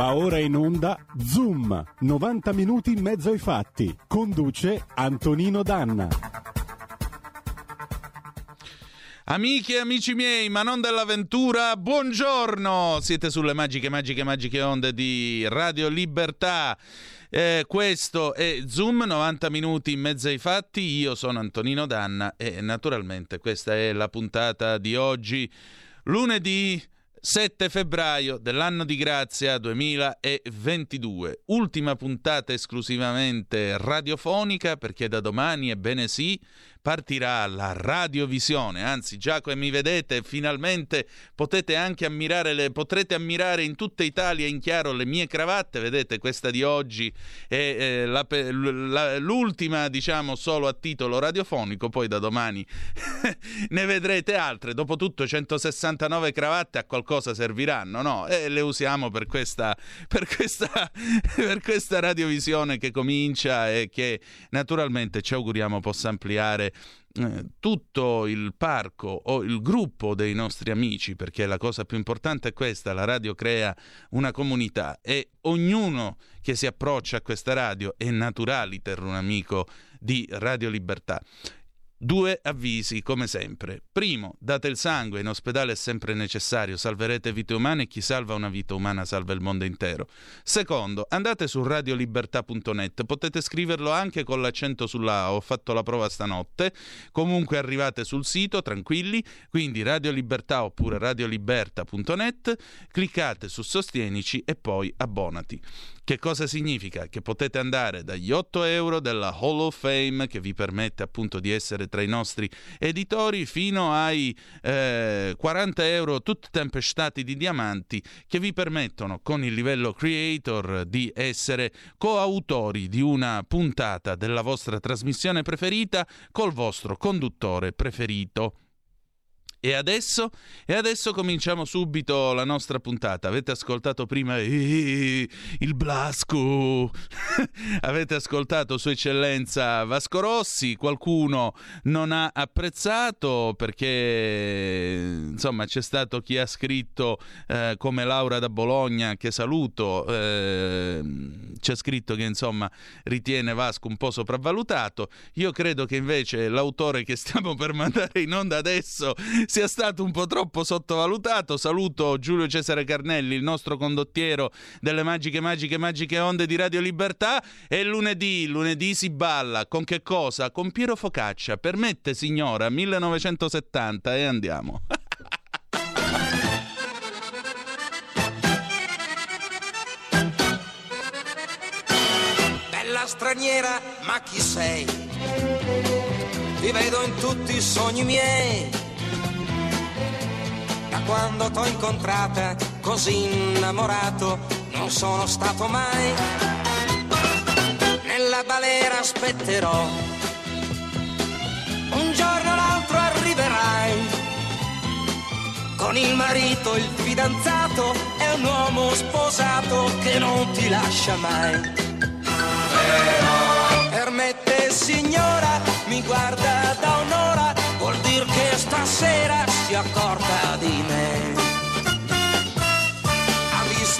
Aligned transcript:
Va 0.00 0.14
ora 0.14 0.38
in 0.38 0.56
onda 0.56 0.98
Zoom, 1.22 1.84
90 1.98 2.54
minuti 2.54 2.92
in 2.92 3.02
mezzo 3.02 3.28
ai 3.28 3.36
fatti. 3.36 3.94
Conduce 4.06 4.86
Antonino 4.94 5.62
Danna. 5.62 6.08
Amiche 9.24 9.74
e 9.74 9.78
amici 9.80 10.14
miei, 10.14 10.48
ma 10.48 10.62
non 10.62 10.80
dell'avventura, 10.80 11.76
buongiorno! 11.76 13.00
Siete 13.02 13.28
sulle 13.28 13.52
magiche, 13.52 13.90
magiche, 13.90 14.24
magiche 14.24 14.62
onde 14.62 14.94
di 14.94 15.46
Radio 15.46 15.90
Libertà. 15.90 16.78
Eh, 17.28 17.64
questo 17.68 18.32
è 18.32 18.62
Zoom, 18.66 19.04
90 19.06 19.50
minuti 19.50 19.92
in 19.92 20.00
mezzo 20.00 20.28
ai 20.28 20.38
fatti. 20.38 20.80
Io 20.80 21.14
sono 21.14 21.40
Antonino 21.40 21.84
Danna 21.84 22.36
e 22.38 22.62
naturalmente 22.62 23.36
questa 23.36 23.74
è 23.74 23.92
la 23.92 24.08
puntata 24.08 24.78
di 24.78 24.96
oggi, 24.96 25.52
lunedì 26.04 26.82
7 27.22 27.68
febbraio 27.68 28.38
dell'anno 28.38 28.82
di 28.86 28.96
grazia 28.96 29.58
2022. 29.58 31.42
Ultima 31.46 31.94
puntata 31.94 32.54
esclusivamente 32.54 33.76
radiofonica 33.76 34.78
perché 34.78 35.06
da 35.06 35.20
domani, 35.20 35.68
ebbene 35.68 36.08
sì, 36.08 36.40
partirà 36.82 37.46
la 37.46 37.72
radiovisione. 37.74 38.82
Anzi, 38.82 39.18
già 39.18 39.40
come 39.40 39.56
mi 39.56 39.70
vedete, 39.70 40.22
finalmente 40.22 41.06
potete 41.34 41.76
anche 41.76 42.06
ammirare 42.06 42.54
le, 42.54 42.70
potrete 42.70 43.14
ammirare 43.14 43.62
in 43.62 43.76
tutta 43.76 44.02
Italia 44.02 44.46
in 44.46 44.60
chiaro 44.60 44.92
le 44.92 45.04
mie 45.04 45.26
cravatte. 45.26 45.80
Vedete, 45.80 46.18
questa 46.18 46.50
di 46.50 46.62
oggi 46.62 47.12
è 47.48 47.54
eh, 47.54 48.06
la, 48.06 48.26
la, 48.30 49.18
l'ultima, 49.18 49.88
diciamo, 49.88 50.34
solo 50.34 50.68
a 50.68 50.72
titolo 50.72 51.18
radiofonico. 51.18 51.88
Poi 51.88 52.08
da 52.08 52.18
domani 52.18 52.64
ne 53.68 53.84
vedrete 53.84 54.34
altre. 54.36 54.74
Dopotutto, 54.74 55.26
169 55.26 56.32
cravatte 56.32 56.78
a 56.78 56.84
qualcosa 56.84 57.34
serviranno, 57.34 58.02
no? 58.02 58.26
E 58.26 58.48
le 58.48 58.60
usiamo 58.60 59.10
per 59.10 59.26
questa, 59.26 59.76
per 60.08 60.26
questa, 60.26 60.90
per 61.36 61.60
questa 61.60 62.00
radiovisione 62.00 62.78
che 62.78 62.90
comincia 62.90 63.70
e 63.70 63.88
che 63.92 64.20
naturalmente 64.50 65.20
ci 65.20 65.34
auguriamo 65.34 65.80
possa 65.80 66.08
ampliare 66.08 66.69
eh, 67.12 67.46
tutto 67.58 68.26
il 68.26 68.54
parco 68.56 69.08
o 69.08 69.42
il 69.42 69.60
gruppo 69.60 70.14
dei 70.14 70.32
nostri 70.32 70.70
amici, 70.70 71.16
perché 71.16 71.46
la 71.46 71.58
cosa 71.58 71.84
più 71.84 71.96
importante 71.96 72.50
è 72.50 72.52
questa, 72.52 72.92
la 72.92 73.04
radio 73.04 73.34
crea 73.34 73.76
una 74.10 74.30
comunità 74.30 75.00
e 75.02 75.30
ognuno 75.42 76.18
che 76.40 76.54
si 76.54 76.66
approccia 76.66 77.16
a 77.18 77.22
questa 77.22 77.52
radio 77.52 77.94
è 77.96 78.10
naturaliter 78.10 79.02
un 79.02 79.14
amico 79.14 79.66
di 79.98 80.26
Radio 80.30 80.70
Libertà. 80.70 81.20
Due 82.02 82.40
avvisi, 82.44 83.02
come 83.02 83.26
sempre. 83.26 83.82
Primo, 83.92 84.34
date 84.38 84.68
il 84.68 84.78
sangue, 84.78 85.20
in 85.20 85.28
ospedale 85.28 85.72
è 85.72 85.74
sempre 85.74 86.14
necessario, 86.14 86.78
salverete 86.78 87.30
vite 87.30 87.52
umane 87.52 87.82
e 87.82 87.86
chi 87.88 88.00
salva 88.00 88.32
una 88.32 88.48
vita 88.48 88.72
umana 88.72 89.04
salva 89.04 89.34
il 89.34 89.42
mondo 89.42 89.66
intero. 89.66 90.08
Secondo, 90.42 91.04
andate 91.10 91.46
su 91.46 91.62
radiolibertà.net, 91.62 93.04
potete 93.04 93.42
scriverlo 93.42 93.90
anche 93.90 94.24
con 94.24 94.40
l'accento 94.40 94.86
sulla 94.86 95.24
A, 95.24 95.32
ho 95.34 95.42
fatto 95.42 95.74
la 95.74 95.82
prova 95.82 96.08
stanotte, 96.08 96.72
comunque 97.12 97.58
arrivate 97.58 98.04
sul 98.04 98.24
sito, 98.24 98.62
tranquilli, 98.62 99.22
quindi 99.50 99.82
radiolibertà 99.82 100.64
oppure 100.64 100.96
radioliberta.net, 100.96 102.56
cliccate 102.90 103.46
su 103.50 103.60
Sostienici 103.60 104.42
e 104.46 104.54
poi 104.54 104.90
abbonati. 104.96 105.60
Che 106.02 106.18
cosa 106.18 106.48
significa? 106.48 107.06
Che 107.06 107.20
potete 107.22 107.58
andare 107.58 108.02
dagli 108.02 108.32
8 108.32 108.64
euro 108.64 108.98
della 108.98 109.32
Hall 109.32 109.60
of 109.60 109.78
Fame, 109.78 110.26
che 110.26 110.40
vi 110.40 110.54
permette 110.54 111.04
appunto 111.04 111.38
di 111.38 111.52
essere 111.52 111.86
tra 111.90 112.00
i 112.00 112.06
nostri 112.06 112.48
editori, 112.78 113.44
fino 113.44 113.92
ai 113.92 114.34
eh, 114.62 115.34
40 115.36 115.86
euro 115.88 116.22
tutti 116.22 116.48
tempestati 116.50 117.22
di 117.22 117.36
diamanti, 117.36 118.02
che 118.26 118.40
vi 118.40 118.54
permettono 118.54 119.20
con 119.22 119.44
il 119.44 119.52
livello 119.52 119.92
creator 119.92 120.86
di 120.86 121.12
essere 121.14 121.70
coautori 121.98 122.88
di 122.88 123.02
una 123.02 123.44
puntata 123.46 124.14
della 124.14 124.40
vostra 124.40 124.80
trasmissione 124.80 125.42
preferita 125.42 126.06
col 126.30 126.52
vostro 126.52 126.96
conduttore 126.96 127.72
preferito. 127.72 128.54
E 129.62 129.74
adesso? 129.74 130.30
E 130.64 130.72
adesso 130.72 131.12
cominciamo 131.12 131.66
subito 131.66 132.32
la 132.32 132.44
nostra 132.44 132.80
puntata. 132.80 133.28
Avete 133.28 133.50
ascoltato 133.50 134.06
prima 134.06 134.38
il 134.38 135.74
Blasco, 135.74 136.90
avete 137.80 138.14
ascoltato 138.14 138.78
Sua 138.78 138.92
Eccellenza 138.92 139.84
Vasco 139.84 140.20
Rossi, 140.20 140.76
qualcuno 140.76 141.54
non 141.84 142.10
ha 142.10 142.30
apprezzato 142.32 143.52
perché 143.54 145.26
insomma 145.30 145.66
c'è 145.66 145.82
stato 145.82 146.22
chi 146.22 146.38
ha 146.38 146.46
scritto 146.46 147.18
eh, 147.46 147.74
come 147.76 148.04
Laura 148.04 148.38
da 148.38 148.48
Bologna, 148.48 149.18
che 149.18 149.30
saluto, 149.30 150.06
eh, 150.08 151.02
c'è 151.60 151.76
scritto 151.76 152.14
che 152.14 152.22
insomma 152.22 152.70
ritiene 153.02 153.52
Vasco 153.52 153.88
un 153.88 153.98
po' 153.98 154.10
sopravvalutato. 154.10 155.10
Io 155.34 155.50
credo 155.50 155.84
che 155.84 155.96
invece 155.96 156.48
l'autore 156.48 157.04
che 157.04 157.16
stiamo 157.16 157.54
per 157.56 157.74
mandare 157.74 158.22
in 158.22 158.32
onda 158.32 158.56
adesso 158.56 159.14
sia 159.50 159.66
stato 159.66 160.04
un 160.04 160.12
po' 160.12 160.26
troppo 160.26 160.62
sottovalutato. 160.62 161.56
Saluto 161.56 162.18
Giulio 162.18 162.46
Cesare 162.46 162.84
Carnelli, 162.84 163.34
il 163.34 163.42
nostro 163.42 163.76
condottiero 163.76 164.52
delle 164.78 165.02
magiche, 165.02 165.40
magiche, 165.40 165.76
magiche 165.76 166.20
onde 166.20 166.46
di 166.46 166.54
Radio 166.54 166.80
Libertà. 166.80 167.42
E 167.66 167.82
lunedì, 167.82 168.46
lunedì 168.46 168.94
si 168.94 169.10
balla. 169.10 169.66
Con 169.66 169.82
che 169.82 170.02
cosa? 170.02 170.52
Con 170.52 170.70
Piero 170.70 170.94
Focaccia. 170.94 171.56
Permette, 171.56 172.14
signora, 172.14 172.70
1970 172.70 174.16
e 174.16 174.24
andiamo. 174.24 174.82
Bella 182.70 183.04
straniera, 183.04 183.82
ma 184.04 184.20
chi 184.20 184.40
sei? 184.40 184.84
Ti 186.60 186.70
vedo 186.70 187.02
in 187.02 187.14
tutti 187.18 187.56
i 187.56 187.60
sogni 187.60 188.04
miei 188.04 188.79
da 190.90 191.00
quando 191.06 191.50
t'ho 191.50 191.64
incontrata 191.64 192.56
così 192.80 193.54
innamorato 193.54 194.38
non 194.72 194.90
sono 194.90 195.26
stato 195.26 195.66
mai. 195.68 196.12
Nella 198.04 198.42
balera 198.46 198.98
aspetterò, 198.98 199.86
un 201.92 202.12
giorno 202.12 202.52
o 202.52 202.54
l'altro 202.56 202.98
arriverai. 202.98 204.18
Con 205.76 205.96
il 205.96 206.14
marito, 206.14 206.76
il 206.76 206.88
fidanzato, 206.96 207.94
è 208.18 208.32
un 208.34 208.44
uomo 208.44 208.94
sposato 208.94 209.90
che 210.02 210.18
non 210.18 210.50
ti 210.52 210.68
lascia 210.68 211.16
mai. 211.16 211.72
Permette 213.90 214.70
signora, 214.70 215.60
mi 215.86 216.02
guarda 216.02 216.76
da 216.80 216.96
un'ora, 216.98 217.54
vuol 217.78 217.96
dire 217.98 218.24
che 218.26 218.56
stasera 218.56 219.44
si 219.66 219.72
è 219.72 219.76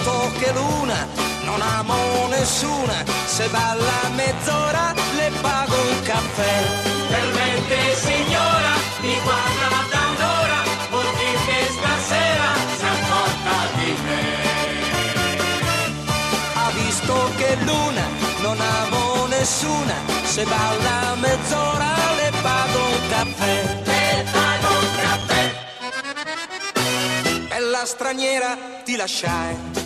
Visto 0.01 0.31
che 0.39 0.51
l'una 0.53 1.05
non 1.43 1.61
amo 1.61 2.25
nessuna, 2.29 3.05
se 3.27 3.47
balla 3.49 4.09
mezz'ora 4.15 4.95
le 5.15 5.31
pago 5.41 5.75
un 5.75 6.01
caffè. 6.01 6.63
Permette 7.07 7.95
signora, 7.97 8.71
mi 9.01 9.13
guarda 9.21 9.67
da 9.91 10.01
un'ora, 10.15 10.63
vuol 10.89 11.05
dire 11.05 11.37
che 11.45 11.67
stasera 11.69 12.49
si 12.77 12.85
accorta 12.95 13.55
di 13.75 13.95
me. 14.05 14.25
Ha 16.55 16.71
visto 16.71 17.31
che 17.37 17.57
l'una 17.63 18.05
non 18.41 18.59
amo 18.59 19.27
nessuna, 19.27 19.93
se 20.23 20.43
balla 20.45 21.13
mezz'ora 21.13 21.93
le 22.15 22.31
pago 22.41 22.79
un 22.79 23.07
caffè. 23.07 23.81
Le 23.83 24.25
pago 24.31 24.67
un 24.67 24.87
caffè. 24.99 25.43
Bella 27.49 27.85
straniera 27.85 28.57
ti 28.83 28.95
lasciai 28.95 29.80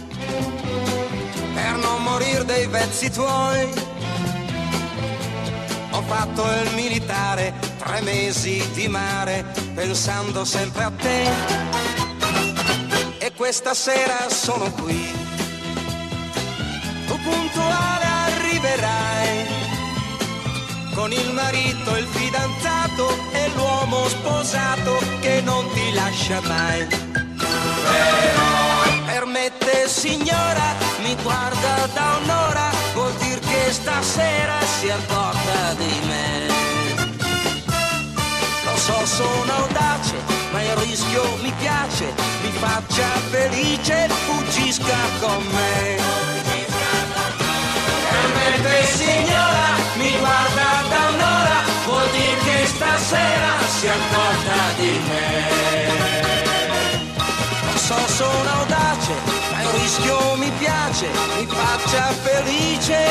morir 2.15 2.45
dei 2.45 2.65
vezzi 2.67 3.09
tuoi. 3.09 3.67
Ho 5.91 6.01
fatto 6.03 6.44
il 6.63 6.73
militare, 6.73 7.53
tre 7.77 8.01
mesi 8.01 8.63
di 8.73 8.88
mare, 8.88 9.45
pensando 9.73 10.45
sempre 10.45 10.83
a 10.83 10.91
te. 10.91 11.29
E 13.17 13.33
questa 13.33 13.73
sera 13.73 14.29
sono 14.29 14.71
qui, 14.71 15.03
tu 17.07 17.19
puntuale 17.19 18.06
arriverai, 18.27 19.45
con 20.94 21.11
il 21.11 21.33
marito, 21.33 21.97
il 21.97 22.06
fidanzato 22.06 23.06
e 23.31 23.50
l'uomo 23.56 24.07
sposato 24.07 24.94
che 25.19 25.41
non 25.41 25.65
ti 25.73 25.94
lascia 25.94 26.39
mai. 26.41 27.05
Signora, 29.87 30.73
mi 31.03 31.15
guarda 31.21 31.87
da 31.93 32.19
un'ora, 32.23 32.69
vuol 32.93 33.13
dire 33.17 33.39
che 33.39 33.71
stasera 33.71 34.57
si 34.79 34.89
accorta 34.89 35.73
di 35.77 35.99
me. 36.07 36.47
Lo 38.65 38.77
so, 38.77 39.05
sono 39.05 39.53
audace, 39.53 40.15
ma 40.51 40.61
il 40.63 40.75
rischio 40.77 41.23
mi 41.41 41.53
piace, 41.59 42.13
mi 42.41 42.51
faccia 42.51 43.07
felice, 43.29 44.09
fuggisca 44.25 44.97
con 45.19 45.43
me. 45.53 45.97
Mentre 48.33 48.85
signora 48.85 49.67
mi 49.97 50.17
guarda 50.17 50.83
da 50.89 51.09
un'ora, 51.13 51.63
vuol 51.85 52.09
dire 52.09 52.37
che 52.43 52.65
stasera 52.65 53.51
si 53.67 53.87
accorta 53.87 54.57
di 54.77 54.99
me. 55.07 55.93
Lo 57.71 57.77
so, 57.77 58.07
sono 58.07 58.49
audace, 58.49 59.34
rischio 59.77 60.36
mi 60.38 60.51
piace, 60.57 61.07
mi 61.38 61.45
faccia 61.45 62.04
felice 62.24 63.06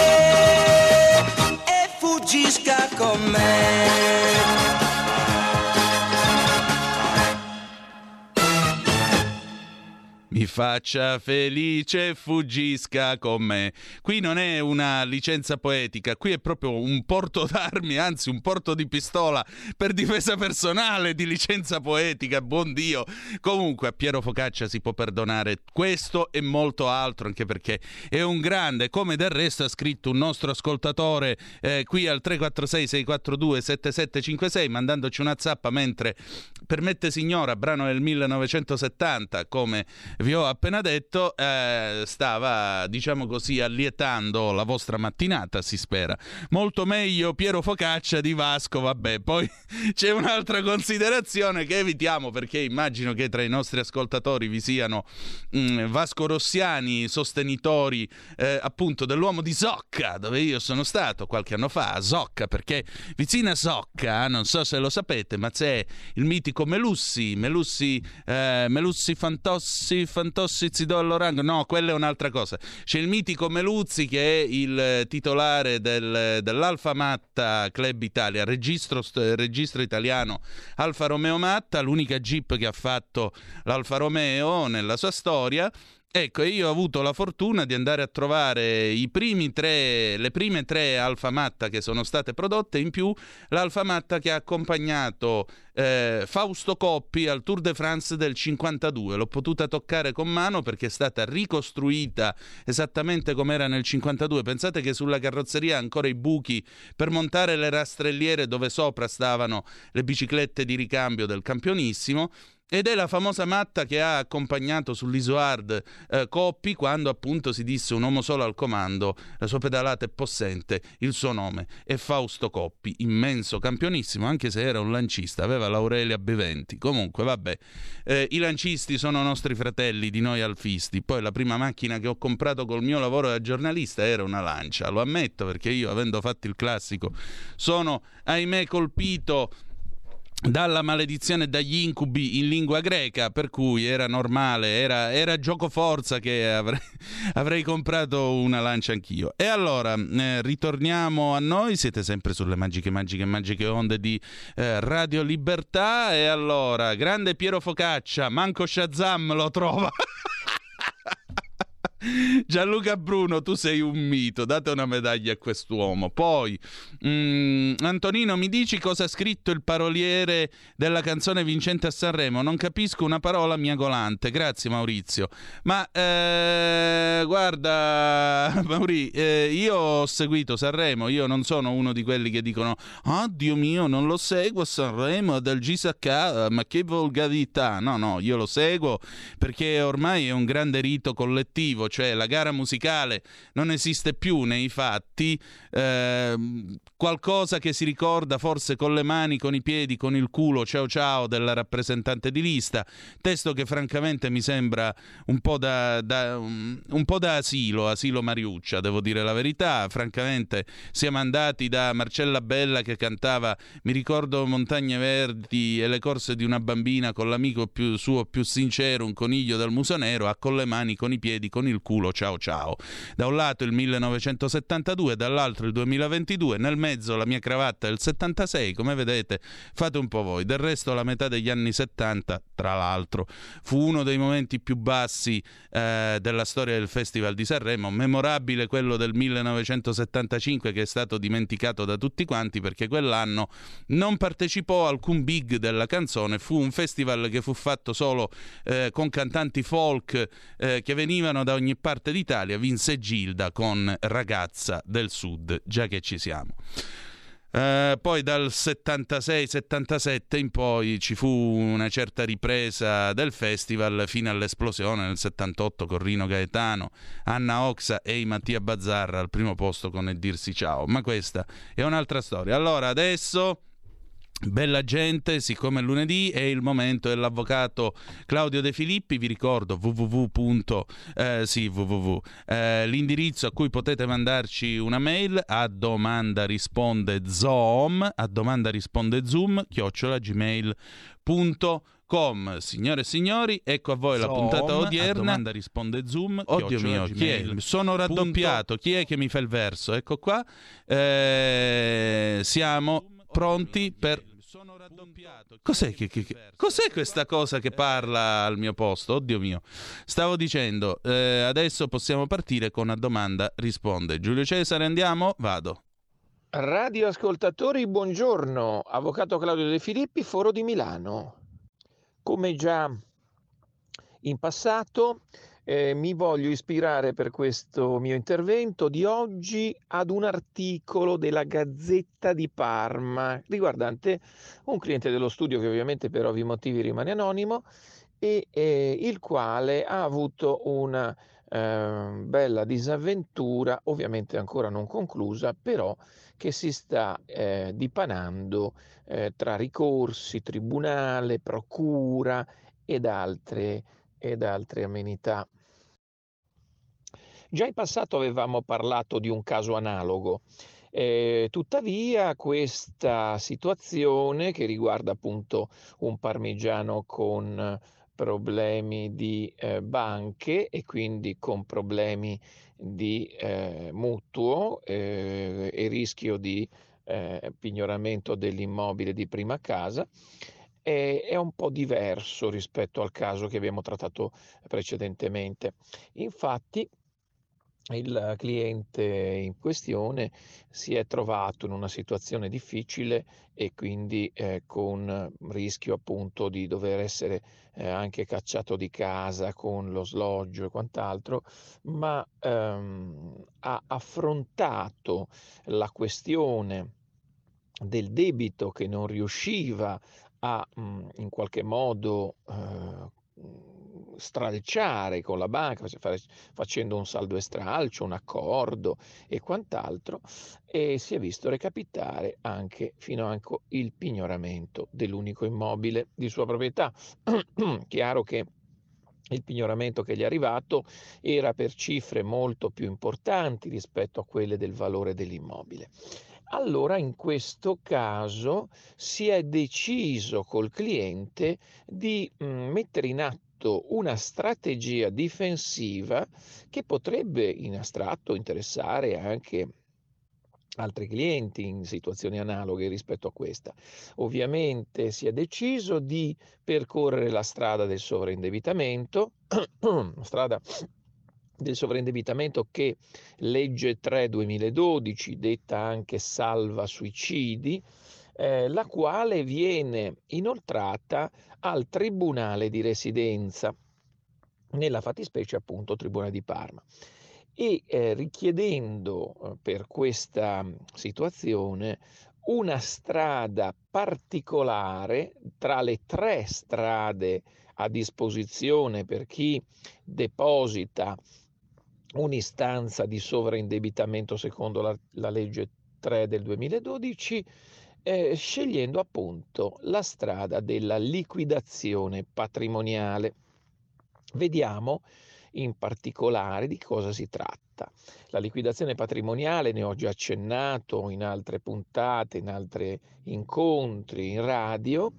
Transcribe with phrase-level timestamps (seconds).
[1.65, 4.84] e fuggisca con me.
[10.35, 13.73] Mi faccia felice e fuggisca con me.
[14.03, 18.75] Qui non è una licenza poetica, qui è proprio un porto d'armi, anzi un porto
[18.75, 19.47] di pistola
[19.77, 23.05] per difesa personale di licenza poetica, buon Dio.
[23.39, 27.79] Comunque a Piero Focaccia si può perdonare questo e molto altro, anche perché
[28.09, 32.89] è un grande, come del resto ha scritto un nostro ascoltatore eh, qui al 346
[32.89, 36.17] 642 7756 mandandoci una zappa mentre
[36.67, 39.85] Permette signora, brano del 1970, come
[40.25, 46.17] vi ho appena detto, eh, stava, diciamo così, allietando la vostra mattinata, si spera.
[46.49, 49.21] Molto meglio Piero Focaccia di Vasco, vabbè.
[49.21, 49.49] Poi
[49.93, 55.05] c'è un'altra considerazione che evitiamo perché immagino che tra i nostri ascoltatori vi siano
[55.51, 61.53] mh, mm, Vasco Rossiani, sostenitori eh, appunto dell'uomo di Socca, dove io sono stato qualche
[61.53, 62.83] anno fa, a Socca, perché
[63.15, 65.85] vicino a Socca, non so se lo sapete, ma c'è
[66.15, 72.57] il mitico Melussi, Melussi, eh, Melussi Fantossi, Fantossi Zidollo Rango, no, quella è un'altra cosa.
[72.85, 79.83] C'è il mitico Meluzzi che è il titolare del, dell'Alfa Matta Club Italia, registro, registro
[79.83, 80.41] italiano
[80.77, 83.33] Alfa Romeo Matta, l'unica jeep che ha fatto
[83.65, 85.69] l'Alfa Romeo nella sua storia
[86.17, 88.95] Ecco, io ho avuto la fortuna di andare a trovare
[89.53, 93.13] tre, le prime tre Alfa Matta che sono state prodotte, in più
[93.49, 99.17] l'Alfa Matta che ha accompagnato eh, Fausto Coppi al Tour de France del 52.
[99.17, 102.33] L'ho potuta toccare con mano perché è stata ricostruita
[102.65, 104.43] esattamente come era nel 52.
[104.43, 106.65] Pensate che sulla carrozzeria ancora i buchi
[106.95, 112.31] per montare le rastrelliere dove sopra stavano le biciclette di ricambio del campionissimo.
[112.75, 115.81] Ed è la famosa matta che ha accompagnato sull'Isoard
[116.11, 120.09] eh, Coppi quando appunto si disse un uomo solo al comando, la sua pedalata è
[120.09, 125.69] possente, il suo nome è Fausto Coppi, immenso campionissimo, anche se era un lancista, aveva
[125.69, 126.77] l'Aurelia Beventi.
[126.77, 127.57] Comunque, vabbè,
[128.07, 131.01] eh, i lancisti sono nostri fratelli di noi alfisti.
[131.01, 134.91] Poi la prima macchina che ho comprato col mio lavoro da giornalista era una lancia,
[134.91, 137.13] lo ammetto perché io, avendo fatto il classico,
[137.55, 139.53] sono ahimè colpito
[140.49, 146.19] dalla maledizione dagli incubi in lingua greca, per cui era normale, era, era gioco forza
[146.19, 146.81] che avrei,
[147.35, 149.33] avrei, comprato una lancia anch'io.
[149.37, 154.21] E allora, eh, ritorniamo a noi, siete sempre sulle magiche, magiche, magiche onde di
[154.57, 159.91] eh, Radio Libertà e allora, grande Piero Focaccia, manco Shazam lo trova.
[162.47, 166.11] Gianluca Bruno, tu sei un mito, date una medaglia a quest'uomo.
[166.11, 166.59] Poi,
[167.07, 172.43] mm, Antonino, mi dici cosa ha scritto il paroliere della canzone vincente a Sanremo?
[172.43, 174.31] Non capisco una parola miagolante.
[174.31, 175.29] Grazie Maurizio.
[175.63, 182.31] Ma eh, guarda, Mauri, eh, io ho seguito Sanremo, io non sono uno di quelli
[182.31, 187.81] che dicono "Oh Dio mio, non lo seguo Sanremo del GSK, ma che volgarità".
[187.81, 188.99] No, no, io lo seguo
[189.39, 193.23] perché ormai è un grande rito collettivo cioè la gara musicale
[193.53, 195.39] non esiste più nei fatti,
[195.71, 196.35] eh,
[196.97, 200.89] qualcosa che si ricorda forse con le mani, con i piedi, con il culo, ciao
[200.89, 202.85] ciao della rappresentante di lista,
[203.21, 204.93] testo che francamente mi sembra
[205.27, 209.87] un po' da, da, un, un po da asilo, asilo Mariuccia, devo dire la verità,
[209.89, 216.35] francamente siamo andati da Marcella Bella che cantava, mi ricordo Montagne Verdi e le corse
[216.35, 220.35] di una bambina con l'amico più, suo più sincero, un coniglio dal muso nero, a
[220.35, 222.75] con le mani, con i piedi, con il culo, ciao ciao.
[223.15, 228.73] Da un lato il 1972, dall'altro il 2022, nel mezzo la mia cravatta il 76,
[228.73, 229.39] come vedete
[229.75, 230.45] fate un po' voi.
[230.45, 233.29] Del resto la metà degli anni 70, tra l'altro,
[233.63, 238.97] fu uno dei momenti più bassi eh, della storia del Festival di Sanremo, memorabile quello
[238.97, 243.49] del 1975 che è stato dimenticato da tutti quanti perché quell'anno
[243.89, 248.31] non partecipò alcun big della canzone, fu un festival che fu fatto solo
[248.65, 253.97] eh, con cantanti folk eh, che venivano da ogni ogni parte d'Italia vinse Gilda con
[253.99, 256.55] Ragazza del Sud, già che ci siamo.
[257.55, 265.07] Uh, poi dal 76-77 in poi ci fu una certa ripresa del festival fino all'esplosione
[265.07, 266.91] nel 78 con Rino Gaetano,
[267.25, 270.85] Anna Oxa e Mattia Bazzarra al primo posto con E dirsi ciao.
[270.87, 272.57] Ma questa è un'altra storia.
[272.57, 273.61] Allora adesso
[274.47, 277.95] Bella gente, siccome è lunedì è il momento dell'avvocato
[278.27, 280.85] Claudio De Filippi, vi ricordo www.
[281.15, 282.21] Eh, sì, www.
[282.47, 289.27] Eh, l'indirizzo a cui potete mandarci una mail a domanda risponde zoom, a domanda risponde
[289.27, 291.83] zoom, chiocciola gmail.com.
[292.59, 295.11] Signore e signori, ecco a voi Zoom, la puntata odierna.
[295.11, 296.43] A domanda risponde Zoom.
[296.45, 297.45] Oddio mio, chi è?
[297.57, 298.77] Sono raddoppiato.
[298.77, 299.95] Chi è che mi fa il verso?
[299.95, 300.45] Ecco qua.
[300.87, 304.23] Eh, siamo pronti per.
[305.63, 309.15] Cos'è, che, che, che, cos'è questa cosa che parla al mio posto?
[309.15, 309.63] Oddio mio.
[310.05, 314.21] Stavo dicendo, eh, adesso possiamo partire con una domanda risponde.
[314.21, 315.35] Giulio Cesare, andiamo?
[315.39, 315.83] Vado.
[316.51, 318.81] Radioascoltatori, buongiorno.
[318.81, 321.35] Avvocato Claudio De Filippi, Foro di Milano.
[322.23, 322.91] Come già
[324.21, 325.23] in passato,
[325.65, 332.33] eh, mi voglio ispirare per questo mio intervento di oggi ad un articolo della Gazzetta
[332.33, 334.21] di Parma riguardante
[334.65, 337.65] un cliente dello studio che ovviamente per ovvi motivi rimane anonimo
[338.19, 341.15] e eh, il quale ha avuto una
[341.49, 345.97] eh, bella disavventura, ovviamente ancora non conclusa, però
[346.37, 348.75] che si sta eh, dipanando
[349.07, 352.47] eh, tra ricorsi, tribunale, procura
[352.85, 353.83] ed altre
[354.25, 355.47] ed altre amenità.
[357.51, 360.41] Già in passato avevamo parlato di un caso analogo,
[360.91, 367.79] eh, tuttavia questa situazione che riguarda appunto un parmigiano con
[368.15, 372.41] problemi di eh, banche e quindi con problemi
[372.77, 376.67] di eh, mutuo eh, e rischio di
[377.05, 380.07] eh, pignoramento dell'immobile di prima casa,
[380.85, 384.33] è un po' diverso rispetto al caso che abbiamo trattato
[384.69, 385.73] precedentemente.
[386.15, 386.89] Infatti,
[387.93, 390.31] il cliente in questione
[390.71, 397.01] si è trovato in una situazione difficile e quindi eh, con rischio appunto di dover
[397.01, 397.43] essere
[397.75, 401.43] eh, anche cacciato di casa con lo sloggio e quant'altro,
[401.83, 405.29] ma ehm, ha affrontato
[405.65, 406.93] la questione
[407.83, 410.01] del debito che non riusciva
[410.45, 413.09] a mh, in qualche modo eh,
[414.17, 415.87] stralciare con la banca
[416.53, 418.97] facendo un saldo e stralcio, un accordo
[419.27, 420.21] e quant'altro
[420.67, 426.93] e si è visto recapitare anche fino a il pignoramento dell'unico immobile di sua proprietà.
[427.89, 428.45] Chiaro che
[429.31, 430.85] il pignoramento che gli è arrivato
[431.23, 435.89] era per cifre molto più importanti rispetto a quelle del valore dell'immobile
[436.55, 444.15] allora in questo caso si è deciso col cliente di mm, mettere in atto una
[444.15, 446.27] strategia difensiva
[446.71, 449.69] che potrebbe in astratto interessare anche
[450.77, 453.73] altri clienti in situazioni analoghe rispetto a questa.
[454.17, 459.33] Ovviamente si è deciso di percorrere la strada del sovraindebitamento,
[460.23, 460.61] strada
[461.57, 462.97] del sovraindebitamento che
[463.39, 467.83] legge 3 2012, detta anche salva suicidi,
[468.37, 471.31] eh, la quale viene inoltrata
[471.61, 473.75] al Tribunale di residenza,
[474.73, 476.83] nella fattispecie appunto Tribunale di Parma.
[477.55, 481.99] E eh, richiedendo eh, per questa situazione
[482.47, 487.43] una strada particolare tra le tre strade
[487.77, 489.63] a disposizione per chi
[490.03, 491.17] deposita
[492.15, 495.69] un'istanza di sovraindebitamento secondo la, la legge
[496.01, 497.45] 3 del 2012,
[498.03, 503.35] eh, scegliendo appunto la strada della liquidazione patrimoniale.
[504.35, 505.03] Vediamo
[505.53, 507.91] in particolare di cosa si tratta.
[508.29, 515.13] La liquidazione patrimoniale, ne ho già accennato in altre puntate, in altri incontri in radio,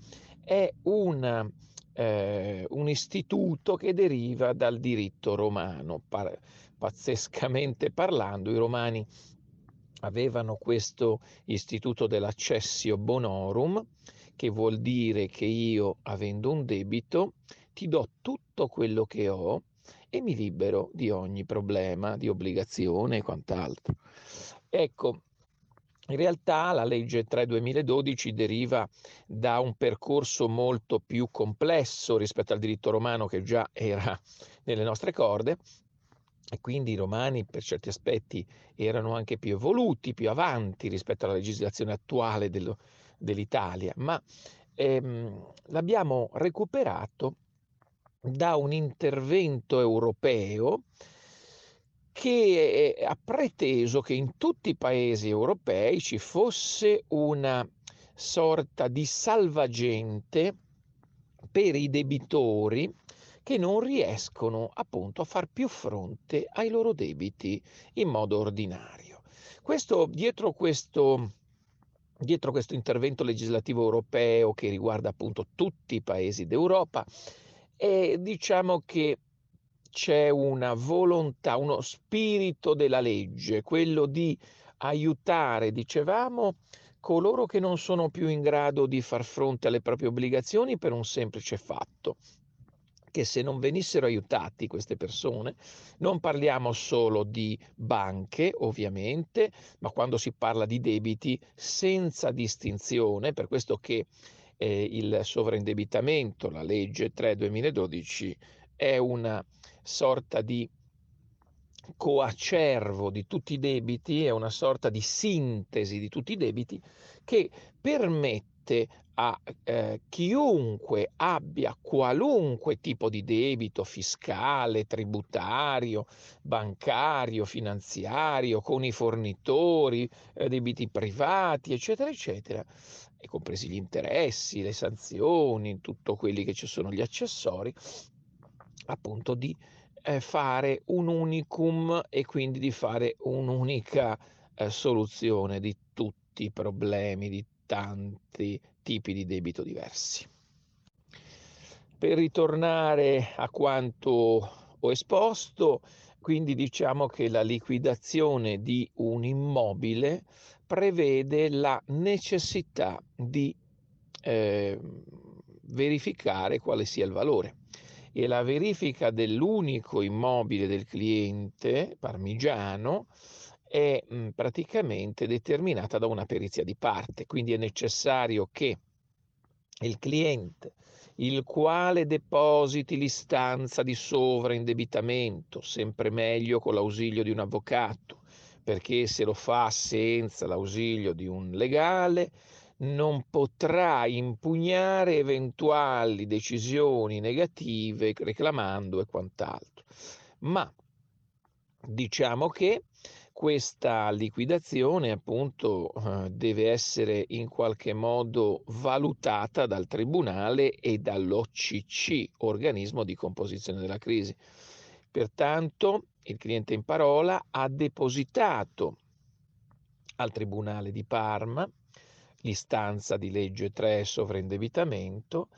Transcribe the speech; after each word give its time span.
è 0.43 0.71
una, 0.83 1.49
eh, 1.93 2.65
un 2.69 2.89
istituto 2.89 3.75
che 3.75 3.93
deriva 3.93 4.53
dal 4.53 4.79
diritto 4.79 5.35
romano. 5.35 6.01
Par- 6.07 6.37
pazzescamente 6.77 7.91
parlando, 7.91 8.51
i 8.51 8.57
romani 8.57 9.05
avevano 10.01 10.55
questo 10.55 11.19
istituto 11.45 12.07
dell'accessio 12.07 12.97
bonorum, 12.97 13.83
che 14.35 14.49
vuol 14.49 14.79
dire 14.79 15.27
che 15.27 15.45
io, 15.45 15.97
avendo 16.03 16.51
un 16.51 16.65
debito, 16.65 17.33
ti 17.73 17.87
do 17.87 18.09
tutto 18.21 18.67
quello 18.67 19.05
che 19.05 19.29
ho 19.29 19.63
e 20.09 20.21
mi 20.21 20.35
libero 20.35 20.89
di 20.93 21.09
ogni 21.09 21.45
problema, 21.45 22.17
di 22.17 22.27
obbligazione 22.29 23.17
e 23.17 23.21
quant'altro. 23.21 23.95
Ecco, 24.69 25.21
in 26.07 26.17
realtà 26.17 26.71
la 26.71 26.83
legge 26.83 27.23
3 27.23 27.47
2012 27.47 28.33
deriva 28.33 28.87
da 29.25 29.59
un 29.59 29.73
percorso 29.75 30.47
molto 30.47 30.99
più 30.99 31.29
complesso 31.31 32.17
rispetto 32.17 32.53
al 32.53 32.59
diritto 32.59 32.91
romano 32.91 33.25
che 33.25 33.41
già 33.41 33.67
era 33.73 34.17
nelle 34.65 34.83
nostre 34.83 35.11
corde 35.11 35.57
e 36.49 36.59
quindi 36.61 36.91
i 36.91 36.95
romani 36.95 37.43
per 37.45 37.63
certi 37.63 37.89
aspetti 37.89 38.45
erano 38.75 39.15
anche 39.15 39.37
più 39.37 39.53
evoluti, 39.53 40.13
più 40.13 40.29
avanti 40.29 40.87
rispetto 40.87 41.25
alla 41.25 41.33
legislazione 41.33 41.93
attuale 41.93 42.49
dello, 42.49 42.77
dell'Italia, 43.17 43.93
ma 43.97 44.21
ehm, 44.75 45.53
l'abbiamo 45.67 46.29
recuperato 46.33 47.35
da 48.21 48.55
un 48.55 48.73
intervento 48.73 49.79
europeo 49.79 50.81
che 52.11 52.95
ha 53.05 53.17
preteso 53.21 53.99
che 54.01 54.13
in 54.13 54.37
tutti 54.37 54.69
i 54.69 54.75
paesi 54.75 55.27
europei 55.29 55.99
ci 55.99 56.17
fosse 56.17 57.03
una 57.09 57.67
sorta 58.13 58.87
di 58.87 59.05
salvagente 59.05 60.55
per 61.51 61.75
i 61.75 61.89
debitori 61.89 62.91
che 63.45 63.59
non 63.59 63.79
riescono 63.79 64.71
appunto 64.73 65.21
a 65.21 65.25
far 65.25 65.45
più 65.45 65.67
fronte 65.67 66.47
ai 66.51 66.69
loro 66.69 66.93
debiti 66.93 67.61
in 67.93 68.09
modo 68.09 68.39
ordinario. 68.39 69.21
Questo, 69.61 70.07
dietro 70.09 70.51
questo 70.51 71.31
dietro 72.17 72.49
questo 72.49 72.73
intervento 72.73 73.23
legislativo 73.23 73.83
europeo 73.83 74.55
che 74.55 74.69
riguarda 74.69 75.09
appunto 75.09 75.45
tutti 75.53 75.93
i 75.93 76.01
paesi 76.01 76.47
d'Europa, 76.47 77.05
e 77.77 78.17
diciamo 78.19 78.81
che 78.83 79.19
c'è 79.91 80.29
una 80.29 80.73
volontà, 80.73 81.57
uno 81.57 81.81
spirito 81.81 82.73
della 82.73 82.99
legge, 82.99 83.61
quello 83.61 84.07
di 84.07 84.35
aiutare, 84.77 85.71
dicevamo, 85.71 86.55
coloro 86.99 87.45
che 87.45 87.59
non 87.59 87.77
sono 87.77 88.09
più 88.09 88.27
in 88.27 88.41
grado 88.41 88.87
di 88.87 89.01
far 89.01 89.23
fronte 89.23 89.67
alle 89.67 89.81
proprie 89.81 90.07
obbligazioni 90.07 90.79
per 90.79 90.93
un 90.93 91.05
semplice 91.05 91.57
fatto, 91.57 92.15
che 93.15 93.23
se 93.23 93.41
non 93.41 93.59
venissero 93.59 94.07
aiutati 94.07 94.67
queste 94.67 94.97
persone, 94.97 95.55
non 95.99 96.19
parliamo 96.19 96.73
solo 96.73 97.23
di 97.23 97.57
banche 97.73 98.51
ovviamente, 98.53 99.53
ma 99.79 99.89
quando 99.91 100.17
si 100.17 100.33
parla 100.33 100.65
di 100.65 100.81
debiti 100.81 101.39
senza 101.55 102.31
distinzione, 102.31 103.31
per 103.31 103.47
questo 103.47 103.77
che 103.77 104.07
eh, 104.57 104.83
il 104.83 105.21
sovraindebitamento, 105.23 106.49
la 106.49 106.61
legge 106.61 107.13
3-2012, 107.13 108.35
è 108.75 108.97
una 108.97 109.41
sorta 109.81 110.41
di 110.41 110.69
coacervo 111.95 113.09
di 113.11 113.27
tutti 113.27 113.53
i 113.53 113.59
debiti, 113.59 114.25
è 114.25 114.29
una 114.31 114.49
sorta 114.49 114.89
di 114.89 114.99
sintesi 114.99 115.99
di 115.99 116.09
tutti 116.09 116.33
i 116.33 116.37
debiti 116.37 116.81
che 117.23 117.49
permette 117.79 118.54
a 119.17 119.39
eh, 119.63 120.01
chiunque 120.09 121.11
abbia 121.17 121.75
qualunque 121.79 122.79
tipo 122.81 123.09
di 123.09 123.23
debito 123.23 123.83
fiscale, 123.83 124.85
tributario, 124.85 126.05
bancario, 126.41 127.45
finanziario, 127.45 128.61
con 128.61 128.83
i 128.83 128.91
fornitori, 128.91 130.09
eh, 130.33 130.49
debiti 130.49 130.89
privati, 130.89 131.73
eccetera, 131.73 132.09
eccetera, 132.09 132.63
e 133.17 133.27
compresi 133.27 133.69
gli 133.69 133.75
interessi, 133.75 134.61
le 134.61 134.73
sanzioni, 134.73 135.79
tutto 135.79 136.15
quelli 136.15 136.43
che 136.43 136.53
ci 136.53 136.67
sono 136.67 136.91
gli 136.91 137.01
accessori, 137.01 137.73
appunto 138.87 139.33
di 139.33 139.55
eh, 140.01 140.19
fare 140.19 140.81
un 140.87 141.07
unicum 141.07 142.01
e 142.09 142.25
quindi 142.25 142.59
di 142.59 142.71
fare 142.71 143.15
un'unica 143.19 144.17
eh, 144.55 144.69
soluzione 144.69 145.59
di 145.61 145.75
tutti 145.93 146.43
i 146.43 146.51
problemi, 146.51 147.29
di 147.29 147.45
tanti 147.65 148.59
tipi 148.81 149.13
di 149.13 149.25
debito 149.25 149.63
diversi. 149.63 150.27
Per 151.97 152.17
ritornare 152.17 153.33
a 153.35 153.49
quanto 153.49 154.11
ho 154.79 154.91
esposto, 154.91 155.81
quindi 156.19 156.55
diciamo 156.55 157.07
che 157.07 157.29
la 157.29 157.41
liquidazione 157.41 158.61
di 158.61 158.89
un 158.95 159.23
immobile 159.23 160.23
prevede 160.65 161.49
la 161.49 161.81
necessità 161.87 163.01
di 163.15 163.55
eh, 164.21 164.79
verificare 165.67 166.59
quale 166.59 166.85
sia 166.85 167.05
il 167.05 167.11
valore 167.11 167.57
e 168.11 168.27
la 168.27 168.43
verifica 168.43 169.11
dell'unico 169.11 170.01
immobile 170.01 170.67
del 170.67 170.85
cliente 170.85 171.97
parmigiano 171.99 173.07
è 173.67 174.03
mh, 174.07 174.29
praticamente 174.29 175.27
determinata 175.27 175.97
da 175.97 176.07
una 176.07 176.25
perizia 176.25 176.63
di 176.63 176.75
parte, 176.75 177.25
quindi 177.25 177.53
è 177.53 177.57
necessario 177.57 178.49
che 178.51 178.77
il 179.81 179.99
cliente, 179.99 180.73
il 181.15 181.43
quale 181.43 182.05
depositi 182.05 182.97
l'istanza 182.97 183.83
di 183.83 183.95
sovraindebitamento, 183.95 185.61
sempre 185.61 186.09
meglio 186.09 186.59
con 186.59 186.73
l'ausilio 186.73 187.23
di 187.23 187.31
un 187.31 187.39
avvocato, 187.39 188.21
perché 188.63 189.07
se 189.07 189.23
lo 189.23 189.33
fa 189.33 189.69
senza 189.69 190.47
l'ausilio 190.47 191.13
di 191.13 191.27
un 191.27 191.51
legale, 191.51 192.31
non 192.77 193.25
potrà 193.29 194.05
impugnare 194.05 195.17
eventuali 195.17 196.27
decisioni 196.27 197.19
negative 197.19 198.13
reclamando 198.17 198.99
e 198.99 199.05
quant'altro. 199.05 199.85
Ma 200.39 200.71
diciamo 201.87 202.49
che 202.49 202.83
questa 203.35 204.11
liquidazione 204.11 205.11
appunto 205.11 205.91
eh, 205.91 206.29
deve 206.31 206.71
essere 206.71 207.25
in 207.27 207.49
qualche 207.49 207.91
modo 207.91 208.63
valutata 208.67 209.65
dal 209.65 209.87
Tribunale 209.87 210.71
e 210.71 210.99
dall'OCC, 210.99 212.29
organismo 212.37 213.03
di 213.03 213.13
composizione 213.13 213.81
della 213.81 213.97
crisi. 213.97 214.33
Pertanto 215.11 216.05
il 216.21 216.37
cliente 216.37 216.73
in 216.73 216.83
parola 216.83 217.47
ha 217.51 217.67
depositato 217.67 218.99
al 220.15 220.31
Tribunale 220.31 220.93
di 220.93 221.03
Parma 221.03 221.69
l'istanza 222.39 223.17
di 223.17 223.31
legge 223.31 223.73
3 223.73 224.05
sovraindebitamento 224.05 225.49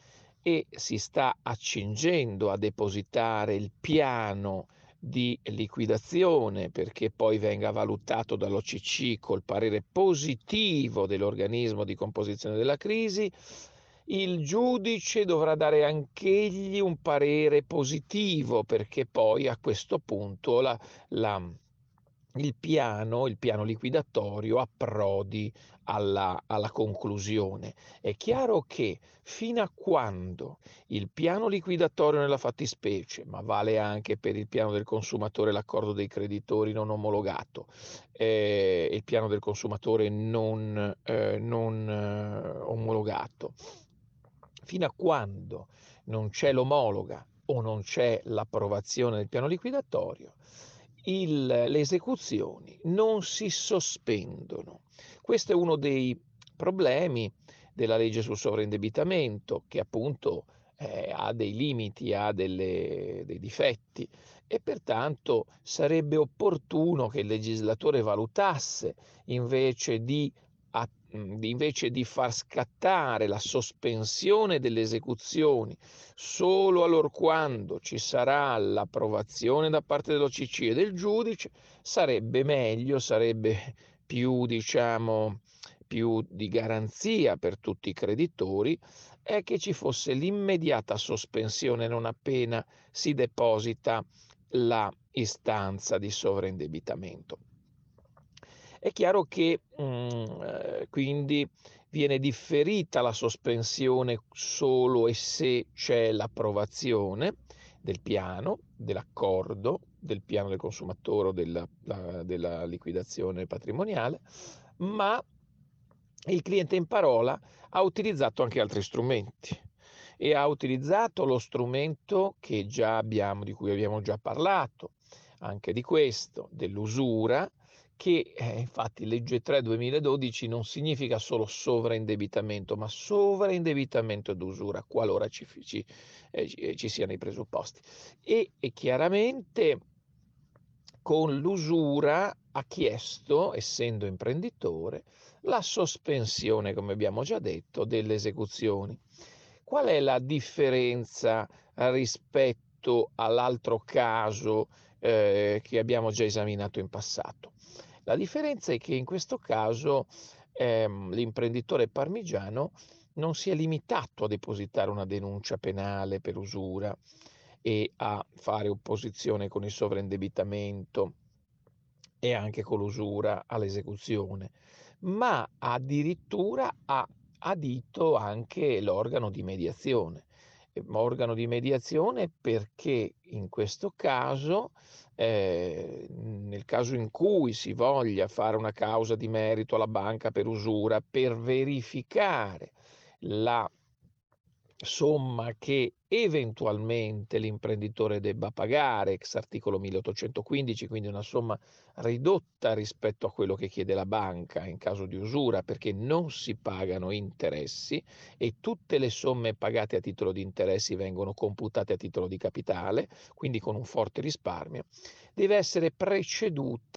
e 0.41 0.65
si 0.71 0.97
sta 0.97 1.37
accingendo 1.43 2.49
a 2.49 2.57
depositare 2.57 3.53
il 3.53 3.69
piano 3.79 4.65
di 4.99 5.37
liquidazione 5.43 6.69
perché 6.69 7.11
poi 7.11 7.37
venga 7.37 7.71
valutato 7.71 8.35
dall'OCC 8.35 9.19
col 9.19 9.43
parere 9.43 9.83
positivo 9.89 11.05
dell'organismo 11.05 11.83
di 11.83 11.95
composizione 11.95 12.57
della 12.57 12.77
crisi, 12.77 13.31
il 14.05 14.45
giudice 14.45 15.25
dovrà 15.25 15.55
dare 15.55 15.83
anch'egli 15.83 16.79
un 16.79 17.01
parere 17.01 17.63
positivo 17.63 18.63
perché 18.63 19.05
poi 19.05 19.47
a 19.47 19.57
questo 19.57 19.99
punto 19.99 20.61
la, 20.61 20.79
la 21.09 21.41
il 22.39 22.55
piano, 22.55 23.27
il 23.27 23.37
piano 23.37 23.63
liquidatorio 23.63 24.59
approdi 24.59 25.51
alla, 25.85 26.41
alla, 26.47 26.71
conclusione. 26.71 27.73
È 28.01 28.15
chiaro 28.15 28.63
che 28.67 28.99
fino 29.23 29.61
a 29.61 29.71
quando 29.73 30.59
il 30.87 31.09
piano 31.09 31.47
liquidatorio 31.47 32.19
nella 32.19 32.37
fattispecie, 32.37 33.25
ma 33.25 33.41
vale 33.41 33.77
anche 33.77 34.17
per 34.17 34.35
il 34.35 34.47
piano 34.47 34.71
del 34.71 34.83
consumatore 34.83 35.51
l'accordo 35.51 35.93
dei 35.93 36.07
creditori 36.07 36.71
non 36.71 36.89
omologato, 36.89 37.67
eh, 38.13 38.89
il 38.91 39.03
piano 39.03 39.27
del 39.27 39.39
consumatore 39.39 40.09
non, 40.09 40.95
eh, 41.03 41.37
non 41.39 41.89
eh, 41.89 42.59
omologato, 42.63 43.53
fino 44.63 44.85
a 44.85 44.93
quando 44.95 45.67
non 46.05 46.29
c'è 46.29 46.51
l'omologa 46.51 47.25
o 47.49 47.61
non 47.61 47.81
c'è 47.81 48.21
l'approvazione 48.25 49.17
del 49.17 49.29
piano 49.29 49.47
liquidatorio, 49.47 50.33
il, 51.07 51.45
le 51.45 51.79
esecuzioni 51.79 52.79
non 52.83 53.21
si 53.23 53.49
sospendono. 53.49 54.81
Questo 55.21 55.51
è 55.51 55.55
uno 55.55 55.75
dei 55.75 56.19
problemi 56.55 57.31
della 57.73 57.97
legge 57.97 58.21
sul 58.21 58.37
sovraindebitamento, 58.37 59.63
che 59.67 59.79
appunto 59.79 60.45
eh, 60.77 61.11
ha 61.13 61.33
dei 61.33 61.53
limiti, 61.53 62.13
ha 62.13 62.31
delle, 62.31 63.23
dei 63.25 63.39
difetti 63.39 64.07
e 64.47 64.59
pertanto 64.59 65.45
sarebbe 65.61 66.15
opportuno 66.15 67.07
che 67.07 67.19
il 67.19 67.27
legislatore 67.27 68.01
valutasse 68.01 68.95
invece 69.25 70.03
di 70.03 70.31
Mhmm, 71.09 71.41
invece 71.43 71.89
di 71.89 72.03
far 72.03 72.33
scattare 72.33 73.27
la 73.27 73.39
sospensione 73.39 74.59
delle 74.59 74.81
esecuzioni 74.81 75.75
solo 76.15 76.83
allorquando 76.83 77.79
ci 77.79 77.97
sarà 77.97 78.57
l'approvazione 78.57 79.69
da 79.69 79.81
parte 79.81 80.11
dell'OCC 80.11 80.61
e 80.63 80.73
del 80.73 80.93
giudice, 80.93 81.51
sarebbe 81.81 82.43
meglio, 82.43 82.99
sarebbe 82.99 83.75
più, 84.05 84.45
diciamo, 84.45 85.39
più 85.87 86.21
di 86.29 86.49
garanzia 86.49 87.37
per 87.37 87.57
tutti 87.57 87.89
i 87.89 87.93
creditori 87.93 88.77
è 89.23 89.43
che 89.43 89.57
ci 89.57 89.73
fosse 89.73 90.13
l'immediata 90.13 90.97
sospensione 90.97 91.87
non 91.87 92.05
appena 92.05 92.65
si 92.91 93.13
deposita 93.13 94.03
la 94.51 94.91
istanza 95.11 95.97
di 95.97 96.11
sovraindebitamento. 96.11 97.37
È 98.79 98.91
chiaro 98.91 99.23
che 99.23 99.61
mh, 99.77 99.83
mm, 99.83 100.41
eh, 100.41 100.87
quindi 100.89 101.47
viene 101.89 102.19
differita 102.19 103.01
la 103.01 103.13
sospensione 103.13 104.19
solo 104.31 105.07
e 105.07 105.13
se 105.13 105.67
c'è 105.73 106.11
l'approvazione 106.11 107.35
del 107.81 108.01
piano, 108.01 108.59
dell'accordo, 108.75 109.79
del 109.99 110.21
piano 110.21 110.49
del 110.49 110.57
consumatore 110.57 111.29
o 111.29 111.31
della, 111.31 111.67
la, 111.85 112.23
della 112.23 112.65
liquidazione 112.65 113.47
patrimoniale, 113.47 114.19
ma 114.77 115.21
il 116.27 116.41
cliente 116.41 116.75
in 116.75 116.85
parola 116.85 117.39
ha 117.69 117.81
utilizzato 117.81 118.43
anche 118.43 118.59
altri 118.59 118.81
strumenti 118.81 119.57
e 120.17 120.33
ha 120.33 120.47
utilizzato 120.47 121.25
lo 121.25 121.39
strumento 121.39 122.35
che 122.39 122.65
già 122.65 122.97
abbiamo, 122.97 123.43
di 123.43 123.53
cui 123.53 123.71
abbiamo 123.71 124.01
già 124.01 124.17
parlato, 124.17 124.91
anche 125.39 125.73
di 125.73 125.81
questo, 125.81 126.49
dell'usura, 126.51 127.49
che 127.97 128.33
eh, 128.35 128.59
infatti 128.59 129.05
legge 129.05 129.41
3 129.41 129.63
2012 129.63 130.47
non 130.47 130.63
significa 130.63 131.17
solo 131.17 131.45
sovraindebitamento, 131.45 132.77
ma 132.77 132.87
sovraindebitamento 132.87 134.31
ed 134.31 134.41
usura 134.41 134.85
qualora 134.87 135.27
ci, 135.27 135.45
ci, 135.63 135.83
eh, 136.31 136.75
ci 136.75 136.87
siano 136.87 137.11
i 137.11 137.17
presupposti. 137.17 137.81
E, 138.23 138.51
e 138.59 138.71
chiaramente 138.71 139.79
con 141.01 141.39
l'usura 141.39 142.33
ha 142.51 142.63
chiesto, 142.67 143.53
essendo 143.53 144.05
imprenditore, 144.05 145.03
la 145.41 145.61
sospensione, 145.61 146.73
come 146.73 146.93
abbiamo 146.93 147.23
già 147.23 147.39
detto, 147.39 147.85
delle 147.85 148.15
esecuzioni. 148.15 148.97
Qual 149.63 149.87
è 149.87 149.99
la 149.99 150.19
differenza 150.19 151.47
rispetto 151.75 153.11
all'altro 153.15 153.81
caso 153.85 154.67
eh, 154.99 155.61
che 155.63 155.79
abbiamo 155.79 156.11
già 156.11 156.25
esaminato 156.25 156.79
in 156.79 156.89
passato? 156.89 157.53
La 158.07 158.15
differenza 158.15 158.71
è 158.71 158.77
che 158.77 158.95
in 158.95 159.05
questo 159.05 159.37
caso 159.37 160.07
ehm, 160.53 161.11
l'imprenditore 161.13 161.87
parmigiano 161.87 162.71
non 163.13 163.35
si 163.35 163.49
è 163.49 163.55
limitato 163.55 164.25
a 164.25 164.27
depositare 164.27 164.89
una 164.89 165.05
denuncia 165.05 165.57
penale 165.57 166.19
per 166.21 166.37
usura, 166.37 166.97
e 167.67 167.91
a 167.97 168.25
fare 168.33 168.69
opposizione 168.69 169.49
con 169.49 169.65
il 169.65 169.71
sovraindebitamento 169.71 171.13
e 172.17 172.33
anche 172.33 172.63
con 172.63 172.79
l'usura 172.79 173.43
all'esecuzione, 173.45 174.51
ma 174.99 175.45
addirittura 175.57 176.73
ha 176.85 177.05
adito 177.39 178.15
anche 178.15 178.79
l'organo 178.79 179.29
di 179.29 179.43
mediazione. 179.43 180.23
Organo 180.91 181.33
di 181.33 181.45
mediazione 181.45 182.29
perché 182.29 183.15
in 183.21 183.49
questo 183.49 183.91
caso, 183.93 184.71
eh, 185.19 186.05
nel 186.09 186.63
caso 186.65 186.93
in 186.93 187.09
cui 187.09 187.51
si 187.51 187.73
voglia 187.73 188.27
fare 188.27 188.55
una 188.55 188.71
causa 188.71 189.15
di 189.15 189.27
merito 189.27 189.73
alla 189.73 189.87
banca 189.87 190.29
per 190.29 190.45
usura, 190.45 191.01
per 191.01 191.35
verificare 191.35 192.71
la 193.21 193.67
somma 194.79 195.53
che 195.57 195.93
eventualmente 196.07 197.39
l'imprenditore 197.39 198.19
debba 198.19 198.51
pagare, 198.51 199.13
ex 199.13 199.35
articolo 199.35 199.79
1815, 199.79 200.87
quindi 200.87 201.07
una 201.07 201.21
somma 201.21 201.57
ridotta 201.95 202.73
rispetto 202.73 203.27
a 203.27 203.31
quello 203.31 203.55
che 203.55 203.67
chiede 203.67 203.93
la 203.93 204.05
banca 204.05 204.65
in 204.65 204.77
caso 204.77 205.05
di 205.05 205.15
usura, 205.15 205.63
perché 205.63 205.91
non 205.93 206.29
si 206.29 206.55
pagano 206.55 207.11
interessi 207.11 208.01
e 208.37 208.55
tutte 208.59 208.99
le 208.99 209.09
somme 209.09 209.55
pagate 209.55 209.97
a 209.97 209.99
titolo 209.99 210.31
di 210.31 210.41
interessi 210.41 210.95
vengono 210.95 211.33
computate 211.33 211.93
a 211.93 211.97
titolo 211.97 212.27
di 212.27 212.37
capitale, 212.37 213.09
quindi 213.33 213.59
con 213.59 213.75
un 213.75 213.85
forte 213.85 214.21
risparmio, 214.21 214.83
deve 215.33 215.55
essere 215.55 215.91
preceduta 215.91 216.96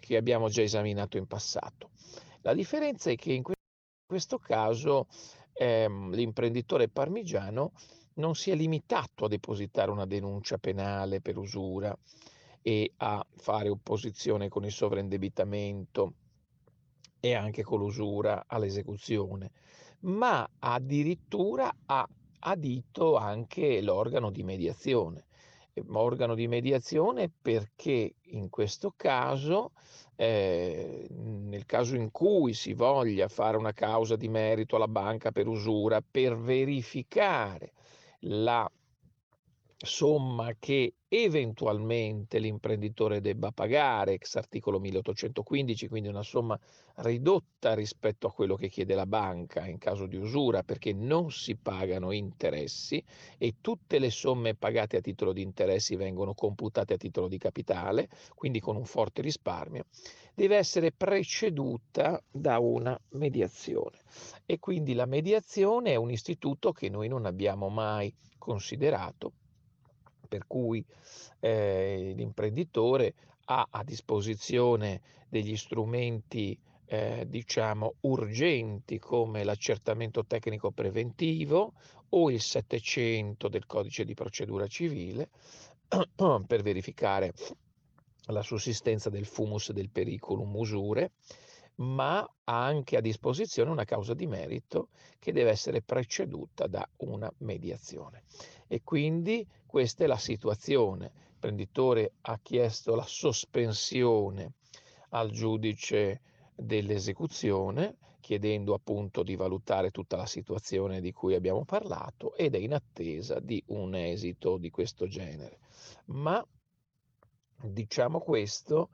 Che 0.00 0.16
abbiamo 0.16 0.48
già 0.48 0.62
esaminato 0.62 1.16
in 1.16 1.26
passato. 1.26 1.90
La 2.40 2.54
differenza 2.54 3.10
è 3.10 3.14
che 3.14 3.32
in 3.32 3.42
questo 4.04 4.38
caso 4.38 5.06
ehm, 5.52 6.12
l'imprenditore 6.12 6.88
parmigiano 6.88 7.72
non 8.14 8.34
si 8.34 8.50
è 8.50 8.56
limitato 8.56 9.26
a 9.26 9.28
depositare 9.28 9.90
una 9.90 10.06
denuncia 10.06 10.58
penale 10.58 11.20
per 11.20 11.38
usura 11.38 11.96
e 12.62 12.92
a 12.96 13.24
fare 13.36 13.68
opposizione 13.68 14.48
con 14.48 14.64
il 14.64 14.72
sovraindebitamento 14.72 16.14
e 17.20 17.34
anche 17.34 17.62
con 17.62 17.78
l'usura 17.78 18.44
all'esecuzione, 18.46 19.52
ma 20.00 20.48
addirittura 20.58 21.72
ha 21.86 22.06
adito 22.40 23.16
anche 23.16 23.80
l'organo 23.82 24.30
di 24.30 24.42
mediazione 24.42 25.26
organo 25.88 26.34
di 26.34 26.48
mediazione 26.48 27.30
perché 27.30 28.14
in 28.32 28.48
questo 28.48 28.92
caso, 28.96 29.72
eh, 30.16 31.06
nel 31.10 31.66
caso 31.66 31.96
in 31.96 32.10
cui 32.10 32.52
si 32.54 32.72
voglia 32.72 33.28
fare 33.28 33.56
una 33.56 33.72
causa 33.72 34.16
di 34.16 34.28
merito 34.28 34.76
alla 34.76 34.88
banca 34.88 35.32
per 35.32 35.46
usura, 35.46 36.02
per 36.02 36.36
verificare 36.36 37.72
la 38.20 38.70
somma 39.76 40.54
che 40.58 40.94
eventualmente 41.12 42.38
l'imprenditore 42.38 43.20
debba 43.20 43.50
pagare, 43.50 44.12
ex 44.12 44.36
articolo 44.36 44.78
1815, 44.78 45.88
quindi 45.88 46.08
una 46.08 46.22
somma 46.22 46.56
ridotta 46.96 47.74
rispetto 47.74 48.28
a 48.28 48.32
quello 48.32 48.54
che 48.54 48.68
chiede 48.68 48.94
la 48.94 49.06
banca 49.06 49.66
in 49.66 49.78
caso 49.78 50.06
di 50.06 50.16
usura, 50.16 50.62
perché 50.62 50.92
non 50.92 51.32
si 51.32 51.56
pagano 51.56 52.12
interessi 52.12 53.02
e 53.38 53.56
tutte 53.60 53.98
le 53.98 54.10
somme 54.10 54.54
pagate 54.54 54.98
a 54.98 55.00
titolo 55.00 55.32
di 55.32 55.42
interessi 55.42 55.96
vengono 55.96 56.32
computate 56.32 56.94
a 56.94 56.96
titolo 56.96 57.26
di 57.26 57.38
capitale, 57.38 58.08
quindi 58.36 58.60
con 58.60 58.76
un 58.76 58.84
forte 58.84 59.20
risparmio, 59.20 59.86
deve 60.32 60.56
essere 60.56 60.92
preceduta 60.92 62.22
da 62.30 62.60
una 62.60 62.98
mediazione. 63.10 63.98
E 64.46 64.60
quindi 64.60 64.94
la 64.94 65.06
mediazione 65.06 65.90
è 65.90 65.96
un 65.96 66.12
istituto 66.12 66.70
che 66.70 66.88
noi 66.88 67.08
non 67.08 67.26
abbiamo 67.26 67.68
mai 67.68 68.14
considerato 68.38 69.32
per 70.30 70.46
cui 70.46 70.84
eh, 71.40 72.12
l'imprenditore 72.14 73.14
ha 73.46 73.66
a 73.68 73.82
disposizione 73.82 75.00
degli 75.28 75.56
strumenti 75.56 76.56
eh, 76.86 77.26
diciamo 77.28 77.94
urgenti 78.02 79.00
come 79.00 79.42
l'accertamento 79.42 80.24
tecnico 80.24 80.70
preventivo 80.70 81.72
o 82.10 82.30
il 82.30 82.40
700 82.40 83.48
del 83.48 83.66
codice 83.66 84.04
di 84.04 84.14
procedura 84.14 84.68
civile 84.68 85.30
per 86.46 86.62
verificare 86.62 87.32
la 88.26 88.42
sussistenza 88.42 89.10
del 89.10 89.26
fumus 89.26 89.72
del 89.72 89.90
periculum 89.90 90.54
usure 90.54 91.10
ma 91.80 92.20
ha 92.20 92.64
anche 92.64 92.96
a 92.96 93.00
disposizione 93.00 93.70
una 93.70 93.84
causa 93.84 94.14
di 94.14 94.26
merito 94.26 94.88
che 95.18 95.32
deve 95.32 95.50
essere 95.50 95.82
preceduta 95.82 96.66
da 96.66 96.86
una 96.98 97.32
mediazione. 97.38 98.24
E 98.66 98.82
quindi 98.82 99.46
questa 99.66 100.04
è 100.04 100.06
la 100.06 100.18
situazione. 100.18 101.12
L'imprenditore 101.30 102.12
ha 102.22 102.38
chiesto 102.42 102.94
la 102.94 103.06
sospensione 103.06 104.52
al 105.10 105.30
giudice 105.30 106.20
dell'esecuzione, 106.54 107.96
chiedendo 108.20 108.74
appunto 108.74 109.22
di 109.22 109.34
valutare 109.34 109.90
tutta 109.90 110.16
la 110.16 110.26
situazione 110.26 111.00
di 111.00 111.12
cui 111.12 111.34
abbiamo 111.34 111.64
parlato 111.64 112.36
ed 112.36 112.54
è 112.54 112.58
in 112.58 112.74
attesa 112.74 113.40
di 113.40 113.62
un 113.68 113.94
esito 113.94 114.58
di 114.58 114.68
questo 114.68 115.08
genere. 115.08 115.60
Ma 116.06 116.46
diciamo 117.62 118.20
questo 118.20 118.90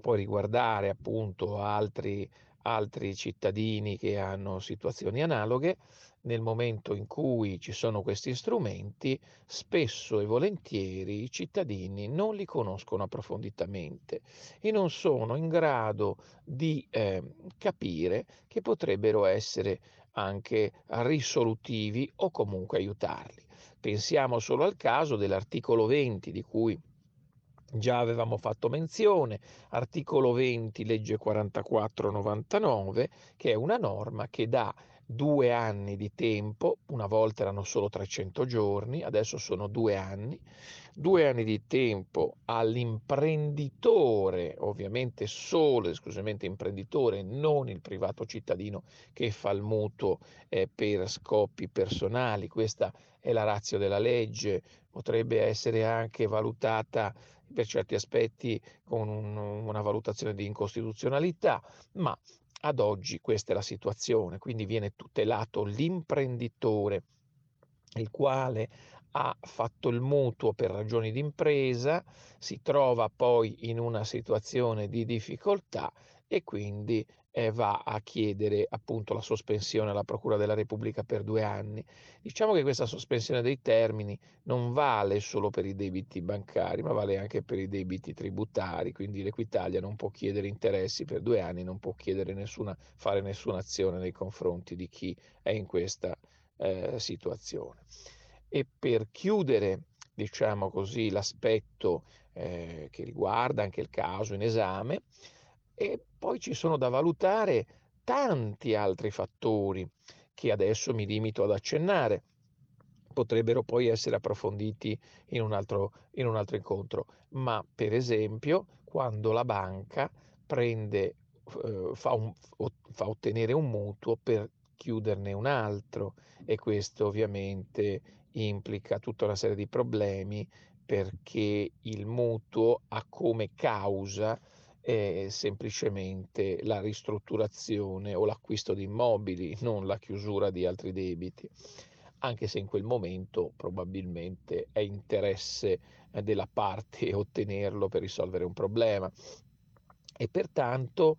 può 0.00 0.14
riguardare 0.14 0.88
appunto 0.88 1.60
altri, 1.60 2.28
altri 2.62 3.14
cittadini 3.14 3.96
che 3.96 4.18
hanno 4.18 4.58
situazioni 4.58 5.22
analoghe, 5.22 5.76
nel 6.24 6.40
momento 6.40 6.94
in 6.94 7.06
cui 7.06 7.60
ci 7.60 7.72
sono 7.72 8.02
questi 8.02 8.34
strumenti, 8.34 9.18
spesso 9.44 10.20
e 10.20 10.24
volentieri 10.24 11.22
i 11.22 11.30
cittadini 11.30 12.08
non 12.08 12.34
li 12.34 12.44
conoscono 12.44 13.04
approfonditamente 13.04 14.22
e 14.60 14.70
non 14.70 14.90
sono 14.90 15.36
in 15.36 15.48
grado 15.48 16.16
di 16.42 16.86
eh, 16.90 17.22
capire 17.58 18.24
che 18.48 18.62
potrebbero 18.62 19.26
essere 19.26 19.80
anche 20.12 20.72
risolutivi 20.86 22.10
o 22.16 22.30
comunque 22.30 22.78
aiutarli. 22.78 23.42
Pensiamo 23.80 24.38
solo 24.38 24.64
al 24.64 24.76
caso 24.76 25.16
dell'articolo 25.16 25.84
20 25.86 26.30
di 26.30 26.42
cui 26.42 26.78
già 27.74 27.98
avevamo 27.98 28.36
fatto 28.36 28.68
menzione, 28.68 29.40
articolo 29.70 30.32
20 30.32 30.84
legge 30.84 31.16
4499, 31.16 33.08
che 33.36 33.50
è 33.50 33.54
una 33.54 33.76
norma 33.76 34.28
che 34.28 34.48
dà 34.48 34.72
due 35.06 35.52
anni 35.52 35.96
di 35.96 36.12
tempo, 36.14 36.78
una 36.86 37.06
volta 37.06 37.42
erano 37.42 37.62
solo 37.62 37.90
300 37.90 38.46
giorni, 38.46 39.02
adesso 39.02 39.36
sono 39.38 39.66
due 39.66 39.96
anni, 39.96 40.40
due 40.94 41.28
anni 41.28 41.44
di 41.44 41.66
tempo 41.66 42.36
all'imprenditore, 42.46 44.56
ovviamente 44.60 45.26
solo 45.26 45.90
esclusivamente 45.90 46.46
imprenditore, 46.46 47.22
non 47.22 47.68
il 47.68 47.80
privato 47.80 48.24
cittadino 48.24 48.84
che 49.12 49.30
fa 49.30 49.50
il 49.50 49.62
mutuo 49.62 50.18
eh, 50.48 50.68
per 50.72 51.08
scopi 51.08 51.68
personali, 51.68 52.48
questa 52.48 52.92
è 53.20 53.32
la 53.32 53.44
razza 53.44 53.78
della 53.78 53.98
legge, 53.98 54.62
potrebbe 54.90 55.42
essere 55.42 55.84
anche 55.84 56.26
valutata 56.26 57.12
per 57.52 57.66
certi 57.66 57.94
aspetti 57.94 58.60
con 58.84 59.08
un, 59.08 59.36
una 59.36 59.80
valutazione 59.82 60.34
di 60.34 60.46
incostituzionalità, 60.46 61.62
ma 61.92 62.16
ad 62.62 62.78
oggi 62.80 63.20
questa 63.20 63.52
è 63.52 63.54
la 63.54 63.62
situazione, 63.62 64.38
quindi 64.38 64.64
viene 64.64 64.92
tutelato 64.96 65.64
l'imprenditore, 65.64 67.02
il 67.96 68.10
quale 68.10 68.68
ha 69.16 69.36
fatto 69.40 69.90
il 69.90 70.00
mutuo 70.00 70.52
per 70.54 70.70
ragioni 70.70 71.12
di 71.12 71.20
impresa, 71.20 72.02
si 72.38 72.60
trova 72.62 73.08
poi 73.14 73.68
in 73.68 73.78
una 73.78 74.02
situazione 74.04 74.88
di 74.88 75.04
difficoltà 75.04 75.92
e 76.26 76.42
quindi 76.42 77.06
eh, 77.36 77.50
va 77.50 77.82
a 77.84 78.00
chiedere 78.00 78.64
appunto 78.68 79.12
la 79.12 79.20
sospensione 79.20 79.90
alla 79.90 80.04
Procura 80.04 80.36
della 80.36 80.54
Repubblica 80.54 81.02
per 81.02 81.24
due 81.24 81.42
anni. 81.42 81.84
Diciamo 82.22 82.52
che 82.52 82.62
questa 82.62 82.86
sospensione 82.86 83.42
dei 83.42 83.60
termini 83.60 84.16
non 84.44 84.72
vale 84.72 85.18
solo 85.18 85.50
per 85.50 85.66
i 85.66 85.74
debiti 85.74 86.22
bancari, 86.22 86.82
ma 86.82 86.92
vale 86.92 87.18
anche 87.18 87.42
per 87.42 87.58
i 87.58 87.68
debiti 87.68 88.14
tributari, 88.14 88.92
quindi 88.92 89.24
l'Equitalia 89.24 89.80
non 89.80 89.96
può 89.96 90.10
chiedere 90.10 90.46
interessi 90.46 91.04
per 91.04 91.22
due 91.22 91.40
anni, 91.40 91.64
non 91.64 91.80
può 91.80 91.92
nessuna, 92.06 92.76
fare 92.94 93.20
nessuna 93.20 93.58
azione 93.58 93.98
nei 93.98 94.12
confronti 94.12 94.76
di 94.76 94.88
chi 94.88 95.16
è 95.42 95.50
in 95.50 95.66
questa 95.66 96.16
eh, 96.58 97.00
situazione. 97.00 97.80
E 98.48 98.64
per 98.78 99.08
chiudere, 99.10 99.80
diciamo 100.14 100.70
così, 100.70 101.10
l'aspetto 101.10 102.04
eh, 102.32 102.86
che 102.92 103.02
riguarda 103.02 103.64
anche 103.64 103.80
il 103.80 103.90
caso 103.90 104.34
in 104.34 104.42
esame, 104.42 105.02
e 105.74 106.00
poi 106.18 106.38
ci 106.40 106.54
sono 106.54 106.76
da 106.76 106.88
valutare 106.88 107.66
tanti 108.04 108.74
altri 108.74 109.10
fattori 109.10 109.88
che 110.34 110.52
adesso 110.52 110.92
mi 110.94 111.06
limito 111.06 111.42
ad 111.42 111.50
accennare. 111.50 112.22
Potrebbero 113.12 113.62
poi 113.62 113.86
essere 113.86 114.16
approfonditi 114.16 114.98
in 115.28 115.42
un 115.42 115.52
altro, 115.52 115.92
in 116.12 116.26
un 116.26 116.36
altro 116.36 116.56
incontro, 116.56 117.06
ma 117.30 117.64
per 117.74 117.92
esempio 117.92 118.66
quando 118.84 119.32
la 119.32 119.44
banca 119.44 120.10
prende, 120.46 121.14
eh, 121.64 121.90
fa, 121.94 122.12
un, 122.12 122.32
fa 122.90 123.08
ottenere 123.08 123.52
un 123.52 123.70
mutuo 123.70 124.16
per 124.20 124.48
chiuderne 124.76 125.32
un 125.32 125.46
altro 125.46 126.14
e 126.44 126.56
questo 126.56 127.06
ovviamente 127.06 128.00
implica 128.32 128.98
tutta 128.98 129.24
una 129.24 129.36
serie 129.36 129.56
di 129.56 129.66
problemi 129.66 130.46
perché 130.84 131.70
il 131.80 132.06
mutuo 132.06 132.82
ha 132.88 133.04
come 133.08 133.50
causa 133.54 134.38
è 134.84 135.28
semplicemente 135.30 136.58
la 136.64 136.78
ristrutturazione 136.78 138.14
o 138.14 138.26
l'acquisto 138.26 138.74
di 138.74 138.82
immobili, 138.82 139.56
non 139.60 139.86
la 139.86 139.96
chiusura 139.96 140.50
di 140.50 140.66
altri 140.66 140.92
debiti, 140.92 141.48
anche 142.18 142.46
se 142.46 142.58
in 142.58 142.66
quel 142.66 142.82
momento 142.82 143.52
probabilmente 143.56 144.68
è 144.72 144.80
interesse 144.80 145.80
eh, 146.10 146.22
della 146.22 146.46
parte 146.52 147.12
ottenerlo 147.16 147.88
per 147.88 148.02
risolvere 148.02 148.44
un 148.44 148.52
problema. 148.52 149.10
E 150.16 150.28
pertanto 150.28 151.16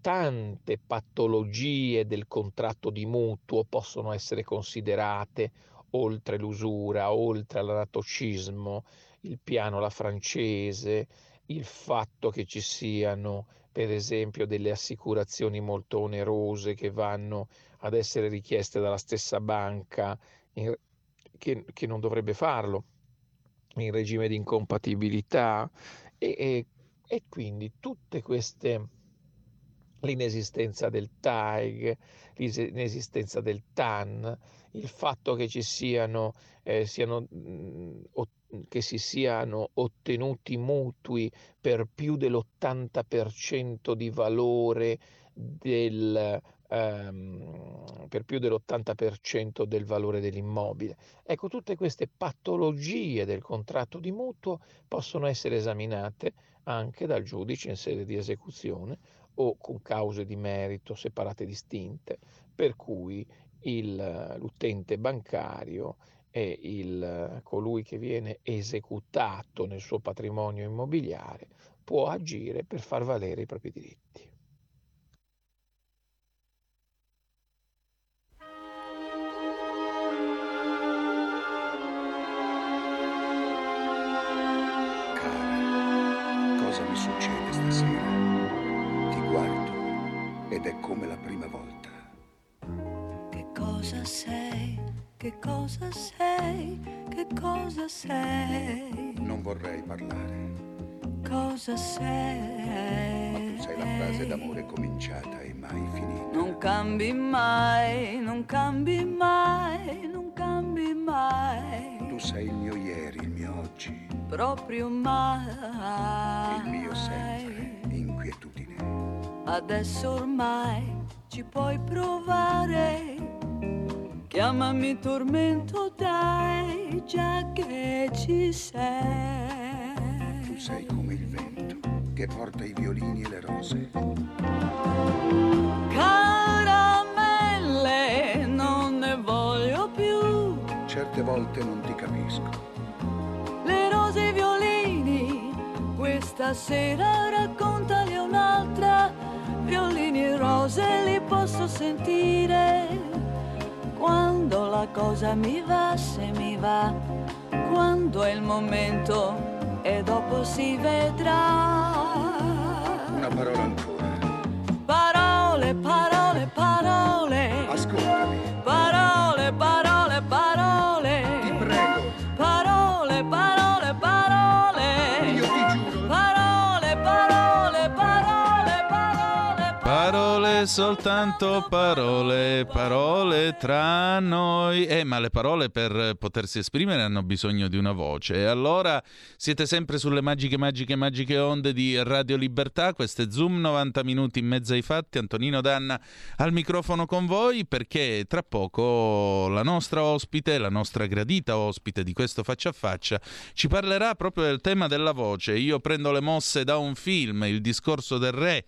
tante 0.00 0.76
patologie 0.84 2.06
del 2.06 2.26
contratto 2.26 2.90
di 2.90 3.06
mutuo 3.06 3.62
possono 3.62 4.12
essere 4.12 4.42
considerate 4.42 5.52
oltre 5.90 6.36
l'usura, 6.36 7.12
oltre 7.12 7.62
l'anatocismo, 7.62 8.84
il 9.20 9.38
piano 9.42 9.78
alla 9.78 9.88
francese, 9.88 11.06
il 11.46 11.64
fatto 11.64 12.30
che 12.30 12.44
ci 12.44 12.60
siano 12.60 13.46
per 13.70 13.90
esempio 13.90 14.46
delle 14.46 14.70
assicurazioni 14.70 15.60
molto 15.60 15.98
onerose 15.98 16.74
che 16.74 16.90
vanno 16.90 17.48
ad 17.78 17.94
essere 17.94 18.28
richieste 18.28 18.80
dalla 18.80 18.96
stessa 18.96 19.40
banca 19.40 20.16
in, 20.54 20.72
che, 21.36 21.64
che, 21.72 21.86
non 21.86 21.98
dovrebbe 21.98 22.34
farlo 22.34 22.84
in 23.76 23.90
regime 23.90 24.28
di 24.28 24.36
incompatibilità 24.36 25.68
e, 26.16 26.34
e, 26.38 26.66
e 27.06 27.22
quindi 27.28 27.72
tutte 27.80 28.22
queste 28.22 28.88
l'inesistenza 30.04 30.88
del 30.88 31.10
TAIG, 31.20 31.96
l'inesistenza 32.36 33.40
del 33.40 33.62
TAN, 33.72 34.38
il 34.72 34.88
fatto 34.88 35.34
che 35.34 35.48
ci 35.48 35.62
siano, 35.62 36.32
eh, 36.62 36.86
siano 36.86 37.26
mh, 37.28 38.02
che 38.68 38.80
si 38.80 38.98
siano 38.98 39.70
ottenuti 39.74 40.56
mutui 40.56 41.30
per 41.60 41.88
più 41.92 42.16
dell'80% 42.16 43.94
di 43.94 44.10
valore 44.10 44.98
del, 45.32 46.40
ehm, 46.68 48.06
per 48.08 48.22
più 48.24 48.38
dell'80% 48.38 49.64
del 49.64 49.84
valore 49.84 50.20
dell'immobile. 50.20 50.96
Ecco, 51.24 51.48
tutte 51.48 51.74
queste 51.76 52.08
patologie 52.08 53.24
del 53.24 53.42
contratto 53.42 53.98
di 53.98 54.12
mutuo 54.12 54.60
possono 54.86 55.26
essere 55.26 55.56
esaminate 55.56 56.34
anche 56.64 57.06
dal 57.06 57.22
giudice 57.22 57.70
in 57.70 57.76
sede 57.76 58.04
di 58.04 58.16
esecuzione 58.16 58.98
o 59.34 59.56
con 59.56 59.82
cause 59.82 60.24
di 60.24 60.36
merito 60.36 60.94
separate 60.94 61.44
e 61.44 61.46
distinte, 61.46 62.18
per 62.54 62.76
cui 62.76 63.26
il, 63.60 64.36
l'utente 64.38 64.98
bancario 64.98 65.96
e 66.30 66.58
il, 66.62 67.40
colui 67.42 67.82
che 67.82 67.98
viene 67.98 68.40
esecutato 68.42 69.66
nel 69.66 69.80
suo 69.80 70.00
patrimonio 70.00 70.64
immobiliare 70.64 71.46
può 71.84 72.06
agire 72.06 72.64
per 72.64 72.80
far 72.80 73.04
valere 73.04 73.42
i 73.42 73.46
propri 73.46 73.70
diritti. 73.70 74.32
Cara, 85.14 86.62
cosa 86.64 86.82
mi 86.88 86.96
succede 86.96 87.23
ed 90.48 90.66
è 90.66 90.78
come 90.80 91.06
la 91.06 91.16
prima 91.16 91.46
volta. 91.46 91.88
Che 93.30 93.46
cosa 93.54 94.04
sei? 94.04 94.80
Che 95.16 95.38
cosa 95.38 95.90
sei? 95.90 96.80
Che 97.08 97.26
cosa 97.38 97.88
sei? 97.88 99.14
Non 99.20 99.40
vorrei 99.42 99.82
parlare. 99.82 100.52
Cosa 101.26 101.76
sei? 101.76 103.32
Ma 103.32 103.38
tu 103.38 103.62
sei 103.62 103.78
la 103.78 103.86
frase 103.86 104.26
d'amore 104.26 104.66
cominciata 104.66 105.40
e 105.40 105.54
mai 105.54 105.88
finita. 105.94 106.36
Non 106.36 106.58
cambi 106.58 107.12
mai, 107.12 108.18
non 108.20 108.44
cambi 108.44 109.04
mai, 109.04 110.06
non 110.12 110.32
cambi 110.34 110.92
mai. 110.92 112.06
Tu 112.08 112.18
sei 112.18 112.46
il 112.46 112.54
mio 112.54 112.76
ieri, 112.76 113.18
il 113.18 113.30
mio 113.30 113.58
oggi. 113.58 114.06
Proprio 114.28 114.88
mai. 114.90 115.46
Il 116.62 116.70
mio 116.70 116.94
sempre, 116.94 117.80
inquietudine. 117.88 118.63
Adesso 119.44 120.10
ormai 120.10 121.02
ci 121.28 121.44
puoi 121.44 121.78
provare 121.78 123.14
Chiamami 124.34 124.98
tormento, 124.98 125.92
dai, 125.96 127.00
già 127.06 127.52
che 127.52 128.10
ci 128.12 128.52
sei. 128.52 129.94
Tu 130.44 130.58
sei 130.58 130.84
come 130.86 131.14
il 131.14 131.28
vento 131.28 131.76
che 132.14 132.26
porta 132.26 132.64
i 132.64 132.72
violini 132.76 133.22
e 133.22 133.28
le 133.28 133.40
rose. 133.40 133.90
Caramelle, 135.88 137.24
non 138.46 138.98
ne 138.98 139.14
voglio 139.22 139.88
più. 139.90 140.58
Certe 140.86 141.22
volte 141.22 141.62
non 141.62 141.80
ti 141.82 141.94
capisco. 141.94 142.50
Le 143.64 143.88
rose 143.88 144.18
e 144.18 144.30
i 144.30 144.32
violini, 144.32 145.54
questa 145.96 146.52
sera 146.54 147.28
raccontali 147.28 148.16
un'altra. 148.16 149.33
Violini 149.64 150.24
e 150.24 150.36
rose 150.36 150.84
li 151.04 151.20
posso 151.20 151.66
sentire 151.66 152.86
quando 153.96 154.66
la 154.66 154.86
cosa 154.92 155.34
mi 155.34 155.62
va, 155.66 155.96
se 155.96 156.30
mi 156.36 156.56
va, 156.56 156.92
quando 157.72 158.22
è 158.22 158.30
il 158.30 158.42
momento 158.42 159.34
e 159.82 160.02
dopo 160.02 160.44
si 160.44 160.76
vedrà. 160.76 161.92
Una 163.14 163.28
parola 163.28 163.62
ancora. 163.62 164.04
Parole, 164.84 165.74
parole. 165.74 166.03
Soltanto 180.74 181.64
parole, 181.70 182.66
parole 182.66 183.56
tra 183.60 184.18
noi. 184.18 184.86
Eh, 184.86 185.04
ma 185.04 185.20
le 185.20 185.30
parole 185.30 185.70
per 185.70 186.16
potersi 186.18 186.58
esprimere 186.58 187.02
hanno 187.02 187.22
bisogno 187.22 187.68
di 187.68 187.76
una 187.76 187.92
voce. 187.92 188.34
E 188.34 188.44
allora 188.46 189.00
siete 189.36 189.66
sempre 189.66 189.98
sulle 189.98 190.20
magiche, 190.20 190.58
magiche, 190.58 190.96
magiche 190.96 191.38
onde 191.38 191.72
di 191.72 192.02
Radio 192.02 192.36
Libertà. 192.36 192.92
Questo 192.92 193.22
è 193.22 193.26
Zoom 193.30 193.60
90 193.60 194.02
minuti 194.02 194.40
in 194.40 194.48
mezzo 194.48 194.72
ai 194.72 194.82
fatti. 194.82 195.18
Antonino 195.18 195.60
Danna 195.60 196.00
al 196.38 196.50
microfono 196.50 197.06
con 197.06 197.26
voi 197.26 197.64
perché 197.66 198.24
tra 198.26 198.42
poco 198.42 199.46
la 199.50 199.62
nostra 199.62 200.02
ospite, 200.02 200.58
la 200.58 200.70
nostra 200.70 201.06
gradita 201.06 201.56
ospite 201.56 202.02
di 202.02 202.12
questo 202.12 202.42
faccia 202.42 202.70
a 202.70 202.72
faccia, 202.72 203.20
ci 203.52 203.68
parlerà 203.68 204.16
proprio 204.16 204.42
del 204.46 204.60
tema 204.60 204.88
della 204.88 205.12
voce. 205.12 205.56
Io 205.56 205.78
prendo 205.78 206.10
le 206.10 206.20
mosse 206.20 206.64
da 206.64 206.78
un 206.78 206.96
film, 206.96 207.44
Il 207.44 207.60
discorso 207.60 208.18
del 208.18 208.32
re 208.32 208.64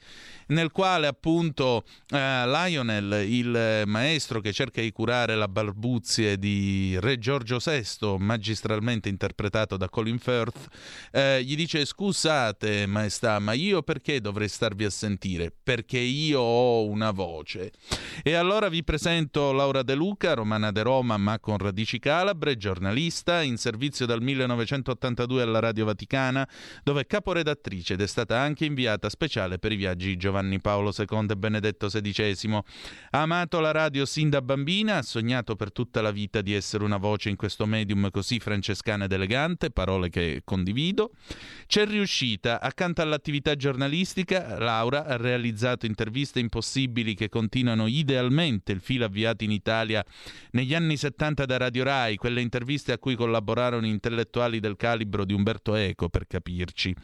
nel 0.48 0.70
quale 0.70 1.06
appunto 1.06 1.84
eh, 2.08 2.46
Lionel, 2.46 3.24
il 3.28 3.82
maestro 3.86 4.40
che 4.40 4.52
cerca 4.52 4.80
di 4.80 4.92
curare 4.92 5.34
la 5.34 5.48
balbuzie 5.48 6.38
di 6.38 6.96
Re 7.00 7.18
Giorgio 7.18 7.58
VI, 7.62 8.16
magistralmente 8.18 9.08
interpretato 9.08 9.76
da 9.76 9.88
Colin 9.88 10.18
Firth, 10.18 10.68
eh, 11.10 11.42
gli 11.42 11.56
dice 11.56 11.84
scusate 11.84 12.86
maestà, 12.86 13.38
ma 13.38 13.52
io 13.52 13.82
perché 13.82 14.20
dovrei 14.20 14.48
starvi 14.48 14.84
a 14.84 14.90
sentire? 14.90 15.52
Perché 15.62 15.98
io 15.98 16.40
ho 16.40 16.84
una 16.84 17.10
voce. 17.10 17.72
E 18.22 18.34
allora 18.34 18.68
vi 18.68 18.84
presento 18.84 19.52
Laura 19.52 19.82
De 19.82 19.94
Luca, 19.94 20.34
romana 20.34 20.70
de 20.70 20.82
Roma 20.82 21.16
ma 21.16 21.38
con 21.38 21.58
radici 21.58 21.98
calabre, 21.98 22.56
giornalista 22.56 23.42
in 23.42 23.56
servizio 23.56 24.06
dal 24.06 24.22
1982 24.22 25.42
alla 25.42 25.58
Radio 25.58 25.84
Vaticana, 25.84 26.48
dove 26.82 27.02
è 27.02 27.06
caporedattrice 27.06 27.94
ed 27.94 28.00
è 28.00 28.06
stata 28.06 28.38
anche 28.38 28.64
inviata 28.64 29.08
speciale 29.08 29.58
per 29.58 29.72
i 29.72 29.76
viaggi 29.76 30.16
Giovanni 30.16 30.34
Giovanni 30.46 30.60
Paolo 30.60 30.92
II 30.96 31.26
e 31.30 31.36
Benedetto 31.36 31.85
XVI. 31.88 32.60
Ha 33.10 33.22
amato 33.22 33.60
la 33.60 33.70
radio 33.70 34.04
sin 34.04 34.30
da 34.30 34.42
bambina, 34.42 34.98
ha 34.98 35.02
sognato 35.02 35.56
per 35.56 35.72
tutta 35.72 36.00
la 36.00 36.10
vita 36.10 36.40
di 36.42 36.54
essere 36.54 36.84
una 36.84 36.96
voce 36.96 37.28
in 37.28 37.36
questo 37.36 37.66
medium 37.66 38.10
così 38.10 38.38
francescana 38.38 39.04
ed 39.04 39.12
elegante, 39.12 39.70
parole 39.70 40.08
che 40.08 40.42
condivido. 40.44 41.12
C'è 41.66 41.86
riuscita, 41.86 42.60
accanto 42.60 43.02
all'attività 43.02 43.56
giornalistica, 43.56 44.58
Laura 44.58 45.06
ha 45.06 45.16
realizzato 45.16 45.86
interviste 45.86 46.40
impossibili 46.40 47.14
che 47.14 47.28
continuano 47.28 47.86
idealmente 47.86 48.72
il 48.72 48.80
filo 48.80 49.04
avviato 49.04 49.44
in 49.44 49.50
Italia 49.50 50.04
negli 50.52 50.74
anni 50.74 50.96
70 50.96 51.44
da 51.44 51.56
Radio 51.56 51.84
Rai, 51.84 52.16
quelle 52.16 52.40
interviste 52.40 52.92
a 52.92 52.98
cui 52.98 53.14
collaborarono 53.14 53.86
intellettuali 53.86 54.60
del 54.60 54.76
calibro 54.76 55.24
di 55.24 55.32
Umberto 55.32 55.74
Eco, 55.74 56.08
per 56.08 56.26
capirci. 56.26 56.94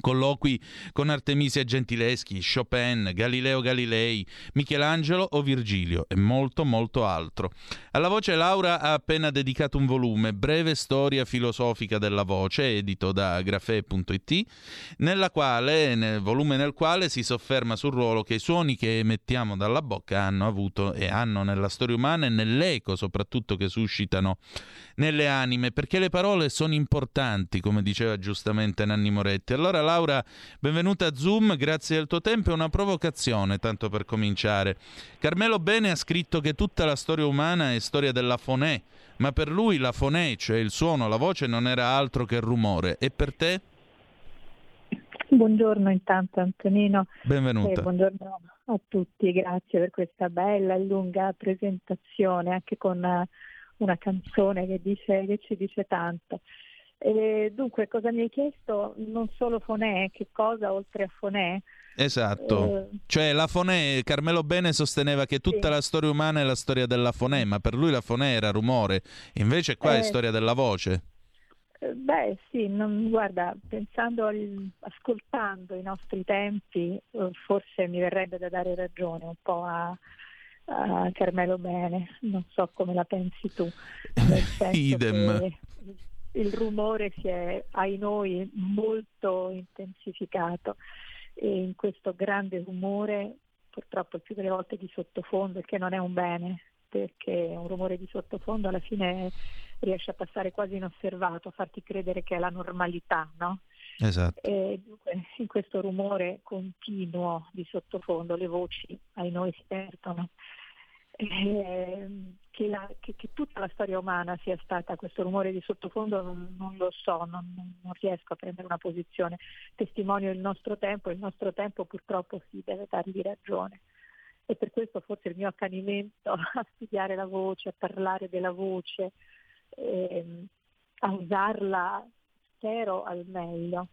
Colloqui 0.00 0.60
con 0.92 1.10
Artemisia 1.10 1.64
Gentileschi, 1.64 2.40
Chopin, 2.42 3.10
Galileo 3.14 3.60
Galilei, 3.60 4.26
Michelangelo 4.54 5.26
o 5.32 5.42
Virgilio 5.42 6.06
e 6.08 6.16
molto 6.16 6.64
molto 6.64 7.06
altro. 7.06 7.50
Alla 7.90 8.08
voce 8.08 8.34
Laura 8.34 8.80
ha 8.80 8.94
appena 8.94 9.30
dedicato 9.30 9.76
un 9.76 9.86
volume, 9.86 10.32
Breve 10.32 10.74
storia 10.74 11.24
filosofica 11.24 11.98
della 11.98 12.22
voce, 12.22 12.78
edito 12.78 13.12
da 13.12 13.40
grafè.it, 13.42 14.46
nel 14.98 15.30
volume 16.22 16.56
nel 16.56 16.72
quale 16.72 17.08
si 17.08 17.22
sofferma 17.22 17.76
sul 17.76 17.92
ruolo 17.92 18.22
che 18.22 18.34
i 18.34 18.38
suoni 18.38 18.76
che 18.76 19.00
emettiamo 19.00 19.56
dalla 19.56 19.82
bocca 19.82 20.22
hanno 20.22 20.46
avuto 20.46 20.94
e 20.94 21.08
hanno 21.08 21.42
nella 21.42 21.68
storia 21.68 21.96
umana 21.96 22.26
e 22.26 22.30
nell'eco 22.30 22.96
soprattutto 22.96 23.56
che 23.56 23.68
suscitano 23.68 24.38
nelle 24.96 25.28
anime, 25.28 25.70
perché 25.70 25.98
le 25.98 26.08
parole 26.08 26.48
sono 26.48 26.74
importanti, 26.74 27.60
come 27.60 27.82
diceva 27.82 28.18
giustamente 28.18 28.84
Nanni 28.84 29.10
Moretti. 29.10 29.52
Allora 29.52 29.81
Laura, 29.82 30.24
benvenuta 30.58 31.06
a 31.06 31.14
Zoom, 31.14 31.56
grazie 31.56 31.96
del 31.96 32.06
tuo 32.06 32.20
tempo 32.20 32.50
e 32.50 32.54
una 32.54 32.68
provocazione, 32.68 33.58
tanto 33.58 33.88
per 33.88 34.04
cominciare. 34.04 34.76
Carmelo 35.18 35.58
Bene 35.58 35.90
ha 35.90 35.96
scritto 35.96 36.40
che 36.40 36.54
tutta 36.54 36.84
la 36.84 36.96
storia 36.96 37.26
umana 37.26 37.74
è 37.74 37.78
storia 37.80 38.12
della 38.12 38.38
fonè, 38.38 38.80
ma 39.18 39.32
per 39.32 39.50
lui 39.50 39.76
la 39.76 39.92
fonè, 39.92 40.36
cioè 40.36 40.56
il 40.58 40.70
suono, 40.70 41.08
la 41.08 41.16
voce, 41.16 41.46
non 41.46 41.66
era 41.66 41.88
altro 41.88 42.24
che 42.24 42.40
rumore. 42.40 42.96
E 42.98 43.10
per 43.10 43.34
te? 43.34 43.60
Buongiorno 45.28 45.90
intanto 45.90 46.40
Antonino. 46.40 47.06
Benvenuta. 47.22 47.80
Eh, 47.80 47.82
buongiorno 47.82 48.40
a 48.66 48.80
tutti, 48.86 49.32
grazie 49.32 49.80
per 49.80 49.90
questa 49.90 50.28
bella 50.28 50.74
e 50.74 50.84
lunga 50.84 51.34
presentazione, 51.36 52.52
anche 52.52 52.76
con 52.76 53.02
uh, 53.02 53.24
una 53.82 53.96
canzone 53.96 54.66
che, 54.66 54.80
dice, 54.82 55.24
che 55.26 55.38
ci 55.42 55.56
dice 55.56 55.84
tanto. 55.84 56.40
E 57.04 57.50
dunque, 57.52 57.88
cosa 57.88 58.12
mi 58.12 58.20
hai 58.20 58.28
chiesto? 58.28 58.94
Non 58.96 59.28
solo 59.36 59.58
Fonè, 59.58 60.10
che 60.12 60.28
cosa 60.30 60.72
oltre 60.72 61.04
a 61.04 61.10
Fonè? 61.18 61.60
Esatto, 61.96 62.78
eh, 62.78 62.98
cioè 63.06 63.32
la 63.32 63.48
Fonè, 63.48 64.00
Carmelo 64.04 64.44
Bene 64.44 64.72
sosteneva 64.72 65.26
che 65.26 65.40
tutta 65.40 65.66
sì. 65.66 65.74
la 65.74 65.80
storia 65.80 66.10
umana 66.10 66.40
è 66.40 66.44
la 66.44 66.54
storia 66.54 66.86
della 66.86 67.10
Fonè, 67.10 67.44
ma 67.44 67.58
per 67.58 67.74
lui 67.74 67.90
la 67.90 68.00
Fonè 68.00 68.34
era 68.34 68.50
rumore, 68.50 69.02
invece 69.34 69.76
qua 69.76 69.96
eh, 69.96 69.98
è 69.98 70.02
storia 70.02 70.30
della 70.30 70.52
voce. 70.52 71.02
Eh, 71.80 71.92
beh 71.92 72.38
sì, 72.50 72.68
non, 72.68 73.10
guarda, 73.10 73.52
pensando, 73.68 74.26
al, 74.26 74.70
ascoltando 74.80 75.74
i 75.74 75.82
nostri 75.82 76.22
tempi, 76.24 76.96
eh, 77.10 77.30
forse 77.46 77.88
mi 77.88 77.98
verrebbe 77.98 78.38
da 78.38 78.48
dare 78.48 78.76
ragione 78.76 79.24
un 79.24 79.34
po' 79.42 79.64
a, 79.64 79.88
a 80.66 81.10
Carmelo 81.12 81.58
Bene, 81.58 82.16
non 82.20 82.44
so 82.50 82.70
come 82.72 82.94
la 82.94 83.04
pensi 83.04 83.52
tu. 83.52 83.68
Idem. 84.72 85.40
Che 85.40 85.58
il 86.32 86.52
rumore 86.52 87.12
si 87.16 87.28
è, 87.28 87.64
ai 87.72 87.98
noi, 87.98 88.50
molto 88.54 89.50
intensificato 89.50 90.76
e 91.34 91.46
in 91.48 91.74
questo 91.74 92.14
grande 92.14 92.62
rumore, 92.64 93.36
purtroppo 93.70 94.18
più 94.18 94.34
delle 94.34 94.48
volte 94.48 94.76
di 94.76 94.90
sottofondo, 94.92 95.58
il 95.58 95.64
che 95.64 95.78
non 95.78 95.92
è 95.92 95.98
un 95.98 96.12
bene, 96.12 96.62
perché 96.88 97.32
un 97.32 97.66
rumore 97.66 97.98
di 97.98 98.06
sottofondo 98.10 98.68
alla 98.68 98.80
fine 98.80 99.30
riesce 99.80 100.10
a 100.12 100.14
passare 100.14 100.52
quasi 100.52 100.76
inosservato, 100.76 101.48
a 101.48 101.52
farti 101.52 101.82
credere 101.82 102.22
che 102.22 102.36
è 102.36 102.38
la 102.38 102.50
normalità, 102.50 103.30
no? 103.38 103.60
Esatto. 103.98 104.40
E 104.42 104.80
dunque, 104.84 105.12
in 105.38 105.46
questo 105.46 105.80
rumore 105.80 106.40
continuo 106.42 107.48
di 107.52 107.66
sottofondo 107.68 108.36
le 108.36 108.46
voci 108.46 108.98
ai 109.14 109.30
noi 109.30 109.52
si 109.52 109.64
perdono 109.66 110.30
eh, 111.16 112.08
che, 112.52 112.68
la, 112.68 112.88
che, 113.00 113.14
che, 113.16 113.30
tutta 113.32 113.58
la 113.58 113.68
storia 113.72 113.98
umana 113.98 114.38
sia 114.42 114.56
stata 114.62 114.94
questo 114.94 115.22
rumore 115.22 115.50
di 115.52 115.60
sottofondo 115.62 116.20
non, 116.22 116.54
non 116.58 116.76
lo 116.76 116.90
so, 116.90 117.24
non, 117.24 117.78
non, 117.82 117.92
riesco 117.98 118.34
a 118.34 118.36
prendere 118.36 118.66
una 118.66 118.78
posizione. 118.78 119.38
Testimonio 119.74 120.30
il 120.30 120.38
nostro 120.38 120.76
tempo 120.76 121.08
e 121.08 121.14
il 121.14 121.18
nostro 121.18 121.52
tempo 121.52 121.86
purtroppo 121.86 122.40
si 122.50 122.62
deve 122.64 122.86
dargli 122.88 123.22
ragione. 123.22 123.80
E 124.44 124.54
per 124.54 124.70
questo 124.70 125.00
forse 125.00 125.28
il 125.30 125.36
mio 125.36 125.48
accanimento 125.48 126.30
a 126.30 126.66
studiare 126.74 127.14
la 127.14 127.26
voce, 127.26 127.70
a 127.70 127.74
parlare 127.76 128.28
della 128.28 128.52
voce, 128.52 129.12
eh, 129.70 130.46
a 131.00 131.10
usarla 131.10 132.06
spero 132.56 133.02
al 133.02 133.24
meglio 133.26 133.88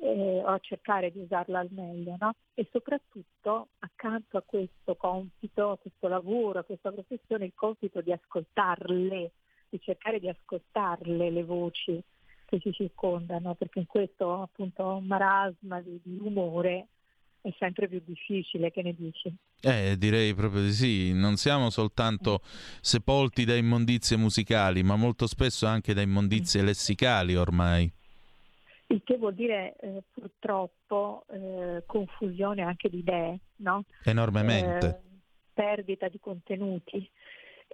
eh, 0.00 0.42
o 0.44 0.48
a 0.48 0.58
cercare 0.60 1.10
di 1.10 1.20
usarla 1.20 1.60
al 1.60 1.68
meglio, 1.70 2.16
no? 2.18 2.34
E 2.54 2.68
soprattutto 2.70 3.68
accanto 3.80 4.36
a 4.36 4.42
questo 4.44 4.94
compito, 4.96 5.70
a 5.70 5.78
questo 5.78 6.08
lavoro, 6.08 6.60
a 6.60 6.64
questa 6.64 6.90
professione, 6.90 7.46
il 7.46 7.54
compito 7.54 8.00
di 8.00 8.12
ascoltarle, 8.12 9.32
di 9.68 9.80
cercare 9.80 10.20
di 10.20 10.28
ascoltarle 10.28 11.30
le 11.30 11.44
voci 11.44 12.00
che 12.44 12.60
ci 12.60 12.72
circondano, 12.72 13.54
perché 13.54 13.80
in 13.80 13.86
questo 13.86 14.42
appunto 14.42 15.00
marasma 15.00 15.80
di, 15.80 16.00
di 16.02 16.16
rumore 16.16 16.86
è 17.40 17.54
sempre 17.58 17.88
più 17.88 18.00
difficile, 18.04 18.70
che 18.70 18.82
ne 18.82 18.94
dici? 18.94 19.32
Eh, 19.60 19.96
direi 19.98 20.34
proprio 20.34 20.62
di 20.62 20.72
sì, 20.72 21.12
non 21.12 21.36
siamo 21.36 21.70
soltanto 21.70 22.40
sepolti 22.80 23.44
da 23.44 23.54
immondizie 23.54 24.16
musicali, 24.16 24.82
ma 24.82 24.96
molto 24.96 25.26
spesso 25.26 25.66
anche 25.66 25.94
da 25.94 26.00
immondizie 26.00 26.62
lessicali 26.62 27.36
ormai 27.36 27.92
il 28.88 29.02
che 29.04 29.16
vuol 29.16 29.34
dire 29.34 29.76
eh, 29.80 30.02
purtroppo 30.10 31.24
eh, 31.30 31.82
confusione 31.86 32.62
anche 32.62 32.88
di 32.88 32.98
idee, 32.98 33.38
no? 33.56 33.84
Enormemente. 34.04 34.86
Eh, 34.86 35.06
perdita 35.52 36.08
di 36.08 36.18
contenuti. 36.20 37.10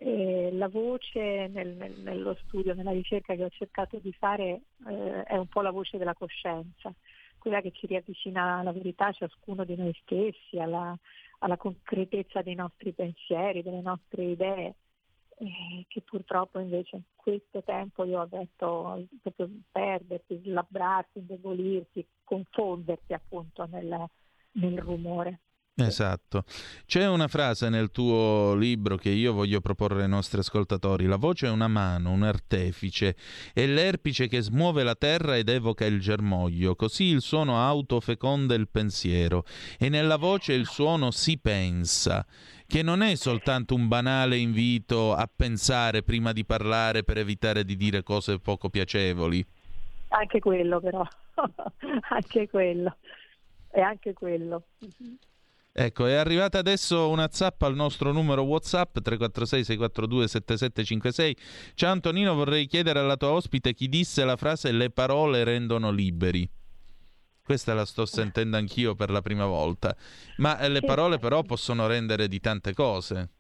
la 0.01 0.69
voce 0.69 1.49
nel, 1.49 1.69
nel, 1.77 1.93
nello 2.01 2.37
studio, 2.45 2.75
nella 2.75 2.91
ricerca 2.91 3.35
che 3.35 3.45
ho 3.45 3.51
cercato 3.51 3.99
di 3.99 4.13
fare 4.13 4.63
eh, 4.89 5.23
è 5.23 5.37
un 5.37 5.47
po' 5.47 5.61
la 5.61 5.71
voce 5.71 5.99
della 5.99 6.15
coscienza, 6.15 6.93
quella 7.39 7.61
che 7.61 7.73
ci 7.73 7.87
riavvicina 7.87 8.59
alla 8.59 8.73
verità 8.73 9.13
ciascuno 9.13 9.65
di 9.65 9.77
noi 9.77 9.95
stessi, 10.03 10.59
alla, 10.59 10.97
alla 11.41 11.57
concretezza 11.57 12.43
dei 12.43 12.55
nostri 12.55 12.93
pensieri, 12.93 13.63
delle 13.63 13.83
nostre 13.83 14.25
idee 14.25 14.75
eh, 15.39 15.85
che 15.89 16.01
purtroppo 16.03 16.59
invece 16.59 16.97
in 16.97 17.03
questo 17.15 17.63
tempo 17.63 18.05
io 18.05 18.21
ho 18.21 18.27
detto 18.27 19.07
proprio 19.23 19.51
perdersi, 19.71 20.41
slabbrarsi, 20.43 21.19
indebolirsi, 21.19 22.07
confondersi 22.23 23.13
appunto 23.13 23.67
nel, 23.67 24.09
nel 24.53 24.79
rumore. 24.79 25.41
Esatto. 25.77 26.45
C'è 26.87 27.09
una 27.09 27.27
frase 27.27 27.69
nel 27.69 27.91
tuo 27.91 28.55
libro 28.55 28.97
che 28.97 29.09
io 29.11 29.33
voglio 29.33 29.61
proporre 29.61 30.03
ai 30.03 30.09
nostri 30.09 30.39
ascoltatori. 30.39 31.07
La 31.07 31.17
voce 31.17 31.49
è 31.49 31.51
una 31.51 31.67
mano, 31.67 32.13
un 32.13 32.23
artefice, 32.23 33.17
è 33.53 33.67
l'erpice 33.67 34.29
che 34.29 34.41
smuove 34.41 34.85
la 34.85 34.95
terra 34.95 35.37
ed 35.37 35.49
evoca 35.49 35.85
il 35.85 35.99
germoglio. 35.99 36.77
Così 36.77 37.07
il 37.07 37.23
suono 37.23 37.59
autofeconda 37.61 38.55
il 38.55 38.69
pensiero 38.69 39.45
e 39.77 39.89
nella 39.89 40.17
voce 40.17 40.53
il 40.53 40.67
suono 40.67 41.11
si 41.11 41.39
pensa, 41.39 42.25
che 42.69 42.83
non 42.83 43.03
è 43.03 43.17
soltanto 43.17 43.75
un 43.75 43.89
banale 43.89 44.37
invito 44.37 45.13
a 45.13 45.29
pensare 45.35 46.05
prima 46.05 46.33
di 46.33 46.45
parlare 46.45 47.03
per 47.03 47.19
evitare 47.19 47.65
di 47.65 47.75
dire 47.75 48.05
cose 48.05 48.39
poco 48.39 48.69
piacevoli. 48.69 49.45
Anche 50.11 50.39
quello 50.39 50.79
però, 50.79 51.05
anche 52.11 52.49
quello, 52.49 52.97
è 53.67 53.81
anche 53.81 54.13
quello. 54.13 54.67
Ecco, 55.77 56.07
è 56.07 56.15
arrivata 56.15 56.59
adesso 56.59 57.09
una 57.09 57.27
zappa 57.33 57.67
al 57.67 57.75
nostro 57.75 58.13
numero 58.13 58.43
WhatsApp 58.43 58.97
346 59.01 59.65
642 59.65 60.29
7756. 60.29 61.37
Ciao 61.75 61.91
Antonino, 61.91 62.33
vorrei 62.35 62.67
chiedere 62.67 63.01
alla 63.01 63.17
tua 63.17 63.33
ospite 63.33 63.75
chi 63.75 63.89
disse 63.89 64.25
la 64.25 64.37
frase 64.37 64.71
le 64.71 64.91
parole 64.91 65.43
rendono 65.43 65.91
liberi. 65.91 66.49
Questa 67.43 67.75
la 67.75 67.85
sto 67.85 68.07
sentendo 68.07 68.57
anch'io 68.57 68.95
per 68.95 69.11
la 69.11 69.21
prima 69.21 69.47
volta. 69.47 69.97
Ma 70.37 70.61
eh, 70.61 70.69
le 70.69 70.81
parole 70.81 71.19
però 71.19 71.43
possono 71.43 71.89
rendere 71.89 72.29
di 72.29 72.39
tante 72.39 72.73
cose. 72.73 73.31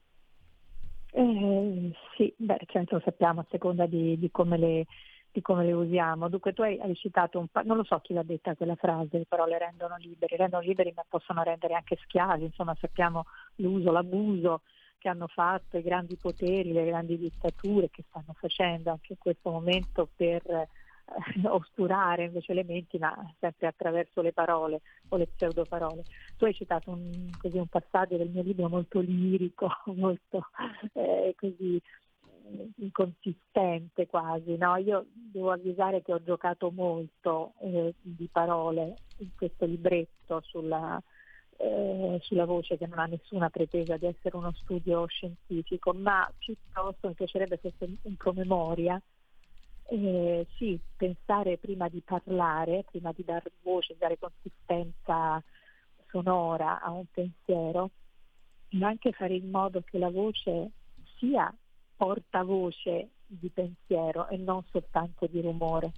Eh, 1.12 1.92
sì, 2.16 2.34
beh, 2.36 2.58
certo 2.66 2.96
lo 2.96 3.02
sappiamo 3.04 3.42
a 3.42 3.46
seconda 3.48 3.86
di, 3.86 4.18
di 4.18 4.28
come 4.32 4.58
le 4.58 4.86
di 5.34 5.42
come 5.42 5.64
le 5.64 5.72
usiamo. 5.72 6.28
Dunque 6.28 6.52
tu 6.52 6.62
hai, 6.62 6.78
hai 6.78 6.94
citato 6.94 7.40
un 7.40 7.48
pa- 7.48 7.62
non 7.62 7.76
lo 7.76 7.82
so 7.82 7.98
chi 7.98 8.14
l'ha 8.14 8.22
detta 8.22 8.54
quella 8.54 8.76
frase, 8.76 9.18
le 9.18 9.58
rendono 9.58 9.96
liberi, 9.96 10.36
rendono 10.36 10.62
liberi 10.62 10.92
ma 10.94 11.04
possono 11.08 11.42
rendere 11.42 11.74
anche 11.74 11.98
schiavi, 12.04 12.44
insomma 12.44 12.76
sappiamo 12.78 13.24
l'uso, 13.56 13.90
l'abuso 13.90 14.62
che 14.96 15.08
hanno 15.08 15.26
fatto 15.26 15.76
i 15.76 15.82
grandi 15.82 16.16
poteri, 16.16 16.72
le 16.72 16.86
grandi 16.86 17.18
dittature 17.18 17.90
che 17.90 18.04
stanno 18.08 18.32
facendo 18.38 18.92
anche 18.92 19.14
in 19.14 19.18
questo 19.18 19.50
momento 19.50 20.08
per 20.14 20.42
eh, 20.46 20.68
oscurare 21.50 22.26
invece 22.26 22.54
le 22.54 22.62
menti, 22.62 22.96
ma 22.98 23.12
sempre 23.40 23.66
attraverso 23.66 24.22
le 24.22 24.32
parole 24.32 24.82
o 25.08 25.16
le 25.16 25.26
pseudoparole. 25.26 26.04
Tu 26.36 26.44
hai 26.44 26.54
citato 26.54 26.90
un, 26.90 27.34
così, 27.36 27.58
un 27.58 27.66
passaggio 27.66 28.16
del 28.16 28.30
mio 28.30 28.42
libro 28.42 28.68
molto 28.68 29.00
lirico, 29.00 29.68
molto 29.96 30.46
eh, 30.92 31.34
così 31.36 31.82
inconsistente 32.76 34.06
quasi. 34.06 34.56
No? 34.56 34.76
Io 34.76 35.06
devo 35.12 35.50
avvisare 35.52 36.02
che 36.02 36.12
ho 36.12 36.22
giocato 36.22 36.70
molto 36.70 37.54
eh, 37.60 37.94
di 38.00 38.28
parole 38.30 38.96
in 39.18 39.30
questo 39.36 39.64
libretto 39.64 40.40
sulla, 40.44 41.00
eh, 41.56 42.18
sulla 42.22 42.44
voce 42.44 42.76
che 42.76 42.86
non 42.86 42.98
ha 42.98 43.06
nessuna 43.06 43.50
pretesa 43.50 43.96
di 43.96 44.06
essere 44.06 44.36
uno 44.36 44.52
studio 44.52 45.06
scientifico, 45.06 45.92
ma 45.92 46.30
piuttosto 46.38 47.08
mi 47.08 47.14
piacerebbe 47.14 47.58
fosse 47.58 47.96
un 48.02 48.16
promemoria. 48.16 49.00
Eh, 49.86 50.46
sì, 50.56 50.78
pensare 50.96 51.58
prima 51.58 51.88
di 51.88 52.00
parlare, 52.00 52.84
prima 52.90 53.12
di 53.12 53.22
dar 53.24 53.42
voce, 53.62 53.96
dare 53.98 54.18
consistenza 54.18 55.42
sonora 56.08 56.80
a 56.80 56.90
un 56.90 57.04
pensiero, 57.10 57.90
ma 58.70 58.88
anche 58.88 59.12
fare 59.12 59.34
in 59.34 59.50
modo 59.50 59.82
che 59.82 59.98
la 59.98 60.10
voce 60.10 60.70
sia 61.18 61.52
portavoce 61.96 63.10
di 63.26 63.48
pensiero 63.48 64.28
e 64.28 64.36
non 64.36 64.62
soltanto 64.70 65.26
di 65.26 65.40
rumore. 65.40 65.92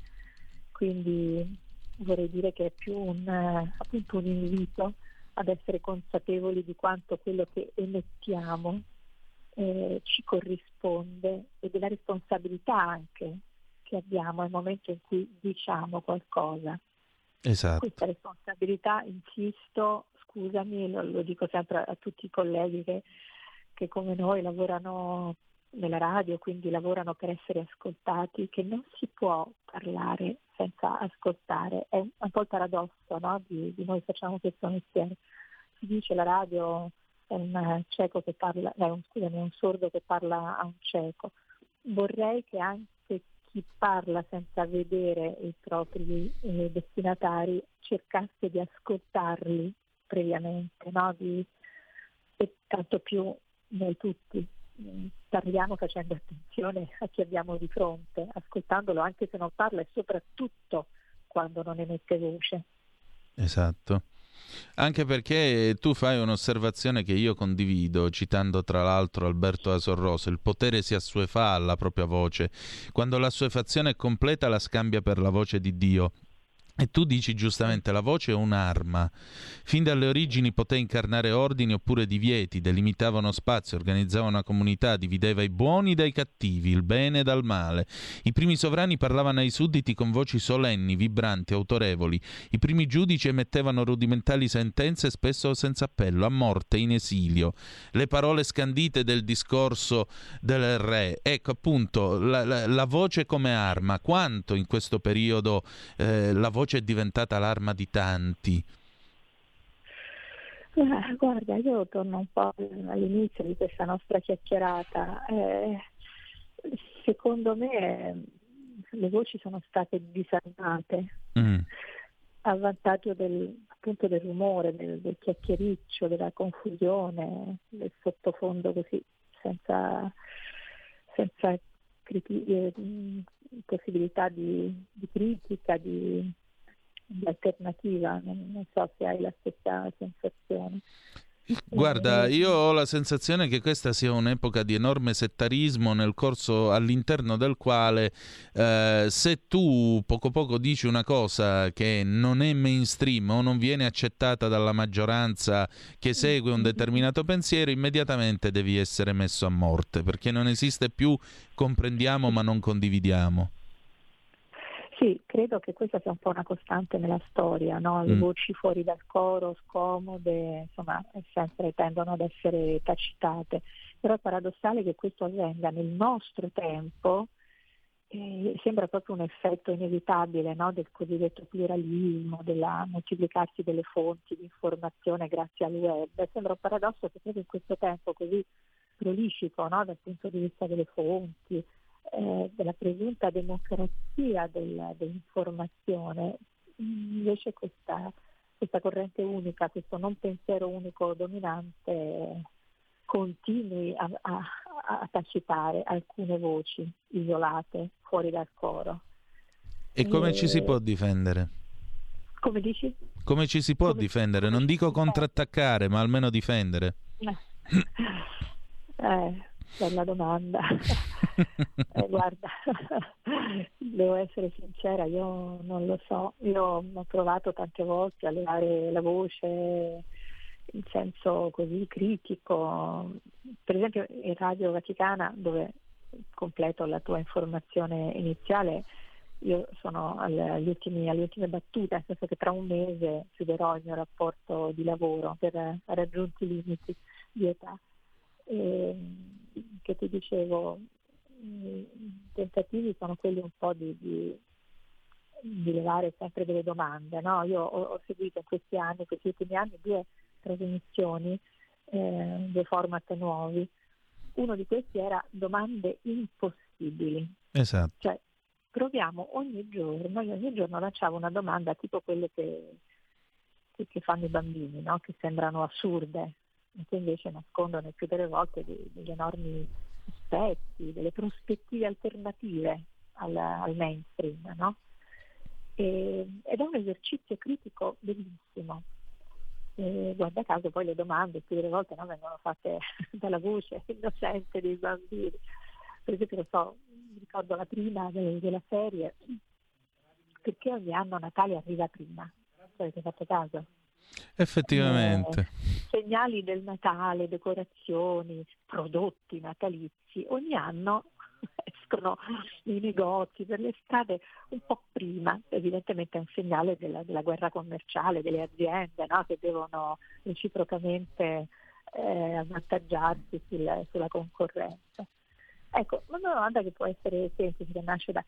Quindi 0.73 1.59
vorrei 1.99 2.29
dire 2.29 2.53
che 2.53 2.67
è 2.67 2.71
più 2.71 2.97
un, 2.97 3.27
appunto 3.29 4.19
un 4.19 4.27
invito 4.27 4.95
ad 5.35 5.49
essere 5.49 5.81
consapevoli 5.81 6.65
di 6.65 6.75
quanto 6.75 7.19
quello 7.19 7.47
che 7.53 7.73
emettiamo 7.75 8.83
eh, 9.55 10.01
ci 10.03 10.23
corrisponde 10.23 11.45
e 11.61 11.71
della 11.71 11.89
responsabilità 11.89 12.79
anche 12.79 13.39
che 13.83 13.97
abbiamo 13.97 14.43
nel 14.43 14.51
momento 14.51 14.91
in 14.91 15.01
cui 15.01 15.29
diciamo 15.41 16.01
qualcosa. 16.01 16.79
Esatto. 17.41 17.79
Questa 17.79 18.07
responsabilità, 18.07 19.03
insisto, 19.03 20.07
scusami, 20.23 20.91
lo, 20.91 21.03
lo 21.03 21.23
dico 21.23 21.47
sempre 21.51 21.79
a, 21.79 21.85
a 21.87 21.97
tutti 21.97 22.27
i 22.27 22.31
colleghi 22.31 22.83
che, 22.83 23.03
che 23.73 23.89
come 23.89 24.15
noi 24.15 24.43
lavorano 24.43 25.37
nella 25.77 25.99
radio, 25.99 26.39
quindi 26.39 26.71
lavorano 26.71 27.15
per 27.15 27.31
essere 27.31 27.67
ascoltati, 27.69 28.49
che 28.49 28.63
non 28.63 28.85
si 28.95 29.07
può 29.07 29.49
parlare 29.65 30.39
senza 30.57 30.99
ascoltare. 30.99 31.87
È 31.89 31.97
un 31.97 32.31
po' 32.31 32.41
il 32.41 32.47
paradosso 32.47 33.19
no? 33.21 33.43
di, 33.47 33.73
di, 33.75 33.85
noi 33.85 34.01
facciamo 34.01 34.39
questo 34.39 34.69
mestiere. 34.69 35.17
Si 35.79 35.87
dice 35.87 36.15
la 36.15 36.23
radio 36.23 36.91
è 37.27 37.35
un 37.35 37.83
cieco 37.89 38.23
che 38.23 38.35
parla, 38.35 38.73
eh, 38.77 38.85
un, 38.85 39.03
scusami, 39.11 39.37
un 39.37 39.51
sordo 39.53 39.91
che 39.91 40.01
parla 40.05 40.59
a 40.59 40.65
un 40.65 40.75
cieco. 40.79 41.33
Vorrei 41.83 42.45
che 42.45 42.59
anche 42.59 43.23
chi 43.51 43.63
parla 43.77 44.25
senza 44.29 44.65
vedere 44.67 45.37
i 45.41 45.53
propri 45.61 46.33
eh, 46.41 46.71
destinatari 46.71 47.63
cercasse 47.81 48.51
di 48.51 48.61
ascoltarli 48.61 49.73
previamente, 50.07 50.91
no? 50.91 51.15
di, 51.17 51.45
e 52.37 52.55
tanto 52.67 52.99
più 53.01 53.35
noi 53.69 53.97
tutti 53.97 54.47
parliamo 55.29 55.77
facendo 55.77 56.15
attenzione 56.15 56.89
a 57.01 57.09
chi 57.09 57.21
abbiamo 57.21 57.57
di 57.57 57.69
fronte, 57.69 58.29
ascoltandolo 58.33 59.01
anche 59.01 59.29
se 59.31 59.37
non 59.37 59.51
parla 59.55 59.81
e 59.81 59.87
soprattutto 59.93 60.87
quando 61.27 61.63
non 61.63 61.79
emette 61.79 62.19
voce. 62.19 62.65
Esatto. 63.35 64.03
Anche 64.75 65.05
perché 65.05 65.77
tu 65.81 65.95
fai 65.95 66.21
un'osservazione 66.21 67.03
che 67.03 67.13
io 67.13 67.35
condivido, 67.35 68.11
citando 68.11 68.63
tra 68.63 68.83
l'altro 68.83 69.27
Alberto 69.27 69.73
Asorroso, 69.73 70.29
il 70.29 70.41
potere 70.41 70.83
si 70.83 70.95
assuefa 70.95 71.51
alla 71.51 71.77
propria 71.77 72.05
voce. 72.05 72.51
Quando 72.93 73.19
l'assuefazione 73.19 73.91
è 73.91 73.97
completa 73.97 74.49
la 74.49 74.59
scambia 74.59 75.01
per 75.01 75.19
la 75.19 75.31
voce 75.31 75.59
di 75.59 75.77
Dio 75.77 76.13
e 76.79 76.91
tu 76.91 77.05
dici 77.05 77.33
giustamente, 77.35 77.91
la 77.91 78.01
voce 78.01 78.33
è 78.33 78.35
un'arma. 78.35 79.11
Fin 79.65 79.83
dalle 79.83 80.09
origini 80.09 80.53
poté 80.53 80.77
incarnare 80.77 81.31
ordini 81.31 81.73
oppure 81.73 82.07
divieti, 82.07 82.61
delimitava 82.61 83.19
uno 83.19 83.33
spazio, 83.33 83.79
organizzava 83.79 84.27
una 84.27 84.43
comunità, 84.43 84.99
divideva 84.99 85.43
i 85.43 85.49
buoni 85.49 85.95
dai 85.95 86.13
cattivi, 86.13 86.71
il 86.73 86.83
bene 86.83 87.23
dal 87.23 87.45
male. 87.45 87.87
I 88.25 88.33
primi 88.33 88.57
sovrani 88.57 88.99
parlavano 88.99 89.41
ai 89.41 89.49
sudditi 89.49 89.95
con 89.95 90.11
voci 90.11 90.39
solenni, 90.39 90.97
vibranti, 90.97 91.55
autorevoli. 91.55 92.21
I 92.51 92.59
primi 92.59 92.85
giudici 92.85 93.29
emettevano 93.29 93.83
rudimentali 93.83 94.47
sentenze, 94.47 95.09
spesso 95.09 95.55
senza 95.55 95.87
appello, 95.87 96.27
a 96.27 96.31
morte, 96.31 96.77
in 96.77 96.93
esilio. 96.93 97.55
Le 97.93 98.07
parole 98.07 98.45
scandite 98.45 99.03
del 99.03 99.25
discorso 99.25 100.09
del 100.43 100.77
re. 100.79 101.21
Ecco 101.23 101.53
appunto, 101.53 102.19
la, 102.19 102.45
la, 102.45 102.67
la 102.67 102.85
voce 102.85 103.25
come 103.25 103.55
arma. 103.55 103.99
Quanto 103.99 104.55
in 104.55 104.67
questo 104.67 104.99
periodo 104.99 105.63
eh, 105.97 106.35
la 106.35 106.51
voce 106.51 106.65
voce 106.67 106.79
è 106.79 106.81
diventata 106.81 107.39
l'arma 107.39 107.73
di 107.73 107.89
tanti? 107.89 108.63
Eh, 110.75 111.15
guarda, 111.17 111.57
io 111.57 111.87
torno 111.87 112.19
un 112.19 112.27
po' 112.31 112.53
all'inizio 112.89 113.45
di 113.45 113.57
questa 113.57 113.85
nostra 113.85 114.19
chiacchierata. 114.19 115.25
Eh, 115.27 115.79
secondo 117.05 117.55
me 117.55 118.25
le 118.91 119.09
voci 119.09 119.39
sono 119.39 119.63
state 119.69 120.03
disarmate 120.11 121.07
mm. 121.39 121.59
a 122.43 122.57
vantaggio 122.57 123.15
del, 123.15 123.65
appunto 123.69 124.09
del 124.09 124.21
rumore, 124.21 124.75
del, 124.75 125.01
del, 125.01 125.17
chiacchiericcio, 125.19 126.09
della 126.09 126.33
confusione, 126.33 127.59
del 127.69 127.93
sottofondo 128.03 128.73
così, 128.73 129.03
senza, 129.41 130.13
senza 131.15 131.57
criti- 132.03 132.45
eh, 132.45 132.73
possibilità 133.65 134.29
di, 134.29 134.75
di 134.93 135.09
critica, 135.11 135.77
di, 135.79 136.31
l'alternativa, 137.21 138.21
non, 138.25 138.65
so 138.73 138.91
se 138.97 139.07
hai 139.07 139.21
la 139.21 139.33
stessa 139.41 139.91
sensazione. 139.99 140.81
Guarda, 141.65 142.27
io 142.27 142.51
ho 142.51 142.73
la 142.73 142.87
sensazione 142.87 143.47
che 143.47 143.61
questa 143.61 143.93
sia 143.93 144.11
un'epoca 144.11 144.65
di 144.65 144.75
enorme 144.75 145.15
settarismo 145.15 145.95
nel 145.95 146.13
corso 146.13 146.73
all'interno 146.73 147.37
del 147.37 147.57
quale 147.57 148.13
eh, 148.53 149.07
se 149.09 149.47
tu 149.47 150.03
poco 150.05 150.33
poco 150.33 150.59
dici 150.59 150.89
una 150.89 151.05
cosa 151.05 151.71
che 151.71 152.03
non 152.05 152.43
è 152.43 152.53
mainstream 152.53 153.31
o 153.31 153.43
non 153.43 153.59
viene 153.59 153.87
accettata 153.87 154.49
dalla 154.49 154.73
maggioranza 154.73 155.69
che 156.01 156.15
segue 156.15 156.51
un 156.51 156.63
determinato 156.63 157.23
pensiero, 157.23 157.71
immediatamente 157.71 158.51
devi 158.51 158.77
essere 158.77 159.13
messo 159.13 159.47
a 159.47 159.51
morte, 159.51 160.03
perché 160.03 160.33
non 160.33 160.49
esiste 160.49 160.91
più 160.91 161.17
comprendiamo 161.55 162.29
ma 162.31 162.43
non 162.43 162.59
condividiamo. 162.59 163.51
Sì, 164.99 165.21
credo 165.27 165.59
che 165.59 165.75
questa 165.75 166.01
sia 166.01 166.11
un 166.11 166.17
po' 166.17 166.31
una 166.31 166.43
costante 166.43 166.97
nella 166.97 167.21
storia, 167.29 167.79
no? 167.79 168.03
le 168.03 168.15
mm. 168.15 168.21
voci 168.21 168.55
fuori 168.55 168.83
dal 168.83 169.05
coro, 169.05 169.55
scomode, 169.65 170.69
insomma, 170.69 171.05
sempre 171.35 171.73
tendono 171.75 172.13
ad 172.13 172.21
essere 172.21 172.81
tacitate, 172.83 173.61
però 174.01 174.15
è 174.15 174.19
paradossale 174.19 174.83
che 174.83 174.95
questo 174.95 175.27
avvenga 175.27 175.69
nel 175.69 175.85
nostro 175.87 176.49
tempo 176.51 177.29
eh, 178.09 178.59
sembra 178.63 178.87
proprio 178.87 179.17
un 179.17 179.23
effetto 179.23 179.71
inevitabile 179.71 180.55
no? 180.55 180.73
del 180.73 180.89
cosiddetto 180.91 181.45
pluralismo, 181.45 182.41
del 182.43 182.65
moltiplicarsi 182.87 183.63
delle 183.63 183.83
fonti 183.83 184.35
di 184.35 184.45
informazione 184.45 185.29
grazie 185.29 185.67
al 185.67 185.75
web. 185.75 186.09
Sembra 186.33 186.53
un 186.53 186.59
paradosso 186.61 187.09
che 187.09 187.19
proprio 187.21 187.43
in 187.43 187.47
questo 187.47 187.77
tempo 187.77 188.15
così 188.15 188.43
prolifico 188.97 189.69
no? 189.69 189.85
dal 189.85 189.99
punto 190.03 190.29
di 190.31 190.39
vista 190.39 190.67
delle 190.67 190.87
fonti, 190.87 191.63
eh, 192.13 192.51
della 192.55 192.73
presunta 192.73 193.31
democrazia 193.31 194.49
del, 194.51 194.95
dell'informazione, 194.97 196.37
invece 196.77 197.53
questa, 197.53 198.13
questa 198.57 198.81
corrente 198.81 199.23
unica, 199.23 199.69
questo 199.69 199.97
non 199.97 200.19
pensiero 200.19 200.69
unico 200.69 201.15
dominante 201.15 202.45
continui 203.07 203.95
a, 203.97 204.11
a, 204.21 204.41
a 205.01 205.09
tacitare 205.11 205.83
alcune 205.85 206.39
voci 206.39 206.91
isolate 207.09 207.91
fuori 208.03 208.31
dal 208.31 208.49
coro. 208.53 209.01
E 209.93 210.07
come 210.09 210.31
e... 210.31 210.33
ci 210.35 210.49
si 210.49 210.63
può 210.63 210.79
difendere? 210.79 211.49
Come 212.41 212.61
dici? 212.61 212.95
Come 213.25 213.47
ci 213.47 213.63
si 213.63 213.75
può 213.75 213.89
come 213.89 214.01
difendere? 214.01 214.51
Non 214.51 214.67
dico 214.67 214.91
contrattaccare, 214.91 215.89
ma 215.89 216.01
almeno 216.01 216.31
difendere. 216.31 216.95
Eh, 218.99 219.51
bella 219.79 220.05
domanda. 220.05 220.61
eh, 221.93 222.09
guarda, 222.09 222.49
devo 223.77 224.15
essere 224.15 224.53
sincera, 224.59 225.05
io 225.05 225.59
non 225.63 225.87
lo 225.87 225.99
so. 226.07 226.35
Io 226.39 226.85
ho 226.93 227.05
provato 227.05 227.53
tante 227.53 227.83
volte 227.83 228.27
a 228.27 228.31
levare 228.31 228.91
la 228.91 229.01
voce 229.01 230.05
in 230.73 230.83
senso 230.91 231.51
così 231.53 231.87
critico. 231.89 233.11
Per 233.63 233.77
esempio 233.77 234.07
in 234.23 234.35
Radio 234.37 234.73
Vaticana, 234.73 235.33
dove 235.35 235.73
completo 236.35 236.85
la 236.85 237.01
tua 237.01 237.19
informazione 237.19 238.13
iniziale, 238.15 238.85
io 239.41 239.69
sono 239.81 240.17
alle, 240.19 240.51
ultimi, 240.67 241.09
alle 241.09 241.23
ultime 241.23 241.49
battute, 241.49 241.95
nel 241.95 242.05
senso 242.07 242.27
che 242.27 242.37
tra 242.37 242.51
un 242.51 242.67
mese 242.67 243.27
chiuderò 243.33 243.77
il 243.77 243.83
mio 243.85 243.95
rapporto 243.95 244.73
di 244.73 244.83
lavoro 244.83 245.37
per 245.39 245.79
raggiunti 245.85 246.45
i 246.45 246.49
limiti 246.49 246.95
di 247.33 247.47
età. 247.47 247.79
E, 248.45 248.97
che 249.83 249.97
ti 249.97 250.09
dicevo, 250.09 250.79
i 251.41 251.87
tentativi 252.33 252.95
sono 252.99 253.17
quelli 253.17 253.41
un 253.41 253.51
po' 253.57 253.73
di, 253.73 253.97
di, 253.99 254.39
di 255.41 255.73
levare 255.73 256.15
sempre 256.19 256.45
delle 256.45 256.63
domande. 256.63 257.21
No? 257.21 257.43
Io 257.43 257.63
ho, 257.63 257.83
ho 257.83 258.01
seguito 258.07 258.39
in 258.39 258.45
questi 258.45 258.77
anni, 258.77 259.07
questi 259.07 259.29
ultimi 259.29 259.57
anni, 259.57 259.79
due 259.81 260.05
trasmissioni, 260.41 261.39
eh, 261.87 262.47
due 262.49 262.65
format 262.65 263.13
nuovi. 263.15 263.69
Uno 264.35 264.55
di 264.55 264.67
questi 264.67 264.99
era 264.99 265.23
domande 265.31 265.99
impossibili. 266.03 267.27
Esatto. 267.53 267.95
Cioè, 267.99 268.21
proviamo 268.71 269.39
ogni 269.39 269.67
giorno, 269.69 270.21
io 270.21 270.35
ogni 270.35 270.53
giorno 270.53 270.79
lanciavo 270.79 271.17
una 271.17 271.31
domanda 271.31 271.75
tipo 271.75 272.03
quelle 272.03 272.31
che, 272.35 272.77
che, 273.75 274.01
fanno 274.01 274.27
i 274.27 274.29
bambini, 274.29 274.83
no? 274.83 274.99
che 274.99 275.15
sembrano 275.19 275.63
assurde, 275.63 276.35
che 276.89 276.97
invece 276.97 277.31
nascondono 277.31 277.91
più 277.93 278.07
delle 278.07 278.27
volte 278.27 278.65
degli 278.65 279.11
enormi 279.11 279.67
aspetti, 280.09 280.93
delle 280.93 281.13
prospettive 281.13 281.87
alternative 281.87 282.85
al, 283.15 283.37
al 283.37 283.75
mainstream. 283.75 284.55
No? 284.57 284.77
E, 285.75 286.29
ed 286.43 286.61
è 286.61 286.63
un 286.63 286.75
esercizio 286.75 287.37
critico 287.37 287.97
bellissimo, 288.01 288.83
e 289.79 290.15
guarda 290.17 290.43
caso 290.43 290.71
poi 290.71 290.87
le 290.87 290.95
domande 290.95 291.43
più 291.43 291.55
delle 291.55 291.69
volte 291.69 291.95
no, 291.97 292.07
vengono 292.07 292.39
fatte 292.41 292.79
dalla 293.13 293.39
voce 293.39 293.83
innocente 293.87 294.61
dei 294.61 294.77
bambini. 294.77 295.33
Per 296.03 296.15
esempio, 296.15 296.39
lo 296.39 296.47
so, 296.51 296.77
mi 297.13 297.19
ricordo 297.19 297.57
la 297.57 297.67
prima 297.67 298.11
de- 298.11 298.39
della 298.41 298.63
serie, 298.69 299.15
perché 300.41 300.73
ogni 300.73 300.95
anno 300.95 301.19
Natale 301.19 301.57
arriva 301.57 301.89
prima? 301.89 302.31
Avete 302.79 303.03
fatto 303.03 303.27
caso? 303.27 303.65
Effettivamente. 304.37 305.49
Segnali 305.89 306.43
del 306.43 306.63
Natale, 306.63 307.29
decorazioni, 307.29 308.45
prodotti 308.65 309.41
natalizi, 309.41 310.25
ogni 310.29 310.55
anno 310.55 311.05
escono 311.65 312.17
i 312.65 312.81
negozi 312.81 313.45
per 313.45 313.61
l'estate 313.61 314.21
un 314.49 314.61
po' 314.67 314.83
prima, 314.93 315.41
evidentemente 315.49 316.19
è 316.19 316.21
un 316.21 316.27
segnale 316.35 316.77
della, 316.79 317.03
della 317.03 317.23
guerra 317.23 317.51
commerciale 317.51 318.23
delle 318.23 318.43
aziende 318.43 319.07
no? 319.09 319.25
che 319.25 319.39
devono 319.41 319.99
reciprocamente 320.23 321.49
eh, 321.95 322.35
avvantaggiarsi 322.35 323.41
sul, 323.49 323.87
sulla 323.91 324.09
concorrenza. 324.09 325.07
Ecco, 325.71 326.03
una 326.07 326.19
domanda 326.19 326.63
che 326.63 326.73
può 326.73 326.87
essere 326.87 327.31
semplice, 327.37 327.73
che 327.73 327.81
nasce 327.83 328.13
da... 328.13 328.25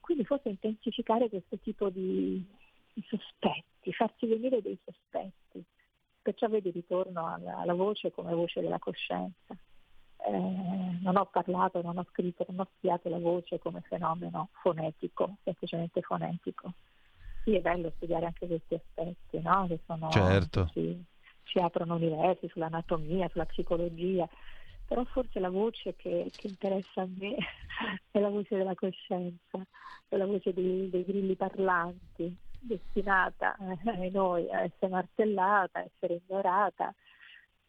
Quindi 0.00 0.24
forse 0.24 0.48
intensificare 0.48 1.28
questo 1.28 1.58
tipo 1.58 1.88
di, 1.88 2.44
di 2.92 3.04
sospetti, 3.06 3.92
farsi 3.92 4.26
venire 4.26 4.60
dei 4.60 4.78
sospetti, 4.84 5.64
perciò 6.22 6.48
vedi 6.48 6.70
ritorno 6.70 7.26
alla, 7.26 7.58
alla 7.58 7.74
voce 7.74 8.10
come 8.12 8.32
voce 8.32 8.60
della 8.60 8.78
coscienza 8.78 9.56
eh, 10.24 10.98
non 11.00 11.16
ho 11.16 11.26
parlato, 11.26 11.82
non 11.82 11.98
ho 11.98 12.06
scritto, 12.10 12.44
non 12.48 12.60
ho 12.60 12.68
studiato 12.76 13.08
la 13.08 13.18
voce 13.18 13.58
come 13.58 13.80
fenomeno 13.82 14.50
fonetico, 14.62 15.36
semplicemente 15.42 16.00
fonetico. 16.02 16.72
Sì, 17.44 17.56
è 17.56 17.60
bello 17.60 17.92
studiare 17.96 18.26
anche 18.26 18.46
questi 18.46 18.74
aspetti, 18.74 19.40
no? 19.40 19.66
Che 19.66 19.80
sono, 19.84 20.10
certo. 20.10 20.68
ci, 20.72 21.02
ci 21.42 21.58
aprono 21.58 21.96
universi 21.96 22.48
sull'anatomia, 22.48 23.28
sulla 23.30 23.46
psicologia, 23.46 24.28
però 24.86 25.02
forse 25.04 25.40
la 25.40 25.50
voce 25.50 25.96
che, 25.96 26.30
che, 26.36 26.46
interessa 26.46 27.02
a 27.02 27.08
me 27.18 27.34
è 28.10 28.20
la 28.20 28.28
voce 28.28 28.56
della 28.56 28.74
coscienza, 28.74 29.58
è 30.08 30.16
la 30.16 30.26
voce 30.26 30.52
dei, 30.52 30.88
dei 30.88 31.04
grilli 31.04 31.34
parlanti, 31.34 32.34
destinata 32.62 33.56
eh, 33.56 34.10
noi 34.10 34.50
a 34.50 34.62
essere 34.62 34.88
martellata, 34.88 35.80
a 35.80 35.84
essere 35.84 36.20
ignorata, 36.24 36.94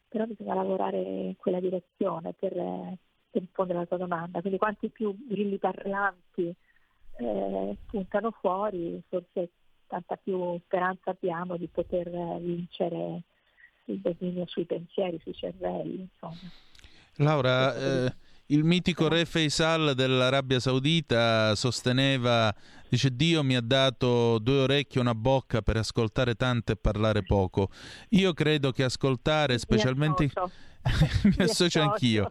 però 0.08 0.24
bisogna 0.24 0.54
lavorare 0.54 0.98
in 0.98 1.36
quella 1.36 1.60
direzione 1.60 2.32
per, 2.32 2.52
per 2.52 3.42
rispondere 3.42 3.78
alla 3.78 3.86
tua 3.86 3.96
domanda. 3.96 4.40
Quindi 4.40 4.58
quanti 4.58 4.88
più 4.88 5.14
grilli 5.28 5.58
parlanti 5.58 6.54
eh, 7.16 7.76
puntano 7.86 8.30
fuori, 8.30 9.02
forse 9.08 9.50
tanta 9.86 10.16
più 10.16 10.58
speranza 10.64 11.10
abbiamo 11.10 11.56
di 11.56 11.68
poter 11.68 12.08
vincere 12.40 13.22
il 13.86 14.00
dominio 14.00 14.46
sui 14.46 14.64
pensieri, 14.64 15.18
sui 15.20 15.34
cervelli. 15.34 16.00
Insomma. 16.00 16.50
Laura, 17.16 17.74
eh, 17.76 18.14
il 18.46 18.64
mitico 18.64 19.08
re 19.08 19.24
Faisal 19.24 19.94
dell'Arabia 19.94 20.60
Saudita 20.60 21.54
sosteneva, 21.54 22.54
dice 22.88 23.14
Dio 23.14 23.42
mi 23.42 23.56
ha 23.56 23.62
dato 23.62 24.38
due 24.38 24.60
orecchie 24.60 24.98
e 24.98 25.00
una 25.00 25.14
bocca 25.14 25.62
per 25.62 25.78
ascoltare 25.78 26.34
tanto 26.34 26.72
e 26.72 26.76
parlare 26.76 27.22
poco. 27.22 27.70
Io 28.10 28.32
credo 28.32 28.72
che 28.72 28.84
ascoltare, 28.84 29.58
specialmente... 29.58 30.30
mi 31.24 31.44
associo 31.44 31.80
anch'io. 31.80 32.30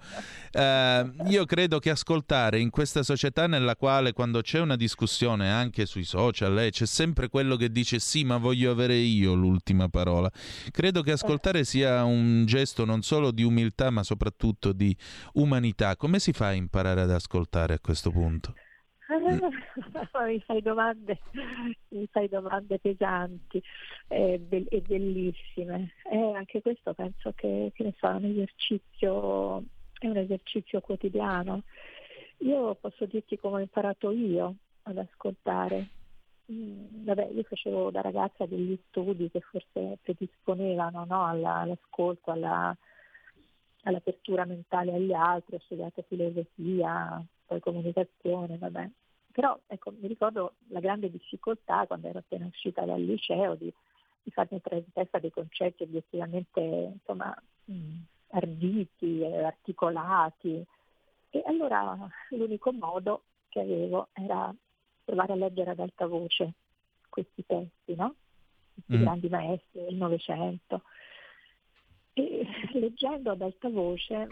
Uh, 0.53 1.29
io 1.29 1.45
credo 1.45 1.79
che 1.79 1.89
ascoltare 1.89 2.59
in 2.59 2.69
questa 2.69 3.01
società 3.01 3.47
nella 3.47 3.75
quale 3.75 4.13
quando 4.13 4.41
c'è 4.41 4.59
una 4.59 4.75
discussione 4.75 5.51
anche 5.51 5.87
sui 5.87 6.03
social 6.03 6.59
eh, 6.59 6.69
c'è 6.69 6.85
sempre 6.85 7.27
quello 7.27 7.55
che 7.55 7.71
dice 7.71 7.97
sì 7.97 8.23
ma 8.23 8.37
voglio 8.37 8.71
avere 8.71 8.95
io 8.95 9.33
l'ultima 9.33 9.89
parola. 9.89 10.31
Credo 10.71 11.01
che 11.01 11.11
ascoltare 11.11 11.63
sia 11.63 12.03
un 12.03 12.45
gesto 12.45 12.85
non 12.85 13.01
solo 13.01 13.31
di 13.31 13.43
umiltà 13.43 13.89
ma 13.89 14.03
soprattutto 14.03 14.73
di 14.73 14.95
umanità. 15.33 15.95
Come 15.95 16.19
si 16.19 16.31
fa 16.31 16.47
a 16.47 16.53
imparare 16.53 17.01
ad 17.01 17.11
ascoltare 17.11 17.73
a 17.73 17.79
questo 17.79 18.11
punto? 18.11 18.53
mi 20.27 20.39
fai 20.41 20.61
domande, 20.61 21.19
mi 21.89 22.07
fai 22.07 22.27
domande 22.27 22.79
pesanti 22.79 23.61
e, 24.07 24.39
be- 24.39 24.65
e 24.69 24.81
bellissime. 24.81 25.93
E 26.09 26.33
anche 26.33 26.61
questo 26.61 26.93
penso 26.93 27.31
che, 27.33 27.71
che 27.73 27.83
ne 27.83 27.93
so, 27.97 28.07
un 28.07 28.25
esercizio, 28.25 29.63
è 29.99 30.07
un 30.07 30.17
esercizio 30.17 30.81
quotidiano. 30.81 31.63
Io 32.39 32.75
posso 32.75 33.05
dirti 33.05 33.37
come 33.37 33.55
ho 33.55 33.59
imparato 33.59 34.11
io 34.11 34.55
ad 34.83 34.97
ascoltare. 34.97 35.87
Mm, 36.51 37.05
vabbè, 37.05 37.29
io 37.33 37.43
facevo 37.43 37.89
da 37.89 38.01
ragazza 38.01 38.45
degli 38.45 38.77
studi 38.87 39.29
che 39.29 39.39
forse 39.39 39.97
predisponevano 40.01 41.05
no, 41.05 41.25
alla, 41.25 41.55
all'ascolto, 41.55 42.31
alla, 42.31 42.75
all'apertura 43.83 44.43
mentale 44.45 44.93
agli 44.93 45.13
altri, 45.13 45.55
ho 45.55 45.59
studiato 45.59 46.03
filosofia, 46.07 47.23
poi 47.45 47.59
comunicazione, 47.61 48.57
vabbè. 48.57 48.89
Però 49.33 49.59
ecco, 49.65 49.91
mi 49.99 50.07
ricordo 50.07 50.53
la 50.67 50.79
grande 50.79 51.09
difficoltà 51.09 51.87
quando 51.87 52.07
ero 52.07 52.19
appena 52.19 52.45
uscita 52.45 52.85
dal 52.85 53.01
liceo 53.01 53.55
di, 53.55 53.73
di 54.21 54.29
farmi 54.29 54.57
entrare 54.57 54.83
in 54.85 54.91
testa 54.93 55.17
dei 55.17 55.31
concetti 55.31 55.81
obiettivamente 55.81 56.59
insomma, 56.59 57.35
mh, 57.65 57.97
arditi, 58.29 59.25
articolati. 59.25 60.63
E 61.31 61.41
allora 61.47 61.97
l'unico 62.29 62.71
modo 62.73 63.23
che 63.49 63.61
avevo 63.61 64.09
era 64.13 64.53
provare 65.03 65.33
a 65.33 65.35
leggere 65.35 65.71
ad 65.71 65.79
alta 65.79 66.05
voce 66.05 66.53
questi 67.09 67.43
testi, 67.43 67.95
no? 67.95 68.13
Questi 68.71 68.97
mm. 68.97 69.01
grandi 69.01 69.29
maestri 69.29 69.83
del 69.83 69.95
Novecento. 69.95 70.83
E 72.13 72.45
leggendo 72.73 73.31
ad 73.31 73.41
alta 73.41 73.67
voce 73.69 74.27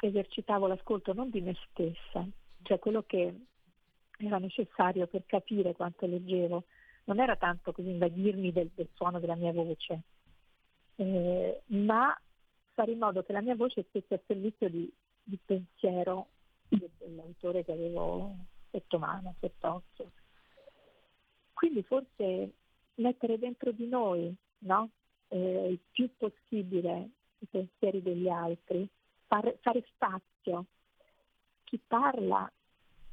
esercitavo 0.00 0.66
l'ascolto 0.66 1.12
non 1.12 1.28
di 1.28 1.42
me 1.42 1.54
stessa, 1.68 2.26
cioè 2.62 2.78
quello 2.78 3.02
che 3.06 3.34
era 4.26 4.38
necessario 4.38 5.06
per 5.06 5.24
capire 5.26 5.74
quanto 5.74 6.06
leggevo. 6.06 6.64
Non 7.04 7.20
era 7.20 7.36
tanto 7.36 7.72
così 7.72 7.90
invadirmi 7.90 8.52
del, 8.52 8.70
del 8.74 8.88
suono 8.94 9.18
della 9.18 9.34
mia 9.34 9.52
voce, 9.52 10.02
eh, 10.96 11.62
ma 11.66 12.16
fare 12.74 12.92
in 12.92 12.98
modo 12.98 13.22
che 13.22 13.32
la 13.32 13.40
mia 13.40 13.56
voce 13.56 13.84
stesse 13.88 14.14
al 14.14 14.22
servizio 14.26 14.68
di, 14.68 14.90
di 15.22 15.38
pensiero 15.44 16.28
dell'autore 16.68 17.64
che 17.64 17.72
avevo 17.72 18.34
sotto 18.70 18.98
mano, 18.98 19.34
sott'occhio. 19.40 20.10
Quindi 21.52 21.82
forse 21.82 22.52
mettere 22.94 23.38
dentro 23.38 23.72
di 23.72 23.86
noi 23.86 24.34
no? 24.58 24.90
eh, 25.28 25.68
il 25.70 25.80
più 25.90 26.10
possibile 26.16 27.10
i 27.38 27.46
pensieri 27.46 28.02
degli 28.02 28.28
altri, 28.28 28.88
far, 29.26 29.56
fare 29.60 29.84
spazio. 29.94 30.66
Chi 31.64 31.80
parla 31.86 32.50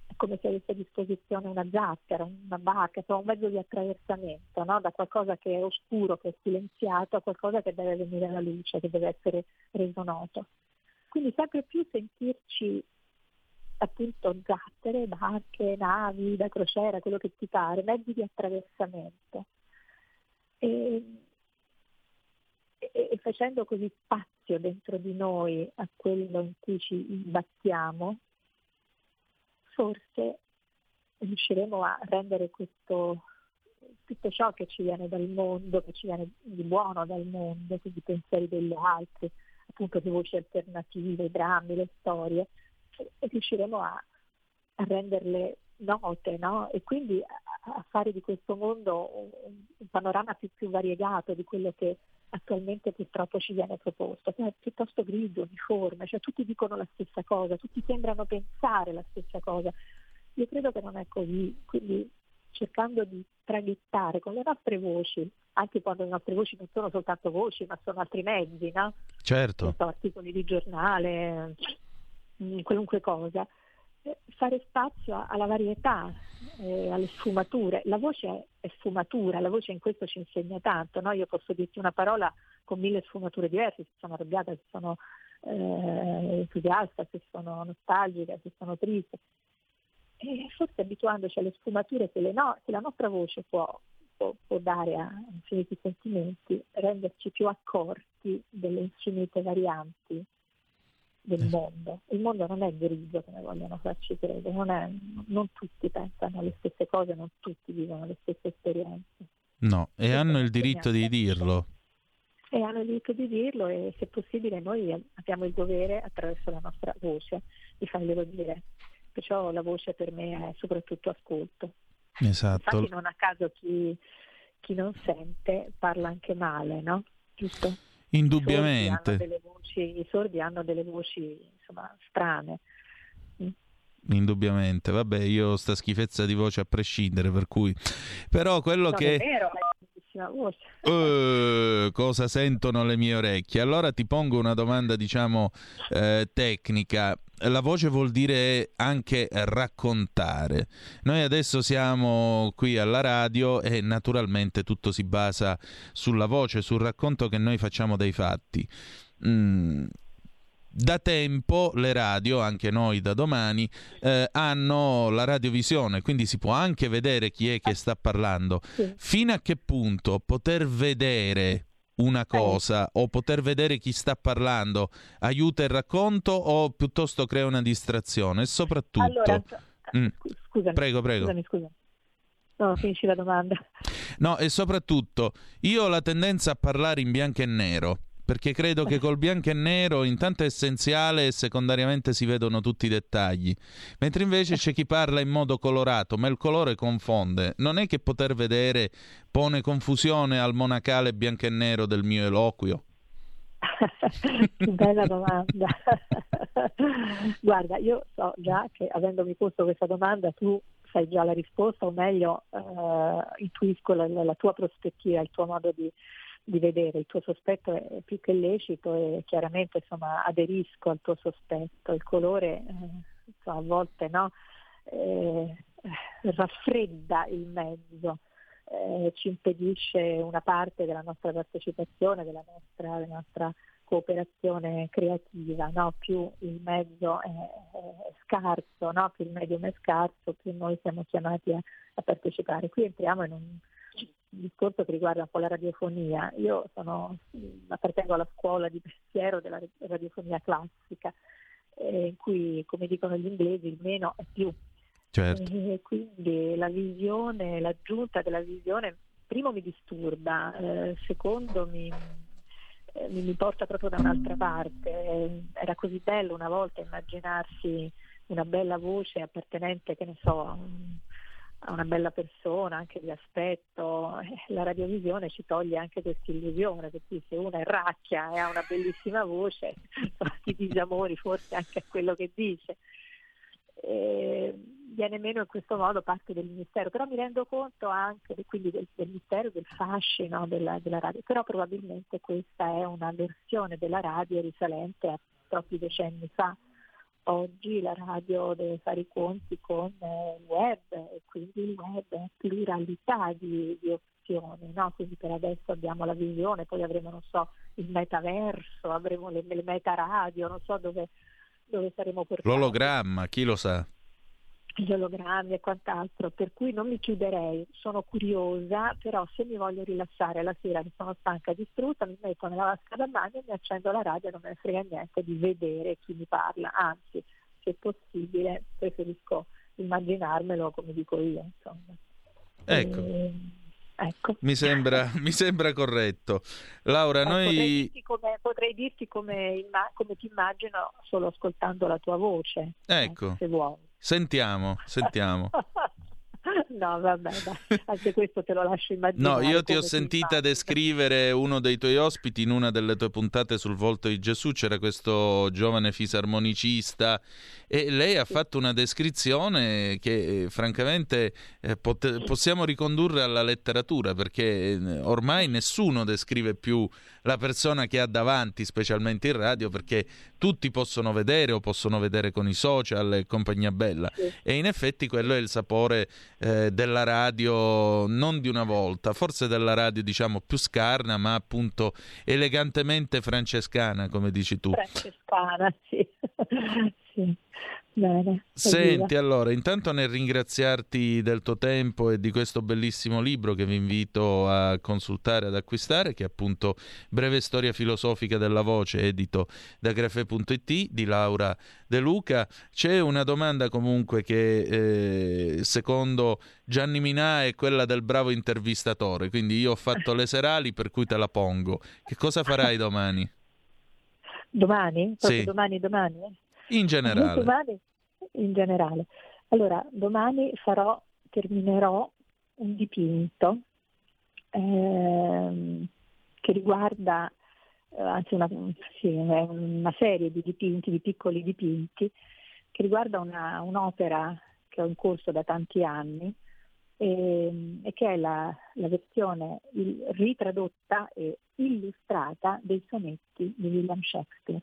è 0.09 0.15
come 0.15 0.39
se 0.41 0.47
avesse 0.47 0.71
a 0.71 0.75
disposizione 0.75 1.47
una 1.47 1.67
zattera, 1.69 2.23
una 2.23 2.57
barca, 2.57 3.03
un 3.07 3.21
mezzo 3.25 3.47
di 3.47 3.59
attraversamento, 3.59 4.63
no? 4.63 4.79
da 4.79 4.91
qualcosa 4.91 5.37
che 5.37 5.53
è 5.53 5.63
oscuro, 5.63 6.17
che 6.17 6.29
è 6.29 6.35
silenziato, 6.41 7.15
a 7.15 7.21
qualcosa 7.21 7.61
che 7.61 7.75
deve 7.75 7.95
venire 7.95 8.25
alla 8.25 8.39
luce, 8.39 8.79
che 8.79 8.89
deve 8.89 9.09
essere 9.09 9.45
reso 9.71 10.01
noto. 10.01 10.47
Quindi 11.09 11.31
sempre 11.35 11.61
più 11.61 11.87
sentirci 11.91 12.83
appunto 13.77 14.35
zattere, 14.43 15.07
barche, 15.07 15.75
navi, 15.77 16.35
da 16.35 16.49
crociera, 16.49 16.99
quello 16.99 17.17
che 17.17 17.35
ti 17.37 17.47
pare, 17.47 17.83
mezzi 17.83 18.11
di 18.11 18.23
attraversamento. 18.23 19.45
E, 20.57 21.03
e, 22.79 22.91
e 23.11 23.17
facendo 23.17 23.63
così 23.63 23.91
spazio 24.03 24.59
dentro 24.59 24.97
di 24.97 25.13
noi 25.13 25.69
a 25.75 25.87
quello 25.95 26.41
in 26.41 26.53
cui 26.59 26.79
ci 26.79 27.13
imbattiamo, 27.13 28.17
forse 29.79 30.39
riusciremo 31.19 31.81
a 31.83 31.97
rendere 32.01 32.49
questo, 32.49 33.23
tutto 34.03 34.29
ciò 34.29 34.51
che 34.51 34.67
ci 34.67 34.83
viene 34.83 35.07
dal 35.07 35.25
mondo, 35.29 35.81
che 35.81 35.93
ci 35.93 36.07
viene 36.07 36.31
di 36.41 36.63
buono 36.63 37.05
dal 37.05 37.25
mondo, 37.25 37.79
quindi 37.79 37.99
i 37.99 38.03
pensieri 38.03 38.49
degli 38.49 38.73
altri, 38.73 39.31
appunto 39.67 40.01
le 40.03 40.09
voci 40.09 40.35
alternative, 40.35 41.23
i 41.23 41.31
drammi, 41.31 41.75
le 41.75 41.87
storie, 41.99 42.47
riusciremo 43.19 43.81
a, 43.81 44.03
a 44.75 44.83
renderle 44.83 45.59
note 45.77 46.37
no? 46.37 46.69
e 46.71 46.83
quindi 46.83 47.21
a, 47.21 47.71
a, 47.71 47.85
fare 47.87 48.11
di 48.11 48.19
questo 48.19 48.57
mondo 48.57 49.09
un, 49.13 49.29
un, 49.77 49.87
panorama 49.89 50.33
più, 50.33 50.49
più 50.53 50.69
variegato 50.69 51.33
di 51.33 51.45
quello 51.45 51.71
che 51.73 51.99
attualmente 52.29 52.91
purtroppo 52.91 53.39
ci 53.39 53.53
viene 53.53 53.77
proposto, 53.77 54.31
che 54.31 54.45
è 54.45 54.53
piuttosto 54.59 55.03
grigio, 55.03 55.41
uniforme, 55.41 56.05
cioè 56.05 56.19
tutti 56.19 56.45
dicono 56.45 56.75
la 56.75 56.87
stessa 56.93 57.23
cosa, 57.23 57.57
tutti 57.57 57.83
sembrano 57.85 58.25
pensare 58.25 58.93
la 58.93 59.03
stessa 59.09 59.39
cosa. 59.39 59.71
Io 60.35 60.47
credo 60.47 60.71
che 60.71 60.81
non 60.81 60.97
è 60.97 61.05
così, 61.07 61.63
quindi 61.65 62.09
cercando 62.51 63.03
di 63.03 63.23
traghettare 63.43 64.19
con 64.19 64.33
le 64.33 64.41
nostre 64.43 64.77
voci, 64.77 65.29
anche 65.53 65.81
quando 65.81 66.03
le 66.03 66.09
nostre 66.09 66.35
voci 66.35 66.55
non 66.57 66.67
sono 66.71 66.89
soltanto 66.89 67.31
voci, 67.31 67.65
ma 67.65 67.77
sono 67.83 67.99
altri 67.99 68.21
mezzi, 68.21 68.71
no? 68.73 68.93
Certo. 69.21 69.73
So, 69.77 69.83
articoli 69.85 70.31
di 70.31 70.43
giornale, 70.43 71.55
qualunque 72.63 73.01
cosa, 73.01 73.45
fare 74.35 74.63
spazio 74.67 75.25
alla 75.27 75.45
varietà, 75.45 76.11
eh, 76.59 76.89
alle 76.89 77.07
sfumature. 77.07 77.81
La 77.85 77.97
voce 77.97 78.47
è 78.59 78.67
sfumatura, 78.77 79.39
la 79.39 79.49
voce 79.49 79.71
in 79.71 79.79
questo 79.79 80.05
ci 80.05 80.19
insegna 80.19 80.59
tanto. 80.59 81.01
No? 81.01 81.11
Io 81.11 81.25
posso 81.25 81.53
dirti 81.53 81.79
una 81.79 81.91
parola 81.91 82.33
con 82.63 82.79
mille 82.79 83.01
sfumature 83.01 83.49
diverse, 83.49 83.83
se 83.83 83.97
sono 83.97 84.13
arrabbiata, 84.13 84.53
se 84.53 84.63
sono 84.69 84.95
eh, 85.41 86.39
entusiasta, 86.39 87.05
se 87.11 87.21
sono 87.29 87.63
nostalgica, 87.63 88.37
se 88.41 88.51
sono 88.57 88.77
triste. 88.77 89.19
E 90.17 90.47
forse 90.55 90.81
abituandoci 90.81 91.39
alle 91.39 91.53
sfumature 91.57 92.11
che, 92.11 92.19
no, 92.33 92.57
che 92.63 92.71
la 92.71 92.79
nostra 92.79 93.07
voce 93.07 93.43
può, 93.47 93.79
può, 94.15 94.33
può 94.45 94.57
dare 94.57 94.95
a 94.95 95.09
infiniti 95.31 95.77
sentimenti, 95.81 96.61
renderci 96.71 97.31
più 97.31 97.47
accorti 97.47 98.41
delle 98.49 98.81
infinite 98.81 99.41
varianti 99.41 100.23
del 101.21 101.47
mondo. 101.47 102.01
Il 102.09 102.21
mondo 102.21 102.47
non 102.47 102.63
è 102.63 102.73
grigio 102.73 103.21
come 103.21 103.41
vogliono 103.41 103.77
farci 103.77 104.17
credere, 104.17 104.53
non, 104.53 104.69
è, 104.69 104.89
non 105.27 105.51
tutti 105.51 105.89
pensano 105.89 106.41
le 106.41 106.55
stesse 106.59 106.87
cose, 106.87 107.13
non 107.13 107.29
tutti 107.39 107.71
vivono 107.71 108.05
le 108.05 108.17
stesse 108.21 108.49
esperienze. 108.49 109.27
No, 109.59 109.89
e 109.95 110.13
hanno 110.13 110.39
il 110.39 110.49
diritto 110.49 110.89
di 110.89 111.07
dirlo. 111.09 111.65
E 112.49 112.61
hanno 112.61 112.79
il 112.79 112.87
diritto 112.87 113.13
di 113.13 113.27
dirlo 113.27 113.67
e 113.67 113.93
se 113.99 114.07
possibile 114.07 114.59
noi 114.59 114.91
abbiamo 115.15 115.45
il 115.45 115.53
dovere 115.53 116.01
attraverso 116.01 116.49
la 116.49 116.59
nostra 116.61 116.95
voce 116.99 117.41
di 117.77 117.85
farglielo 117.85 118.23
dire. 118.23 118.63
Perciò 119.11 119.51
la 119.51 119.61
voce 119.61 119.93
per 119.93 120.11
me 120.11 120.49
è 120.49 120.53
soprattutto 120.57 121.09
ascolto. 121.09 121.73
Esatto. 122.19 122.75
Infatti 122.75 122.89
non 122.89 123.05
a 123.05 123.13
caso 123.15 123.49
chi, 123.49 123.95
chi 124.61 124.73
non 124.73 124.93
sente 125.03 125.71
parla 125.77 126.07
anche 126.07 126.33
male, 126.33 126.81
no? 126.81 127.03
Giusto? 127.35 127.87
Indubbiamente. 128.11 129.13
I 129.13 129.17
sordi, 129.17 129.39
voci, 129.43 129.79
I 129.99 130.07
sordi 130.09 130.41
hanno 130.41 130.63
delle 130.63 130.83
voci 130.83 131.37
insomma, 131.59 131.95
strane. 132.07 132.59
Mm. 133.43 133.49
Indubbiamente, 134.11 134.91
vabbè, 134.91 135.19
io 135.19 135.49
ho 135.49 135.57
sta 135.57 135.75
schifezza 135.75 136.25
di 136.25 136.33
voce 136.33 136.61
a 136.61 136.65
prescindere, 136.65 137.31
per 137.31 137.47
cui... 137.47 137.75
Però 138.29 138.61
quello 138.61 138.89
no, 138.89 138.95
che... 138.95 139.15
È 139.15 139.17
vero, 139.17 139.51
voce. 140.27 140.57
Uh, 140.81 141.91
cosa 141.91 142.27
sentono 142.27 142.83
le 142.83 142.97
mie 142.97 143.15
orecchie? 143.15 143.61
Allora 143.61 143.91
ti 143.91 144.05
pongo 144.05 144.37
una 144.37 144.53
domanda, 144.53 144.95
diciamo, 144.95 145.51
eh, 145.89 146.29
tecnica 146.33 147.17
la 147.43 147.61
voce 147.61 147.87
vuol 147.87 148.11
dire 148.11 148.71
anche 148.75 149.27
raccontare. 149.31 150.67
Noi 151.03 151.21
adesso 151.21 151.61
siamo 151.61 152.51
qui 152.55 152.77
alla 152.77 153.01
radio 153.01 153.61
e 153.61 153.81
naturalmente 153.81 154.63
tutto 154.63 154.91
si 154.91 155.03
basa 155.03 155.57
sulla 155.93 156.25
voce, 156.25 156.61
sul 156.61 156.81
racconto 156.81 157.29
che 157.29 157.37
noi 157.37 157.57
facciamo 157.57 157.95
dei 157.95 158.11
fatti. 158.11 158.67
Mm. 159.25 159.85
Da 160.71 160.99
tempo 160.99 161.71
le 161.75 161.93
radio, 161.93 162.39
anche 162.39 162.69
noi 162.69 163.01
da 163.01 163.13
domani, 163.13 163.69
eh, 164.01 164.29
hanno 164.31 165.09
la 165.09 165.23
radiovisione, 165.23 166.01
quindi 166.01 166.27
si 166.27 166.37
può 166.37 166.51
anche 166.51 166.87
vedere 166.87 167.31
chi 167.31 167.51
è 167.51 167.59
che 167.59 167.73
sta 167.73 167.95
parlando. 167.95 168.61
Sì. 168.75 168.93
Fino 168.95 169.33
a 169.33 169.39
che 169.39 169.57
punto 169.57 170.19
poter 170.19 170.67
vedere 170.67 171.65
una 171.95 172.25
cosa 172.25 172.89
o 172.93 173.07
poter 173.07 173.41
vedere 173.41 173.77
chi 173.77 173.91
sta 173.91 174.15
parlando 174.15 174.89
aiuta 175.19 175.63
il 175.63 175.69
racconto 175.69 176.31
o 176.31 176.69
piuttosto 176.69 177.25
crea 177.25 177.45
una 177.45 177.61
distrazione? 177.61 178.43
E 178.43 178.45
soprattutto... 178.45 179.03
Allora, 179.03 179.43
mm. 179.97 180.07
scusami, 180.49 180.73
prego, 180.73 181.01
prego. 181.01 181.25
Scusami, 181.25 181.43
scusami. 181.43 181.71
No, 182.57 182.75
finisci 182.75 183.05
la 183.05 183.15
domanda. 183.15 183.55
No, 184.17 184.37
e 184.37 184.49
soprattutto 184.49 185.31
io 185.61 185.83
ho 185.83 185.87
la 185.87 186.01
tendenza 186.01 186.51
a 186.51 186.55
parlare 186.55 187.01
in 187.01 187.11
bianco 187.11 187.41
e 187.41 187.45
nero 187.45 187.99
perché 188.29 188.53
credo 188.53 188.83
che 188.83 188.99
col 188.99 189.17
bianco 189.17 189.49
e 189.49 189.53
nero 189.53 190.03
intanto 190.03 190.43
è 190.43 190.45
essenziale 190.45 191.25
e 191.25 191.31
secondariamente 191.31 192.13
si 192.13 192.27
vedono 192.27 192.61
tutti 192.61 192.85
i 192.85 192.89
dettagli, 192.89 193.51
mentre 193.97 194.21
invece 194.21 194.53
c'è 194.53 194.71
chi 194.71 194.85
parla 194.85 195.19
in 195.19 195.29
modo 195.29 195.57
colorato, 195.57 196.15
ma 196.15 196.27
il 196.27 196.37
colore 196.37 196.75
confonde. 196.75 197.55
Non 197.57 197.79
è 197.79 197.87
che 197.87 197.97
poter 197.97 198.35
vedere 198.35 198.91
pone 199.31 199.61
confusione 199.61 200.39
al 200.39 200.53
monacale 200.53 201.11
bianco 201.11 201.47
e 201.47 201.49
nero 201.49 201.87
del 201.87 202.03
mio 202.03 202.23
eloquio? 202.23 202.83
Bella 204.57 205.07
domanda. 205.07 205.65
Guarda, 207.41 207.77
io 207.77 208.05
so 208.13 208.31
già 208.37 208.63
che 208.71 208.87
avendomi 208.91 209.33
posto 209.33 209.63
questa 209.63 209.87
domanda 209.87 210.31
tu 210.33 210.61
sai 210.91 211.09
già 211.09 211.23
la 211.23 211.33
risposta, 211.33 211.87
o 211.87 211.91
meglio 211.91 212.43
eh, 212.51 213.21
intuisco 213.37 213.93
la, 213.93 214.07
la, 214.07 214.35
tua 214.35 214.53
prospettiva, 214.53 215.19
il 215.19 215.29
tuo 215.31 215.47
modo 215.47 215.71
di, 215.75 215.91
di 216.43 216.59
vedere, 216.59 216.99
il 216.99 217.05
tuo 217.05 217.21
sospetto 217.21 217.73
è 217.73 218.01
più 218.03 218.19
che 218.19 218.33
lecito 218.33 218.93
e 218.95 219.23
chiaramente 219.25 219.79
insomma, 219.79 220.23
aderisco 220.25 220.89
al 220.89 220.99
tuo 221.01 221.15
sospetto, 221.15 221.93
il 221.93 222.03
colore 222.03 222.63
eh, 222.65 222.73
insomma, 223.25 223.57
a 223.57 223.61
volte 223.61 224.07
no, 224.07 224.31
eh, 224.85 225.55
raffredda 226.21 227.27
il 227.27 227.45
mezzo, 227.45 228.19
eh, 228.71 229.11
ci 229.15 229.29
impedisce 229.29 229.99
una 229.99 230.41
parte 230.41 230.85
della 230.85 231.01
nostra 231.01 231.31
partecipazione, 231.31 232.23
della 232.23 232.43
nostra, 232.45 232.97
della 232.99 233.15
nostra 233.15 233.53
cooperazione 233.83 234.87
creativa, 234.91 235.69
no? 235.73 235.93
più 235.97 236.31
il 236.39 236.61
mezzo 236.63 237.21
è, 237.21 237.27
è 237.27 238.13
scarso, 238.23 238.91
no? 238.91 239.11
più 239.15 239.25
il 239.25 239.31
medium 239.31 239.65
è 239.65 239.73
scarso, 239.79 240.33
più 240.39 240.55
noi 240.55 240.77
siamo 240.81 241.03
chiamati 241.05 241.53
a, 241.53 241.59
a 241.95 242.01
partecipare. 242.01 242.69
Qui 242.69 242.83
entriamo 242.83 243.23
in 243.25 243.31
un 243.31 243.57
discorso 244.29 244.85
che 244.85 244.91
riguarda 244.91 245.21
un 245.21 245.29
po' 245.29 245.39
la 245.39 245.47
radiofonia. 245.47 246.31
Io 246.37 246.69
sono, 246.73 247.17
appartengo 247.67 248.13
alla 248.13 248.27
scuola 248.35 248.69
di 248.69 248.79
pensiero 248.79 249.41
della 249.41 249.59
radiofonia 249.79 250.39
classica, 250.39 251.13
eh, 251.75 252.07
in 252.07 252.15
cui, 252.15 252.63
come 252.65 252.87
dicono 252.87 253.17
gli 253.17 253.25
inglesi, 253.25 253.67
il 253.67 253.79
meno 253.81 254.13
è 254.17 254.23
più. 254.31 254.51
Certo. 255.11 255.41
E 255.51 255.79
quindi 255.81 256.55
la 256.55 256.69
visione, 256.69 257.59
l'aggiunta 257.59 258.21
della 258.21 258.41
visione, 258.41 258.95
primo 259.25 259.51
mi 259.51 259.61
disturba, 259.61 260.55
eh, 260.55 260.95
secondo 261.07 261.65
mi, 261.67 261.91
eh, 262.93 263.07
mi, 263.09 263.21
mi, 263.21 263.33
porta 263.33 263.65
proprio 263.65 263.89
da 263.89 263.97
un'altra 263.97 264.35
parte. 264.35 265.43
era 265.53 265.75
così 265.75 265.99
bello 266.03 266.35
una 266.35 266.49
volta 266.49 266.81
immaginarsi 266.81 267.91
una 268.29 268.45
bella 268.45 268.77
voce 268.77 269.21
appartenente, 269.21 269.95
che 269.95 270.05
ne 270.05 270.15
so, 270.21 270.57
a 271.59 271.71
una 271.71 271.83
bella 271.83 272.11
persona, 272.11 272.77
anche 272.77 272.99
di 273.01 273.11
aspetto, 273.11 274.19
eh, 274.19 274.53
la 274.53 274.63
radiovisione 274.63 275.29
ci 275.29 275.45
toglie 275.45 275.77
anche 275.77 276.01
questa 276.01 276.31
illusione, 276.31 276.89
perché 276.89 277.21
se 277.27 277.35
una 277.35 277.59
è 277.59 277.63
racchia 277.63 278.31
e 278.31 278.39
ha 278.39 278.49
una 278.49 278.65
bellissima 278.67 279.23
voce, 279.25 279.73
ti 280.43 280.55
disamori 280.55 281.15
forse 281.15 281.55
anche 281.55 281.79
a 281.79 281.83
quello 281.87 282.15
che 282.15 282.31
dice. 282.33 282.77
E 283.81 284.53
viene 284.93 285.19
meno 285.19 285.41
in 285.41 285.47
questo 285.47 285.77
modo 285.77 286.01
parte 286.01 286.33
del 286.33 286.45
mistero, 286.45 286.89
però 286.89 287.05
mi 287.05 287.15
rendo 287.15 287.45
conto 287.45 287.87
anche 287.87 288.35
quindi 288.45 288.71
del, 288.71 288.87
del 288.95 289.07
mistero, 289.07 289.49
del 289.49 289.65
fascino 289.65 290.45
della, 290.47 290.79
della, 290.81 290.99
radio, 290.99 291.21
però 291.25 291.43
probabilmente 291.43 292.19
questa 292.19 292.67
è 292.67 292.83
una 292.83 293.11
versione 293.13 293.77
della 293.77 294.01
radio 294.01 294.41
risalente 294.41 295.07
a 295.07 295.19
troppi 295.47 295.77
decenni 295.77 296.29
fa 296.33 296.55
oggi 297.23 297.81
la 297.81 297.93
radio 297.93 298.53
deve 298.53 298.79
fare 298.79 299.01
i 299.01 299.07
conti 299.07 299.59
con 299.59 299.93
eh, 299.99 300.37
il 300.39 300.45
web 300.47 300.79
e 300.91 301.21
quindi 301.25 301.71
il 301.71 301.75
web 301.77 302.05
è 302.09 302.25
pluralità 302.37 303.33
di, 303.37 303.77
di 303.81 303.89
opzioni, 303.89 304.71
no? 304.73 304.91
quindi 304.95 305.15
per 305.15 305.31
adesso 305.31 305.71
abbiamo 305.71 306.05
la 306.05 306.13
visione, 306.13 306.65
poi 306.65 306.83
avremo 306.83 307.09
non 307.09 307.21
so, 307.29 307.49
il 307.75 307.89
metaverso, 307.89 308.89
avremo 308.91 309.29
le, 309.29 309.43
le 309.47 309.63
meta 309.63 309.93
radio, 309.93 310.47
non 310.47 310.59
so 310.63 310.77
dove, 310.77 311.09
dove 311.65 311.91
saremo 311.95 312.25
portati. 312.25 312.47
L'ologramma, 312.47 313.27
chi 313.27 313.43
lo 313.43 313.55
sa? 313.55 313.85
Gli 314.75 314.91
ologrammi 314.91 315.53
e 315.53 315.59
quant'altro, 315.59 316.29
per 316.29 316.51
cui 316.53 316.71
non 316.71 316.87
mi 316.87 316.99
chiuderei, 316.99 317.67
sono 317.71 318.01
curiosa, 318.01 318.95
però 319.01 319.25
se 319.35 319.43
mi 319.45 319.57
voglio 319.57 319.83
rilassare 319.83 320.41
la 320.43 320.55
sera 320.61 320.81
che 320.81 320.91
sono 320.95 321.15
stanca 321.19 321.51
e 321.51 321.55
distrutta, 321.55 322.05
mi 322.05 322.17
metto 322.21 322.47
nella 322.47 322.65
vasca 322.65 322.95
da 322.95 323.07
bagno 323.07 323.39
e 323.39 323.43
mi 323.45 323.53
accendo 323.53 323.91
la 323.91 324.01
radio 324.01 324.29
e 324.29 324.31
non 324.31 324.41
me 324.43 324.49
ne 324.49 324.55
frega 324.55 324.85
niente 324.89 325.23
di 325.23 325.35
vedere 325.35 325.97
chi 325.99 326.13
mi 326.13 326.25
parla, 326.25 326.71
anzi, 326.73 327.23
se 327.61 327.75
possibile, 327.77 328.63
preferisco 328.77 329.47
immaginarmelo 329.75 330.71
come 330.71 330.93
dico 330.93 331.19
io. 331.19 331.51
Insomma. 331.55 331.95
Ecco. 332.65 332.99
E... 332.99 333.33
Ecco. 334.01 334.35
Mi, 334.41 334.55
sembra, 334.55 335.11
mi, 335.19 335.31
sembra, 335.31 335.73
corretto. 335.73 336.41
Laura, 336.83 337.21
eh, 337.21 337.25
noi... 337.25 337.45
Potrei 337.45 337.81
dirti, 337.81 338.01
come, 338.01 338.39
potrei 338.41 338.73
dirti 338.73 339.07
come, 339.07 339.65
come, 339.93 340.15
ti 340.15 340.27
immagino 340.27 340.93
solo 341.03 341.27
ascoltando 341.27 341.85
la 341.87 341.97
tua 341.97 342.15
voce. 342.15 342.73
Ecco. 342.85 343.31
Eh, 343.31 343.35
se 343.39 343.47
vuoi. 343.47 343.75
Sentiamo, 343.99 344.77
sentiamo. 344.85 345.49
No, 346.79 346.99
vabbè, 346.99 347.29
dai. 347.43 347.81
anche 347.85 348.13
questo 348.13 348.43
te 348.43 348.53
lo 348.53 348.63
lascio 348.63 348.93
immaginare. 348.93 349.43
No, 349.43 349.49
io 349.49 349.63
ti 349.63 349.75
ho 349.75 349.81
sentita 349.81 350.39
descrivere 350.39 351.31
uno 351.31 351.59
dei 351.59 351.77
tuoi 351.77 351.97
ospiti 351.97 352.43
in 352.43 352.51
una 352.51 352.71
delle 352.71 352.95
tue 352.95 353.09
puntate 353.09 353.57
sul 353.57 353.75
volto 353.75 354.07
di 354.07 354.19
Gesù, 354.19 354.51
c'era 354.51 354.79
questo 354.79 355.49
giovane 355.51 355.91
fisarmonicista 355.91 357.19
e 357.67 357.89
lei 357.91 358.17
ha 358.17 358.25
fatto 358.25 358.57
una 358.57 358.73
descrizione 358.73 359.97
che 359.99 360.43
eh, 360.43 360.49
francamente 360.49 361.33
eh, 361.61 361.77
pot- 361.77 362.23
possiamo 362.23 362.65
ricondurre 362.65 363.21
alla 363.21 363.43
letteratura 363.43 364.15
perché 364.15 364.71
eh, 364.71 364.99
ormai 365.01 365.47
nessuno 365.47 366.03
descrive 366.03 366.55
più 366.55 366.87
la 367.23 367.37
persona 367.37 367.85
che 367.85 367.99
ha 367.99 368.07
davanti, 368.07 368.65
specialmente 368.65 369.27
in 369.27 369.37
radio, 369.37 369.69
perché 369.69 370.05
tutti 370.37 370.71
possono 370.71 371.11
vedere 371.13 371.51
o 371.51 371.59
possono 371.59 371.99
vedere 371.99 372.31
con 372.31 372.47
i 372.47 372.53
social 372.53 373.13
e 373.13 373.25
compagnia 373.25 373.71
bella. 373.71 374.09
Sì. 374.15 374.31
E 374.41 374.53
in 374.55 374.65
effetti 374.65 375.07
quello 375.07 375.33
è 375.33 375.37
il 375.37 375.49
sapore 375.49 376.07
eh, 376.39 376.71
della 376.71 377.03
radio, 377.03 378.07
non 378.07 378.39
di 378.39 378.47
una 378.47 378.63
volta, 378.63 379.13
forse 379.13 379.47
della 379.47 379.73
radio 379.73 380.01
diciamo 380.01 380.41
più 380.41 380.57
scarna, 380.57 381.17
ma 381.17 381.35
appunto 381.35 381.93
elegantemente 382.23 383.21
francescana, 383.21 384.09
come 384.09 384.31
dici 384.31 384.59
tu. 384.59 384.71
Francescana, 384.71 385.73
sì. 385.89 386.07
sì. 387.13 387.37
Bene, 387.99 388.45
Senti, 388.53 389.15
allora, 389.15 389.51
intanto 389.51 389.91
nel 389.91 390.07
ringraziarti 390.07 391.21
del 391.21 391.41
tuo 391.41 391.57
tempo 391.57 392.11
e 392.11 392.19
di 392.19 392.31
questo 392.31 392.61
bellissimo 392.61 393.19
libro 393.19 393.53
che 393.55 393.65
vi 393.65 393.75
invito 393.75 394.47
a 394.47 394.79
consultare, 394.79 395.47
ad 395.47 395.55
acquistare, 395.55 396.13
che 396.13 396.23
è 396.23 396.27
appunto 396.27 396.75
Breve 397.09 397.41
storia 397.41 397.73
filosofica 397.73 398.37
della 398.37 398.61
voce, 398.61 399.01
edito 399.01 399.47
da 399.79 399.91
Grefe.it 399.91 400.87
di 400.91 401.05
Laura 401.05 401.55
De 401.87 401.99
Luca, 401.99 402.47
c'è 402.71 403.01
una 403.01 403.23
domanda 403.23 403.67
comunque 403.67 404.23
che 404.23 405.57
eh, 405.57 405.63
secondo 405.65 406.39
Gianni 406.63 407.01
Minà 407.01 407.43
è 407.45 407.53
quella 407.55 407.83
del 407.83 408.01
bravo 408.01 408.29
intervistatore, 408.29 409.29
quindi 409.29 409.59
io 409.59 409.71
ho 409.71 409.75
fatto 409.75 410.13
le 410.13 410.25
serali 410.25 410.71
per 410.71 410.89
cui 410.89 411.05
te 411.05 411.17
la 411.17 411.27
pongo. 411.27 411.81
Che 412.03 412.15
cosa 412.15 412.43
farai 412.43 412.77
domani? 412.77 413.29
Domani? 414.49 415.15
Proprio 415.19 415.39
sì. 415.39 415.45
domani, 415.45 415.79
domani? 415.79 416.39
In 416.69 416.85
generale. 416.85 417.39
Domani, 417.39 417.79
in 418.31 418.53
generale. 418.53 419.05
Allora, 419.49 419.83
domani 419.91 420.51
farò, 420.55 421.01
terminerò 421.29 422.09
un 422.55 422.75
dipinto 422.75 423.59
ehm, 424.51 425.87
che 426.39 426.51
riguarda, 426.51 427.31
eh, 427.89 428.01
anzi 428.01 428.33
una, 428.35 428.47
sì, 428.99 429.07
una, 429.07 429.93
serie 429.97 430.31
di 430.31 430.41
dipinti, 430.43 430.91
di 430.91 430.99
piccoli 430.99 431.43
dipinti, 431.43 432.11
che 432.71 432.81
riguarda 432.81 433.19
una, 433.19 433.61
un'opera 433.61 434.39
che 434.67 434.81
ho 434.81 434.85
in 434.85 434.95
corso 434.95 435.31
da 435.31 435.43
tanti 435.43 435.83
anni 435.83 436.33
e, 436.97 437.79
e 437.81 437.93
che 437.93 438.13
è 438.13 438.17
la, 438.17 438.55
la 438.73 438.87
versione 438.87 439.61
il, 439.73 440.05
ritradotta 440.11 441.09
e 441.13 441.39
illustrata 441.55 442.59
dei 442.61 442.83
sonetti 442.87 443.53
di 443.57 443.67
William 443.67 444.01
Shakespeare. 444.01 444.61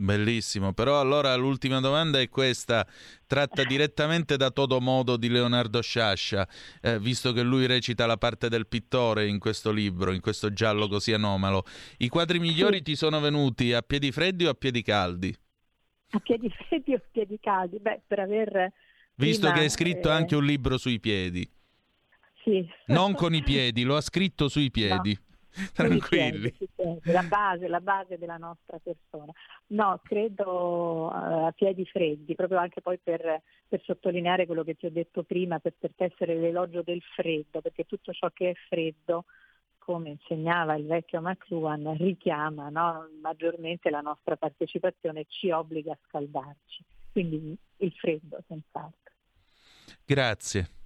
Bellissimo, 0.00 0.72
però 0.72 1.00
allora 1.00 1.34
l'ultima 1.34 1.80
domanda 1.80 2.20
è 2.20 2.28
questa, 2.28 2.86
tratta 3.26 3.64
direttamente 3.64 4.36
da 4.36 4.52
Todo 4.52 4.80
Modo 4.80 5.16
di 5.16 5.28
Leonardo 5.28 5.82
Sciascia, 5.82 6.48
eh, 6.80 7.00
visto 7.00 7.32
che 7.32 7.42
lui 7.42 7.66
recita 7.66 8.06
la 8.06 8.16
parte 8.16 8.48
del 8.48 8.68
pittore 8.68 9.26
in 9.26 9.40
questo 9.40 9.72
libro, 9.72 10.12
in 10.12 10.20
questo 10.20 10.52
giallo 10.52 10.86
così 10.86 11.12
anomalo. 11.12 11.64
I 11.96 12.08
quadri 12.08 12.38
migliori 12.38 12.76
sì. 12.76 12.82
ti 12.84 12.94
sono 12.94 13.18
venuti 13.18 13.72
a 13.72 13.82
piedi 13.82 14.12
freddi 14.12 14.46
o 14.46 14.50
a 14.50 14.54
piedi 14.54 14.82
caldi? 14.82 15.36
A 16.10 16.20
piedi 16.20 16.48
freddi 16.48 16.92
o 16.92 16.96
a 16.98 17.02
piedi 17.10 17.38
caldi? 17.40 17.78
Beh, 17.80 18.02
per 18.06 18.20
aver... 18.20 18.72
Visto 19.16 19.46
prima, 19.46 19.54
che 19.54 19.60
hai 19.62 19.70
scritto 19.70 20.10
eh... 20.10 20.12
anche 20.12 20.36
un 20.36 20.44
libro 20.44 20.78
sui 20.78 21.00
piedi. 21.00 21.50
Sì. 22.44 22.64
Non 22.86 23.14
con 23.14 23.34
i 23.34 23.42
piedi, 23.42 23.82
lo 23.82 23.96
ha 23.96 24.00
scritto 24.00 24.48
sui 24.48 24.70
piedi. 24.70 25.12
No. 25.12 25.27
Tranquilli. 25.72 26.54
La 27.04 27.22
base, 27.22 27.68
la 27.68 27.80
base 27.80 28.18
della 28.18 28.36
nostra 28.36 28.78
persona. 28.78 29.32
No, 29.68 30.00
credo 30.02 31.10
uh, 31.12 31.46
a 31.46 31.52
piedi 31.52 31.84
freddi, 31.84 32.34
proprio 32.34 32.58
anche 32.58 32.80
poi 32.80 32.98
per, 32.98 33.42
per, 33.66 33.82
sottolineare 33.82 34.46
quello 34.46 34.64
che 34.64 34.74
ti 34.74 34.86
ho 34.86 34.90
detto 34.90 35.22
prima, 35.22 35.58
per, 35.58 35.74
per 35.78 35.92
essere 35.96 36.36
l'elogio 36.36 36.82
del 36.82 37.02
freddo, 37.14 37.60
perché 37.60 37.84
tutto 37.84 38.12
ciò 38.12 38.30
che 38.32 38.50
è 38.50 38.54
freddo, 38.68 39.24
come 39.78 40.10
insegnava 40.10 40.74
il 40.74 40.86
vecchio 40.86 41.20
McLuhan, 41.20 41.96
richiama 41.96 42.68
no, 42.68 43.08
maggiormente 43.20 43.90
la 43.90 44.00
nostra 44.00 44.36
partecipazione, 44.36 45.24
ci 45.28 45.50
obbliga 45.50 45.92
a 45.92 45.98
scaldarci. 46.06 46.84
Quindi 47.10 47.56
il 47.78 47.92
freddo, 47.92 48.38
senz'altro. 48.46 49.12
Grazie. 50.04 50.77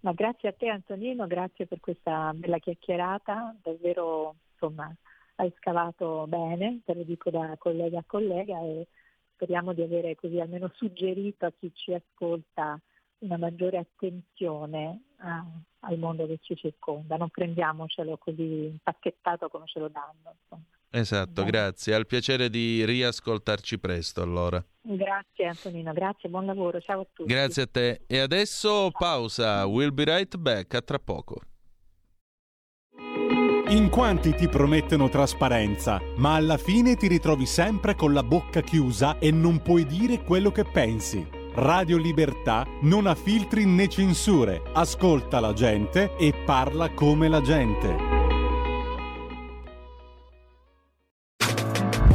Ma 0.00 0.12
grazie 0.12 0.48
a 0.48 0.52
te 0.52 0.68
Antonino, 0.68 1.26
grazie 1.26 1.66
per 1.66 1.78
questa 1.80 2.32
bella 2.34 2.58
chiacchierata, 2.58 3.54
davvero 3.62 4.36
insomma 4.52 4.94
hai 5.36 5.52
scavato 5.58 6.26
bene, 6.26 6.80
te 6.84 6.94
lo 6.94 7.02
dico 7.02 7.30
da 7.30 7.54
collega 7.58 7.98
a 7.98 8.04
collega 8.06 8.60
e 8.60 8.86
speriamo 9.34 9.74
di 9.74 9.82
avere 9.82 10.14
così 10.14 10.40
almeno 10.40 10.70
suggerito 10.74 11.44
a 11.44 11.52
chi 11.58 11.70
ci 11.74 11.92
ascolta 11.92 12.80
una 13.18 13.36
maggiore 13.36 13.76
attenzione 13.76 15.02
a, 15.18 15.44
al 15.80 15.98
mondo 15.98 16.26
che 16.26 16.38
ci 16.40 16.56
circonda, 16.56 17.16
non 17.16 17.28
prendiamocelo 17.28 18.16
così 18.16 18.64
impacchettato 18.64 19.48
come 19.50 19.66
ce 19.66 19.80
lo 19.80 19.88
danno. 19.88 20.34
Insomma. 20.40 20.79
Esatto, 20.92 21.44
grazie. 21.44 21.94
Al 21.94 22.06
piacere 22.06 22.50
di 22.50 22.84
riascoltarci 22.84 23.78
presto 23.78 24.22
allora. 24.22 24.62
Grazie 24.82 25.46
Antonino, 25.46 25.92
grazie, 25.92 26.28
buon 26.28 26.46
lavoro, 26.46 26.80
ciao 26.80 27.00
a 27.00 27.06
tutti. 27.12 27.32
Grazie 27.32 27.62
a 27.62 27.68
te. 27.70 28.00
E 28.06 28.18
adesso 28.18 28.90
pausa, 28.98 29.66
we'll 29.66 29.92
be 29.92 30.04
right 30.04 30.36
back, 30.36 30.74
a 30.74 30.80
tra 30.80 30.98
poco. 30.98 31.40
In 33.68 33.88
quanti 33.88 34.34
ti 34.34 34.48
promettono 34.48 35.08
trasparenza, 35.08 36.00
ma 36.16 36.34
alla 36.34 36.56
fine 36.56 36.96
ti 36.96 37.06
ritrovi 37.06 37.46
sempre 37.46 37.94
con 37.94 38.12
la 38.12 38.24
bocca 38.24 38.62
chiusa 38.62 39.18
e 39.18 39.30
non 39.30 39.62
puoi 39.62 39.86
dire 39.86 40.24
quello 40.24 40.50
che 40.50 40.64
pensi. 40.64 41.24
Radio 41.54 41.96
Libertà 41.96 42.66
non 42.82 43.06
ha 43.06 43.14
filtri 43.14 43.66
né 43.66 43.86
censure, 43.86 44.62
ascolta 44.72 45.38
la 45.38 45.52
gente 45.52 46.16
e 46.16 46.32
parla 46.44 46.90
come 46.90 47.28
la 47.28 47.40
gente. 47.40 48.19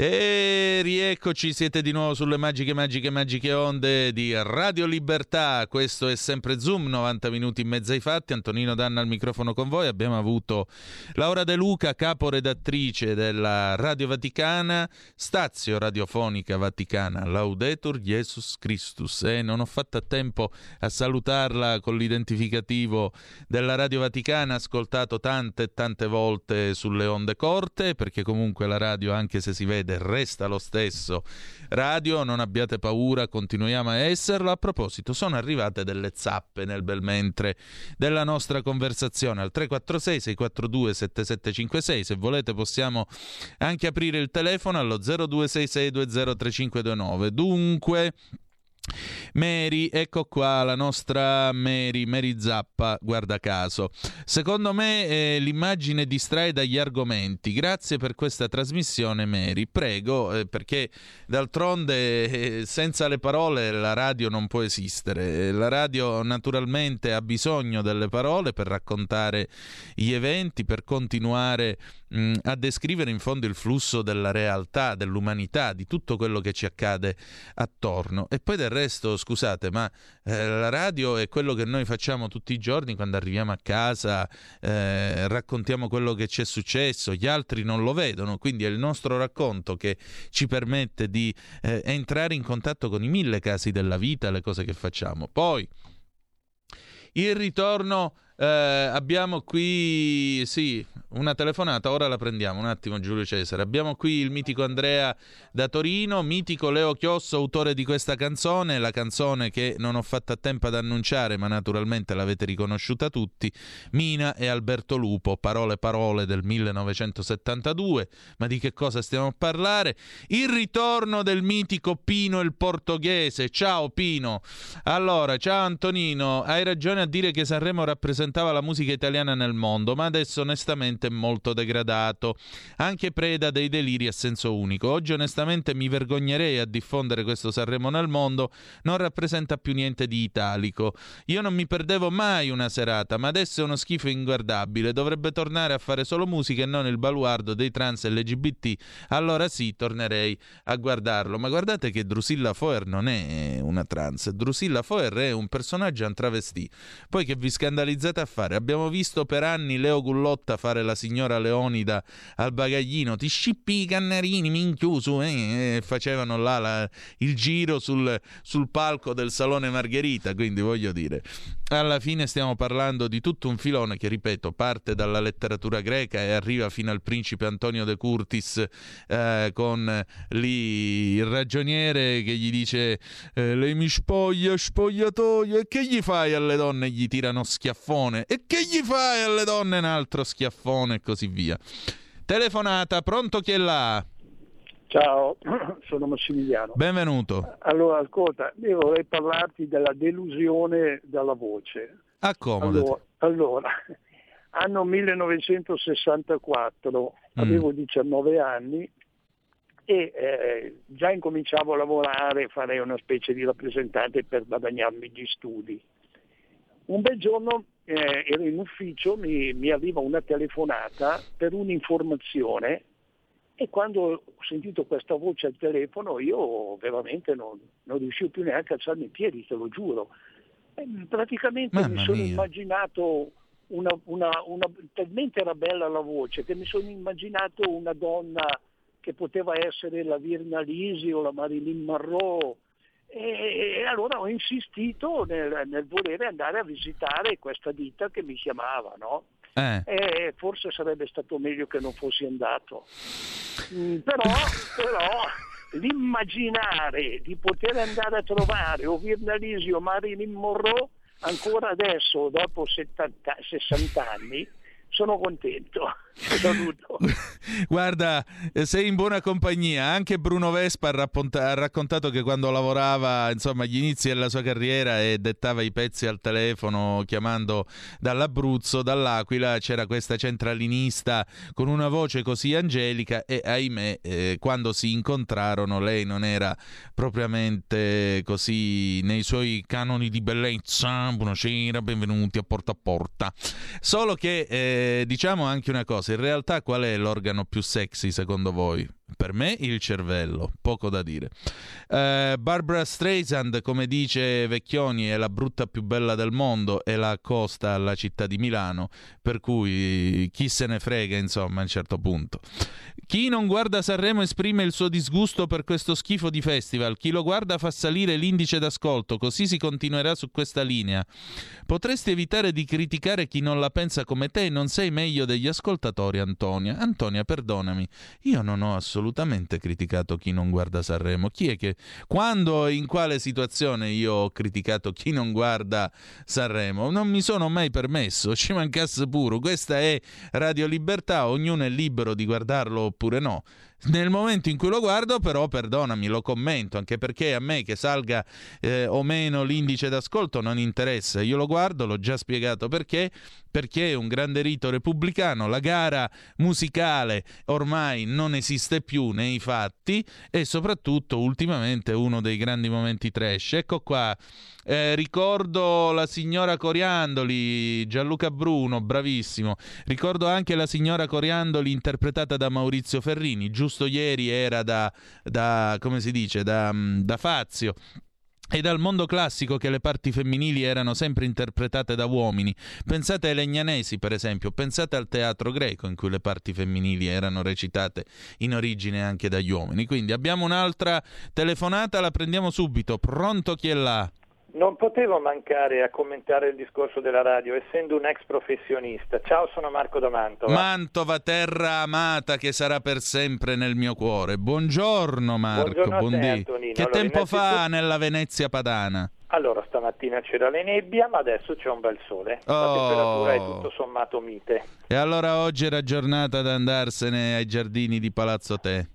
E 0.00 0.78
rieccoci, 0.84 1.52
siete 1.52 1.82
di 1.82 1.90
nuovo 1.90 2.14
sulle 2.14 2.36
magiche, 2.36 2.72
magiche, 2.72 3.10
magiche 3.10 3.52
onde 3.52 4.12
di 4.12 4.32
Radio 4.32 4.86
Libertà. 4.86 5.66
Questo 5.68 6.06
è 6.06 6.14
sempre 6.14 6.60
Zoom, 6.60 6.86
90 6.86 7.30
minuti 7.30 7.62
in 7.62 7.66
mezzo 7.66 7.90
ai 7.90 7.98
fatti. 7.98 8.32
Antonino 8.32 8.76
Danna 8.76 9.00
al 9.00 9.08
microfono 9.08 9.54
con 9.54 9.68
voi. 9.68 9.88
Abbiamo 9.88 10.16
avuto 10.16 10.68
Laura 11.14 11.42
De 11.42 11.56
Luca, 11.56 11.96
caporedattrice 11.96 13.16
della 13.16 13.74
Radio 13.74 14.06
Vaticana, 14.06 14.88
Stazio 15.16 15.80
Radiofonica 15.80 16.56
Vaticana, 16.56 17.24
Laudetur 17.24 17.98
Jesus 17.98 18.54
Christus. 18.56 19.24
E 19.24 19.42
non 19.42 19.58
ho 19.58 19.66
fatto 19.66 19.96
a 19.96 20.04
tempo 20.06 20.52
a 20.78 20.88
salutarla 20.88 21.80
con 21.80 21.96
l'identificativo 21.96 23.12
della 23.48 23.74
Radio 23.74 23.98
Vaticana, 23.98 24.54
ascoltato 24.54 25.18
tante 25.18 25.64
e 25.64 25.74
tante 25.74 26.06
volte 26.06 26.74
sulle 26.74 27.06
onde 27.06 27.34
corte, 27.34 27.96
perché 27.96 28.22
comunque 28.22 28.68
la 28.68 28.76
radio, 28.76 29.12
anche 29.12 29.40
se 29.40 29.52
si 29.52 29.64
vede 29.64 29.86
succede, 29.88 29.98
resta 29.98 30.46
lo 30.46 30.58
stesso. 30.58 31.22
Radio, 31.70 32.22
non 32.22 32.40
abbiate 32.40 32.78
paura, 32.78 33.28
continuiamo 33.28 33.90
a 33.90 33.96
esserlo. 33.96 34.50
A 34.50 34.56
proposito, 34.56 35.12
sono 35.12 35.36
arrivate 35.36 35.84
delle 35.84 36.10
zappe 36.14 36.64
nel 36.64 36.82
bel 36.82 37.02
mentre 37.02 37.56
della 37.96 38.24
nostra 38.24 38.62
conversazione 38.62 39.40
al 39.40 39.50
346 39.50 40.20
642 40.20 40.94
7756. 40.94 42.04
Se 42.04 42.14
volete 42.16 42.54
possiamo 42.54 43.06
anche 43.58 43.86
aprire 43.86 44.18
il 44.18 44.30
telefono 44.30 44.78
allo 44.78 44.98
0266 44.98 45.90
203529. 45.90 47.32
Dunque 47.32 48.12
Mary, 49.34 49.88
ecco 49.92 50.24
qua 50.24 50.62
la 50.64 50.74
nostra 50.74 51.52
Mary, 51.52 52.04
Mary 52.04 52.38
Zappa, 52.38 52.98
guarda 53.00 53.38
caso. 53.38 53.90
Secondo 54.24 54.72
me 54.72 55.06
eh, 55.06 55.38
l'immagine 55.40 56.06
distrae 56.06 56.52
dagli 56.52 56.78
argomenti. 56.78 57.52
Grazie 57.52 57.96
per 57.98 58.14
questa 58.14 58.48
trasmissione 58.48 59.26
Mary, 59.26 59.66
prego, 59.66 60.34
eh, 60.34 60.46
perché 60.46 60.90
d'altronde 61.26 62.60
eh, 62.60 62.66
senza 62.66 63.08
le 63.08 63.18
parole 63.18 63.70
la 63.70 63.92
radio 63.92 64.28
non 64.28 64.46
può 64.46 64.62
esistere. 64.62 65.52
La 65.52 65.68
radio 65.68 66.22
naturalmente 66.22 67.12
ha 67.12 67.22
bisogno 67.22 67.82
delle 67.82 68.08
parole 68.08 68.52
per 68.52 68.66
raccontare 68.66 69.48
gli 69.94 70.12
eventi, 70.12 70.64
per 70.64 70.84
continuare 70.84 71.78
mh, 72.08 72.20
mm, 72.20 72.34
a 72.42 72.54
descrivere 72.56 73.10
in 73.10 73.18
fondo 73.18 73.46
il 73.46 73.54
flusso 73.54 74.02
della 74.02 74.30
realtà, 74.30 74.94
dell'umanità, 74.94 75.72
di 75.72 75.86
tutto 75.86 76.16
quello 76.16 76.40
che 76.40 76.52
ci 76.52 76.66
accade 76.66 77.16
attorno. 77.54 78.26
E 78.28 78.38
poi 78.40 78.56
del 78.56 78.70
resto, 78.70 79.16
scusate, 79.16 79.70
ma 79.70 79.90
eh, 80.24 80.48
la 80.48 80.68
radio 80.68 81.16
è 81.16 81.28
quello 81.28 81.54
che 81.54 81.64
noi 81.64 81.84
facciamo 81.84 82.28
tutti 82.28 82.52
i 82.52 82.58
giorni 82.58 82.94
quando 82.94 83.16
arriviamo 83.16 83.52
a 83.52 83.58
casa, 83.62 84.28
eh, 84.60 85.28
raccontiamo 85.28 85.88
quello 85.88 86.14
che 86.14 86.26
ci 86.26 86.42
è 86.42 86.44
successo, 86.44 87.14
gli 87.14 87.26
altri 87.26 87.62
non 87.62 87.82
lo 87.82 87.92
vedono, 87.92 88.38
quindi 88.38 88.64
è 88.64 88.68
il 88.68 88.78
nostro 88.78 89.16
racconto 89.18 89.76
che 89.76 89.96
ci 90.30 90.46
permette 90.46 91.08
di 91.08 91.34
eh, 91.62 91.82
entrare 91.84 92.34
in 92.34 92.42
contatto 92.42 92.88
con 92.88 93.02
i 93.02 93.08
mille 93.08 93.40
casi 93.40 93.70
della 93.70 93.96
vita, 93.96 94.30
le 94.30 94.40
cose 94.40 94.64
che 94.64 94.72
facciamo. 94.72 95.28
Poi 95.28 95.68
il 97.12 97.34
ritorno 97.34 98.14
eh, 98.40 98.46
abbiamo 98.46 99.42
qui, 99.42 100.44
sì, 100.46 100.86
una 101.10 101.34
telefonata, 101.34 101.90
ora 101.90 102.06
la 102.06 102.16
prendiamo 102.16 102.60
un 102.60 102.66
attimo 102.66 103.00
Giulio 103.00 103.24
Cesare. 103.24 103.62
Abbiamo 103.62 103.96
qui 103.96 104.20
il 104.20 104.30
mitico 104.30 104.62
Andrea 104.62 105.16
da 105.50 105.66
Torino, 105.66 106.22
mitico 106.22 106.70
Leo 106.70 106.92
Chiosso, 106.92 107.36
autore 107.36 107.74
di 107.74 107.84
questa 107.84 108.14
canzone, 108.14 108.78
la 108.78 108.92
canzone 108.92 109.50
che 109.50 109.74
non 109.78 109.96
ho 109.96 110.02
fatto 110.02 110.32
a 110.32 110.36
tempo 110.36 110.68
ad 110.68 110.76
annunciare, 110.76 111.36
ma 111.36 111.48
naturalmente 111.48 112.14
l'avete 112.14 112.44
riconosciuta 112.44 113.10
tutti, 113.10 113.50
Mina 113.92 114.36
e 114.36 114.46
Alberto 114.46 114.96
Lupo, 114.96 115.36
parole 115.36 115.76
parole 115.76 116.24
del 116.24 116.44
1972. 116.44 118.08
Ma 118.36 118.46
di 118.46 118.60
che 118.60 118.72
cosa 118.72 119.02
stiamo 119.02 119.26
a 119.28 119.34
parlare? 119.36 119.96
Il 120.28 120.48
ritorno 120.48 121.24
del 121.24 121.42
mitico 121.42 121.96
Pino 121.96 122.40
il 122.40 122.54
portoghese. 122.54 123.48
Ciao 123.48 123.88
Pino. 123.88 124.42
Allora, 124.84 125.38
ciao 125.38 125.64
Antonino, 125.64 126.42
hai 126.42 126.62
ragione 126.62 127.00
a 127.00 127.06
dire 127.06 127.32
che 127.32 127.44
Sanremo 127.44 127.82
rappresenta 127.82 128.27
rappresentava 128.28 128.52
la 128.52 128.60
musica 128.60 128.92
italiana 128.92 129.34
nel 129.34 129.54
mondo, 129.54 129.94
ma 129.94 130.04
adesso 130.04 130.42
onestamente 130.42 131.06
è 131.06 131.10
molto 131.10 131.54
degradato, 131.54 132.36
anche 132.76 133.10
preda 133.10 133.50
dei 133.50 133.68
deliri 133.68 134.06
a 134.06 134.12
senso 134.12 134.56
unico. 134.56 134.90
Oggi 134.90 135.12
onestamente 135.12 135.74
mi 135.74 135.88
vergognerei 135.88 136.58
a 136.58 136.64
diffondere 136.64 137.24
questo 137.24 137.50
Sanremo 137.50 137.90
nel 137.90 138.08
mondo, 138.08 138.50
non 138.82 138.98
rappresenta 138.98 139.56
più 139.56 139.72
niente 139.72 140.06
di 140.06 140.22
italico. 140.22 140.94
Io 141.26 141.40
non 141.40 141.54
mi 141.54 141.66
perdevo 141.66 142.10
mai 142.10 142.50
una 142.50 142.68
serata, 142.68 143.16
ma 143.16 143.28
adesso 143.28 143.62
è 143.62 143.64
uno 143.64 143.76
schifo 143.76 144.08
inguardabile, 144.08 144.92
dovrebbe 144.92 145.32
tornare 145.32 145.72
a 145.72 145.78
fare 145.78 146.04
solo 146.04 146.26
musica 146.26 146.62
e 146.62 146.66
non 146.66 146.86
il 146.86 146.98
baluardo 146.98 147.54
dei 147.54 147.70
trans 147.70 148.06
LGBT. 148.06 148.74
Allora 149.08 149.48
sì, 149.48 149.74
tornerei 149.74 150.38
a 150.64 150.76
guardarlo. 150.76 151.38
Ma 151.38 151.48
guardate 151.48 151.90
che 151.90 152.04
Drusilla 152.04 152.52
Foer 152.52 152.86
non 152.86 153.08
è 153.08 153.58
una 153.60 153.84
trans, 153.84 154.30
Drusilla 154.30 154.82
Foer 154.82 155.14
è 155.14 155.32
un 155.32 155.48
personaggio 155.48 156.06
un 156.06 156.14
travestì. 156.14 156.68
Poi 157.08 157.24
che 157.24 157.34
vi 157.34 157.50
scandalizzate 157.50 158.17
a 158.20 158.26
fare? 158.26 158.54
Abbiamo 158.54 158.88
visto 158.88 159.24
per 159.24 159.42
anni 159.42 159.78
Leo 159.78 160.02
Gullotta 160.02 160.56
fare 160.56 160.82
la 160.82 160.94
signora 160.94 161.38
Leonida 161.38 162.02
al 162.36 162.52
bagaglino, 162.52 163.16
ti 163.16 163.28
scippi 163.28 163.82
i 163.82 163.86
cannarini, 163.86 164.50
minchiuso, 164.50 165.22
eh, 165.22 165.76
eh, 165.76 165.82
facevano 165.84 166.36
là 166.36 166.58
la, 166.58 166.90
il 167.18 167.34
giro 167.34 167.78
sul, 167.78 168.20
sul 168.42 168.68
palco 168.70 169.14
del 169.14 169.30
Salone 169.30 169.70
Margherita, 169.70 170.34
quindi 170.34 170.60
voglio 170.60 170.92
dire, 170.92 171.22
alla 171.68 172.00
fine 172.00 172.26
stiamo 172.26 172.56
parlando 172.56 173.08
di 173.08 173.20
tutto 173.20 173.48
un 173.48 173.58
filone 173.58 173.96
che, 173.96 174.08
ripeto, 174.08 174.52
parte 174.52 174.94
dalla 174.94 175.20
letteratura 175.20 175.80
greca 175.80 176.18
e 176.20 176.32
arriva 176.32 176.70
fino 176.70 176.90
al 176.90 177.02
principe 177.02 177.46
Antonio 177.46 177.84
de 177.84 177.96
Curtis 177.96 178.64
eh, 179.06 179.50
con 179.52 180.04
lì 180.30 181.14
il 181.16 181.26
ragioniere 181.26 182.22
che 182.22 182.34
gli 182.34 182.50
dice 182.50 182.98
eh, 183.34 183.54
lei 183.54 183.74
mi 183.74 183.88
spoglia, 183.88 184.56
spogliatoio, 184.56 185.58
e 185.58 185.68
che 185.68 185.84
gli 185.84 186.00
fai 186.00 186.34
alle 186.34 186.56
donne? 186.56 186.90
Gli 186.90 187.06
tirano 187.06 187.44
schiaffoni 187.44 188.07
schiaffone. 188.08 188.24
E 188.26 188.40
che 188.46 188.62
gli 188.62 188.82
fai 188.82 189.22
alle 189.22 189.44
donne 189.44 189.78
un 189.78 189.84
altro 189.84 190.24
schiaffone 190.24 190.96
e 190.96 191.00
così 191.00 191.28
via. 191.28 191.56
Telefonata, 192.24 193.02
pronto 193.02 193.38
chi 193.40 193.52
è 193.52 193.58
là? 193.58 194.02
Ciao, 194.86 195.36
sono 195.86 196.06
Massimiliano. 196.06 196.72
Benvenuto. 196.74 197.56
Allora, 197.60 197.98
ascolta, 197.98 198.52
io 198.62 198.78
vorrei 198.78 199.04
parlarti 199.04 199.68
della 199.68 199.92
delusione 199.94 201.00
dalla 201.04 201.34
voce. 201.34 201.98
Accomodati. 202.20 202.78
Allora, 202.78 202.98
allora 203.18 203.70
anno 204.50 204.84
1964, 204.84 207.12
mm. 207.12 207.14
avevo 207.34 207.70
19 207.72 208.40
anni 208.40 208.90
e 209.84 210.12
eh, 210.14 210.80
già 210.86 211.10
incominciavo 211.10 211.74
a 211.74 211.76
lavorare, 211.76 212.48
farei 212.48 212.78
una 212.78 212.96
specie 212.98 213.34
di 213.34 213.44
rappresentante 213.44 214.24
per 214.24 214.46
guadagnarmi 214.46 215.10
gli 215.10 215.26
studi. 215.26 215.78
Un 216.86 217.02
bel 217.02 217.18
giorno 217.18 217.64
eh, 217.88 218.24
ero 218.26 218.42
in 218.42 218.58
ufficio, 218.58 219.16
mi, 219.16 219.54
mi 219.54 219.70
arriva 219.70 220.00
una 220.00 220.20
telefonata 220.20 221.22
per 221.34 221.54
un'informazione 221.54 222.82
e 223.54 223.70
quando 223.70 224.00
ho 224.02 224.22
sentito 224.46 224.84
questa 224.84 225.14
voce 225.14 225.46
al 225.46 225.56
telefono 225.56 226.18
io 226.18 226.76
veramente 226.76 227.34
non, 227.34 227.58
non 227.84 227.98
riuscivo 227.98 228.28
più 228.28 228.42
neanche 228.42 228.74
a 228.74 228.76
alzarmi 228.76 229.04
in 229.04 229.10
piedi, 229.10 229.46
te 229.46 229.54
lo 229.54 229.68
giuro. 229.68 230.10
E 230.74 230.86
praticamente 231.08 231.80
Mamma 231.80 231.88
mi 231.88 232.04
sono 232.04 232.18
mia. 232.18 232.26
immaginato 232.26 233.30
una, 233.68 233.98
una, 234.04 234.30
una, 234.44 234.66
talmente 234.92 235.40
era 235.40 235.54
bella 235.54 235.88
la 235.88 236.00
voce 236.00 236.44
che 236.44 236.54
mi 236.54 236.66
sono 236.66 236.90
immaginato 236.90 237.70
una 237.70 237.94
donna 237.94 238.44
che 239.00 239.14
poteva 239.14 239.54
essere 239.58 240.04
la 240.04 240.18
Virna 240.18 240.60
Lisi 240.60 241.10
o 241.10 241.22
la 241.22 241.32
Marilyn 241.32 241.84
Monroe 241.84 242.56
e, 243.10 243.84
allora 243.86 244.20
ho 244.20 244.28
insistito 244.28 245.24
nel, 245.24 245.62
nel, 245.66 245.86
volere 245.86 246.26
andare 246.26 246.58
a 246.58 246.64
visitare 246.64 247.38
questa 247.38 247.72
ditta 247.72 248.10
che 248.10 248.22
mi 248.22 248.34
chiamava, 248.34 248.94
no? 248.98 249.24
Eh. 249.54 249.82
E 249.84 250.34
forse 250.36 250.70
sarebbe 250.70 251.06
stato 251.06 251.38
meglio 251.38 251.66
che 251.66 251.80
non 251.80 251.92
fossi 251.92 252.24
andato. 252.24 252.86
Mm, 253.72 253.98
però, 253.98 254.22
però 254.76 255.22
l'immaginare 255.72 257.20
di 257.22 257.36
poter 257.36 257.76
andare 257.76 258.18
a 258.18 258.22
trovare 258.22 258.86
o 258.86 258.98
Virnalisio 258.98 259.78
o 259.78 259.80
Marilyn 259.80 260.32
Monroe 260.32 260.88
ancora 261.20 261.70
adesso, 261.70 262.28
dopo 262.28 262.66
70, 262.66 263.36
60 263.40 264.10
anni, 264.10 264.48
sono 264.88 265.18
contento. 265.18 265.96
Guarda, 267.68 268.24
eh, 268.52 268.66
sei 268.66 268.88
in 268.88 268.94
buona 268.94 269.20
compagnia. 269.20 269.84
Anche 269.84 270.18
Bruno 270.18 270.50
Vespa 270.50 270.88
ha, 270.88 270.92
racconta- 270.92 271.50
ha, 271.50 271.54
raccontato 271.54 272.10
che 272.10 272.22
quando 272.22 272.50
lavorava, 272.50 273.30
insomma, 273.30 273.64
agli 273.64 273.76
inizi 273.76 274.08
della 274.08 274.28
sua 274.28 274.42
carriera 274.42 275.00
e 275.00 275.18
dettava 275.18 275.62
i 275.62 275.72
pezzi 275.72 276.06
al 276.06 276.20
telefono 276.20 277.02
chiamando 277.06 277.66
dall'Abruzzo, 278.00 278.82
dall'Aquila, 278.82 279.58
c'era 279.58 279.86
questa 279.86 280.16
centralinista 280.16 281.26
con 281.54 281.68
una 281.68 281.88
voce 281.88 282.22
così 282.22 282.54
angelica 282.54 283.24
e 283.24 283.40
ahimè, 283.44 284.00
eh, 284.02 284.36
quando 284.38 284.72
si 284.72 284.92
incontrarono 284.92 285.80
lei 285.80 286.04
non 286.04 286.24
era 286.24 286.56
propriamente 286.94 288.22
così 288.24 289.00
nei 289.02 289.22
suoi 289.22 289.62
canoni 289.66 290.08
di 290.08 290.20
bellezza. 290.20 291.10
Buonasera, 291.12 291.80
benvenuti 291.82 292.38
a 292.38 292.42
porta 292.42 292.72
a 292.72 292.76
porta. 292.80 293.32
Solo 293.80 294.14
che 294.14 294.46
eh, 294.48 295.04
diciamo 295.06 295.44
anche 295.44 295.70
una 295.70 295.84
cosa, 295.84 296.07
in 296.12 296.20
realtà 296.20 296.62
qual 296.62 296.82
è 296.82 296.96
l'organo 296.96 297.44
più 297.44 297.60
sexy 297.60 298.10
secondo 298.10 298.52
voi? 298.52 298.88
Per 299.16 299.32
me 299.32 299.56
il 299.58 299.78
cervello, 299.80 300.52
poco 300.60 300.90
da 300.90 301.02
dire. 301.02 301.30
Uh, 301.88 302.38
Barbara 302.38 302.84
Streisand, 302.84 303.62
come 303.62 303.86
dice 303.86 304.46
Vecchioni, 304.46 305.06
è 305.06 305.16
la 305.16 305.30
brutta 305.30 305.66
più 305.66 305.82
bella 305.82 306.14
del 306.14 306.30
mondo 306.30 306.84
e 306.84 306.94
la 306.96 307.10
accosta 307.10 307.72
alla 307.72 307.94
città 307.94 308.26
di 308.26 308.36
Milano, 308.36 308.90
per 309.20 309.40
cui 309.40 310.28
chi 310.30 310.48
se 310.48 310.66
ne 310.66 310.78
frega, 310.78 311.16
insomma, 311.16 311.60
a 311.60 311.62
un 311.62 311.68
certo 311.68 311.98
punto. 311.98 312.40
Chi 313.06 313.30
non 313.30 313.46
guarda 313.46 313.80
Sanremo 313.80 314.20
esprime 314.20 314.62
il 314.64 314.72
suo 314.72 314.90
disgusto 314.90 315.46
per 315.46 315.64
questo 315.64 315.94
schifo 315.94 316.28
di 316.28 316.42
festival, 316.42 316.98
chi 316.98 317.10
lo 317.10 317.22
guarda 317.22 317.56
fa 317.56 317.70
salire 317.70 318.16
l'indice 318.16 318.58
d'ascolto, 318.58 319.16
così 319.16 319.46
si 319.46 319.56
continuerà 319.56 320.14
su 320.14 320.30
questa 320.30 320.62
linea. 320.62 321.04
Potresti 321.64 322.10
evitare 322.10 322.52
di 322.52 322.66
criticare 322.66 323.26
chi 323.26 323.40
non 323.40 323.58
la 323.58 323.70
pensa 323.70 324.04
come 324.04 324.28
te, 324.28 324.50
non 324.50 324.68
sei 324.68 324.90
meglio 324.90 325.24
degli 325.24 325.48
ascoltatori, 325.48 326.18
Antonia. 326.18 326.76
Antonia, 326.76 327.24
perdonami, 327.24 327.88
io 328.22 328.42
non 328.42 328.60
ho 328.60 328.76
assolutamente 328.76 328.97
assolutamente 328.98 329.58
criticato 329.58 330.16
chi 330.16 330.32
non 330.32 330.50
guarda 330.50 330.82
Sanremo. 330.82 331.30
Chi 331.30 331.48
è 331.48 331.56
che 331.56 331.76
quando 332.06 332.66
e 332.66 332.74
in 332.74 332.86
quale 332.86 333.18
situazione 333.18 333.90
io 333.90 334.12
ho 334.12 334.30
criticato 334.30 334.92
chi 334.92 335.12
non 335.12 335.32
guarda 335.32 335.90
Sanremo? 336.24 336.90
Non 336.90 337.08
mi 337.08 337.22
sono 337.22 337.48
mai 337.48 337.70
permesso, 337.70 338.34
ci 338.34 338.52
mancasse 338.52 339.08
puro. 339.08 339.38
Questa 339.38 339.78
è 339.78 340.00
Radio 340.32 340.66
Libertà, 340.66 341.28
ognuno 341.28 341.62
è 341.62 341.68
libero 341.68 342.14
di 342.14 342.24
guardarlo 342.24 342.80
oppure 342.80 343.20
no. 343.20 343.42
Nel 343.80 344.10
momento 344.10 344.48
in 344.48 344.56
cui 344.56 344.70
lo 344.70 344.80
guardo, 344.80 345.20
però, 345.20 345.46
perdonami, 345.46 346.08
lo 346.08 346.20
commento, 346.20 346.78
anche 346.78 346.98
perché 346.98 347.34
a 347.34 347.38
me 347.38 347.62
che 347.62 347.76
salga 347.76 348.24
eh, 348.60 348.86
o 348.86 349.04
meno 349.04 349.44
l'indice 349.44 349.88
d'ascolto 349.88 350.40
non 350.40 350.58
interessa. 350.58 351.22
Io 351.22 351.36
lo 351.36 351.46
guardo, 351.46 351.86
l'ho 351.86 351.98
già 352.00 352.16
spiegato 352.16 352.66
perché, 352.66 353.12
perché 353.48 353.90
è 353.90 353.94
un 353.94 354.08
grande 354.08 354.42
rito 354.42 354.68
repubblicano, 354.68 355.46
la 355.46 355.60
gara 355.60 356.10
musicale 356.38 357.24
ormai 357.46 358.04
non 358.04 358.34
esiste 358.34 358.80
più 358.80 359.10
nei 359.10 359.38
fatti 359.38 360.04
e 360.28 360.44
soprattutto 360.44 361.20
ultimamente 361.20 361.92
uno 361.92 362.20
dei 362.20 362.36
grandi 362.36 362.68
momenti 362.68 363.12
trash. 363.12 363.52
Ecco 363.54 363.78
qua 363.78 364.16
eh, 364.68 364.94
ricordo 364.96 365.92
la 365.92 366.06
signora 366.06 366.58
Coriandoli, 366.58 367.86
Gianluca 367.86 368.30
Bruno, 368.30 368.82
bravissimo. 368.82 369.56
Ricordo 369.86 370.26
anche 370.26 370.54
la 370.54 370.66
signora 370.66 371.06
Coriandoli 371.06 371.72
interpretata 371.72 372.36
da 372.36 372.50
Maurizio 372.50 373.00
Ferrini. 373.00 373.48
Giusto 373.48 373.86
ieri 373.86 374.28
era 374.28 374.62
da, 374.62 374.92
da 375.22 375.78
come 375.80 376.02
si 376.02 376.10
dice, 376.10 376.42
da, 376.42 376.70
mm, 376.70 377.00
da 377.00 377.16
Fazio. 377.16 377.72
E 378.50 378.60
dal 378.60 378.78
mondo 378.78 379.06
classico 379.06 379.56
che 379.56 379.70
le 379.70 379.80
parti 379.80 380.12
femminili 380.12 380.62
erano 380.62 380.92
sempre 380.92 381.24
interpretate 381.24 381.94
da 381.94 382.04
uomini. 382.04 382.54
Pensate 382.84 383.28
ai 383.28 383.34
Legnanesi, 383.34 383.98
per 383.98 384.12
esempio, 384.12 384.50
pensate 384.50 384.96
al 384.96 385.08
teatro 385.08 385.50
greco 385.50 385.86
in 385.86 385.94
cui 385.94 386.10
le 386.10 386.20
parti 386.20 386.52
femminili 386.52 387.06
erano 387.06 387.40
recitate 387.40 388.04
in 388.38 388.54
origine 388.54 389.02
anche 389.02 389.30
dagli 389.30 389.50
uomini. 389.50 389.86
Quindi 389.86 390.12
abbiamo 390.12 390.44
un'altra 390.44 391.02
telefonata, 391.32 392.00
la 392.00 392.10
prendiamo 392.10 392.50
subito. 392.50 392.98
Pronto 392.98 393.54
chi 393.54 393.70
è 393.70 393.74
là? 393.74 394.10
Non 394.58 394.74
potevo 394.74 395.20
mancare 395.20 395.84
a 395.84 395.88
commentare 395.88 396.48
il 396.48 396.56
discorso 396.56 396.98
della 396.98 397.22
radio, 397.22 397.54
essendo 397.54 397.94
un 397.94 398.04
ex 398.04 398.24
professionista. 398.26 399.20
Ciao, 399.24 399.48
sono 399.54 399.70
Marco 399.70 400.00
da 400.00 400.10
Mantova. 400.10 400.52
Mantova, 400.52 401.20
terra 401.20 401.82
amata 401.82 402.36
che 402.38 402.50
sarà 402.50 402.80
per 402.80 402.98
sempre 402.98 403.54
nel 403.54 403.76
mio 403.76 403.94
cuore. 403.94 404.36
Buongiorno 404.36 405.38
Marco, 405.38 405.70
Buongiorno 405.70 405.98
buondì. 406.00 406.26
Antonino. 406.26 406.72
Che 406.72 406.82
allora, 406.82 406.98
tempo 406.98 407.24
fa 407.24 407.36
innanzitutto... 407.36 407.68
nella 407.68 407.98
Venezia 407.98 408.48
padana? 408.48 409.10
Allora, 409.28 409.62
stamattina 409.68 410.20
c'era 410.22 410.50
la 410.50 410.60
nebbia, 410.60 411.06
ma 411.06 411.18
adesso 411.18 411.54
c'è 411.54 411.68
un 411.68 411.78
bel 411.78 411.98
sole. 412.08 412.40
Oh. 412.46 412.52
La 412.52 412.74
temperatura 412.74 413.32
è 413.34 413.36
tutto 413.36 413.70
sommato 413.76 414.20
mite. 414.20 414.62
E 414.88 414.94
allora 414.96 415.36
oggi 415.36 415.66
era 415.66 415.82
giornata 415.82 416.42
da 416.42 416.54
andarsene 416.54 417.36
ai 417.36 417.46
giardini 417.46 418.00
di 418.00 418.10
Palazzo 418.10 418.58
Te? 418.58 418.88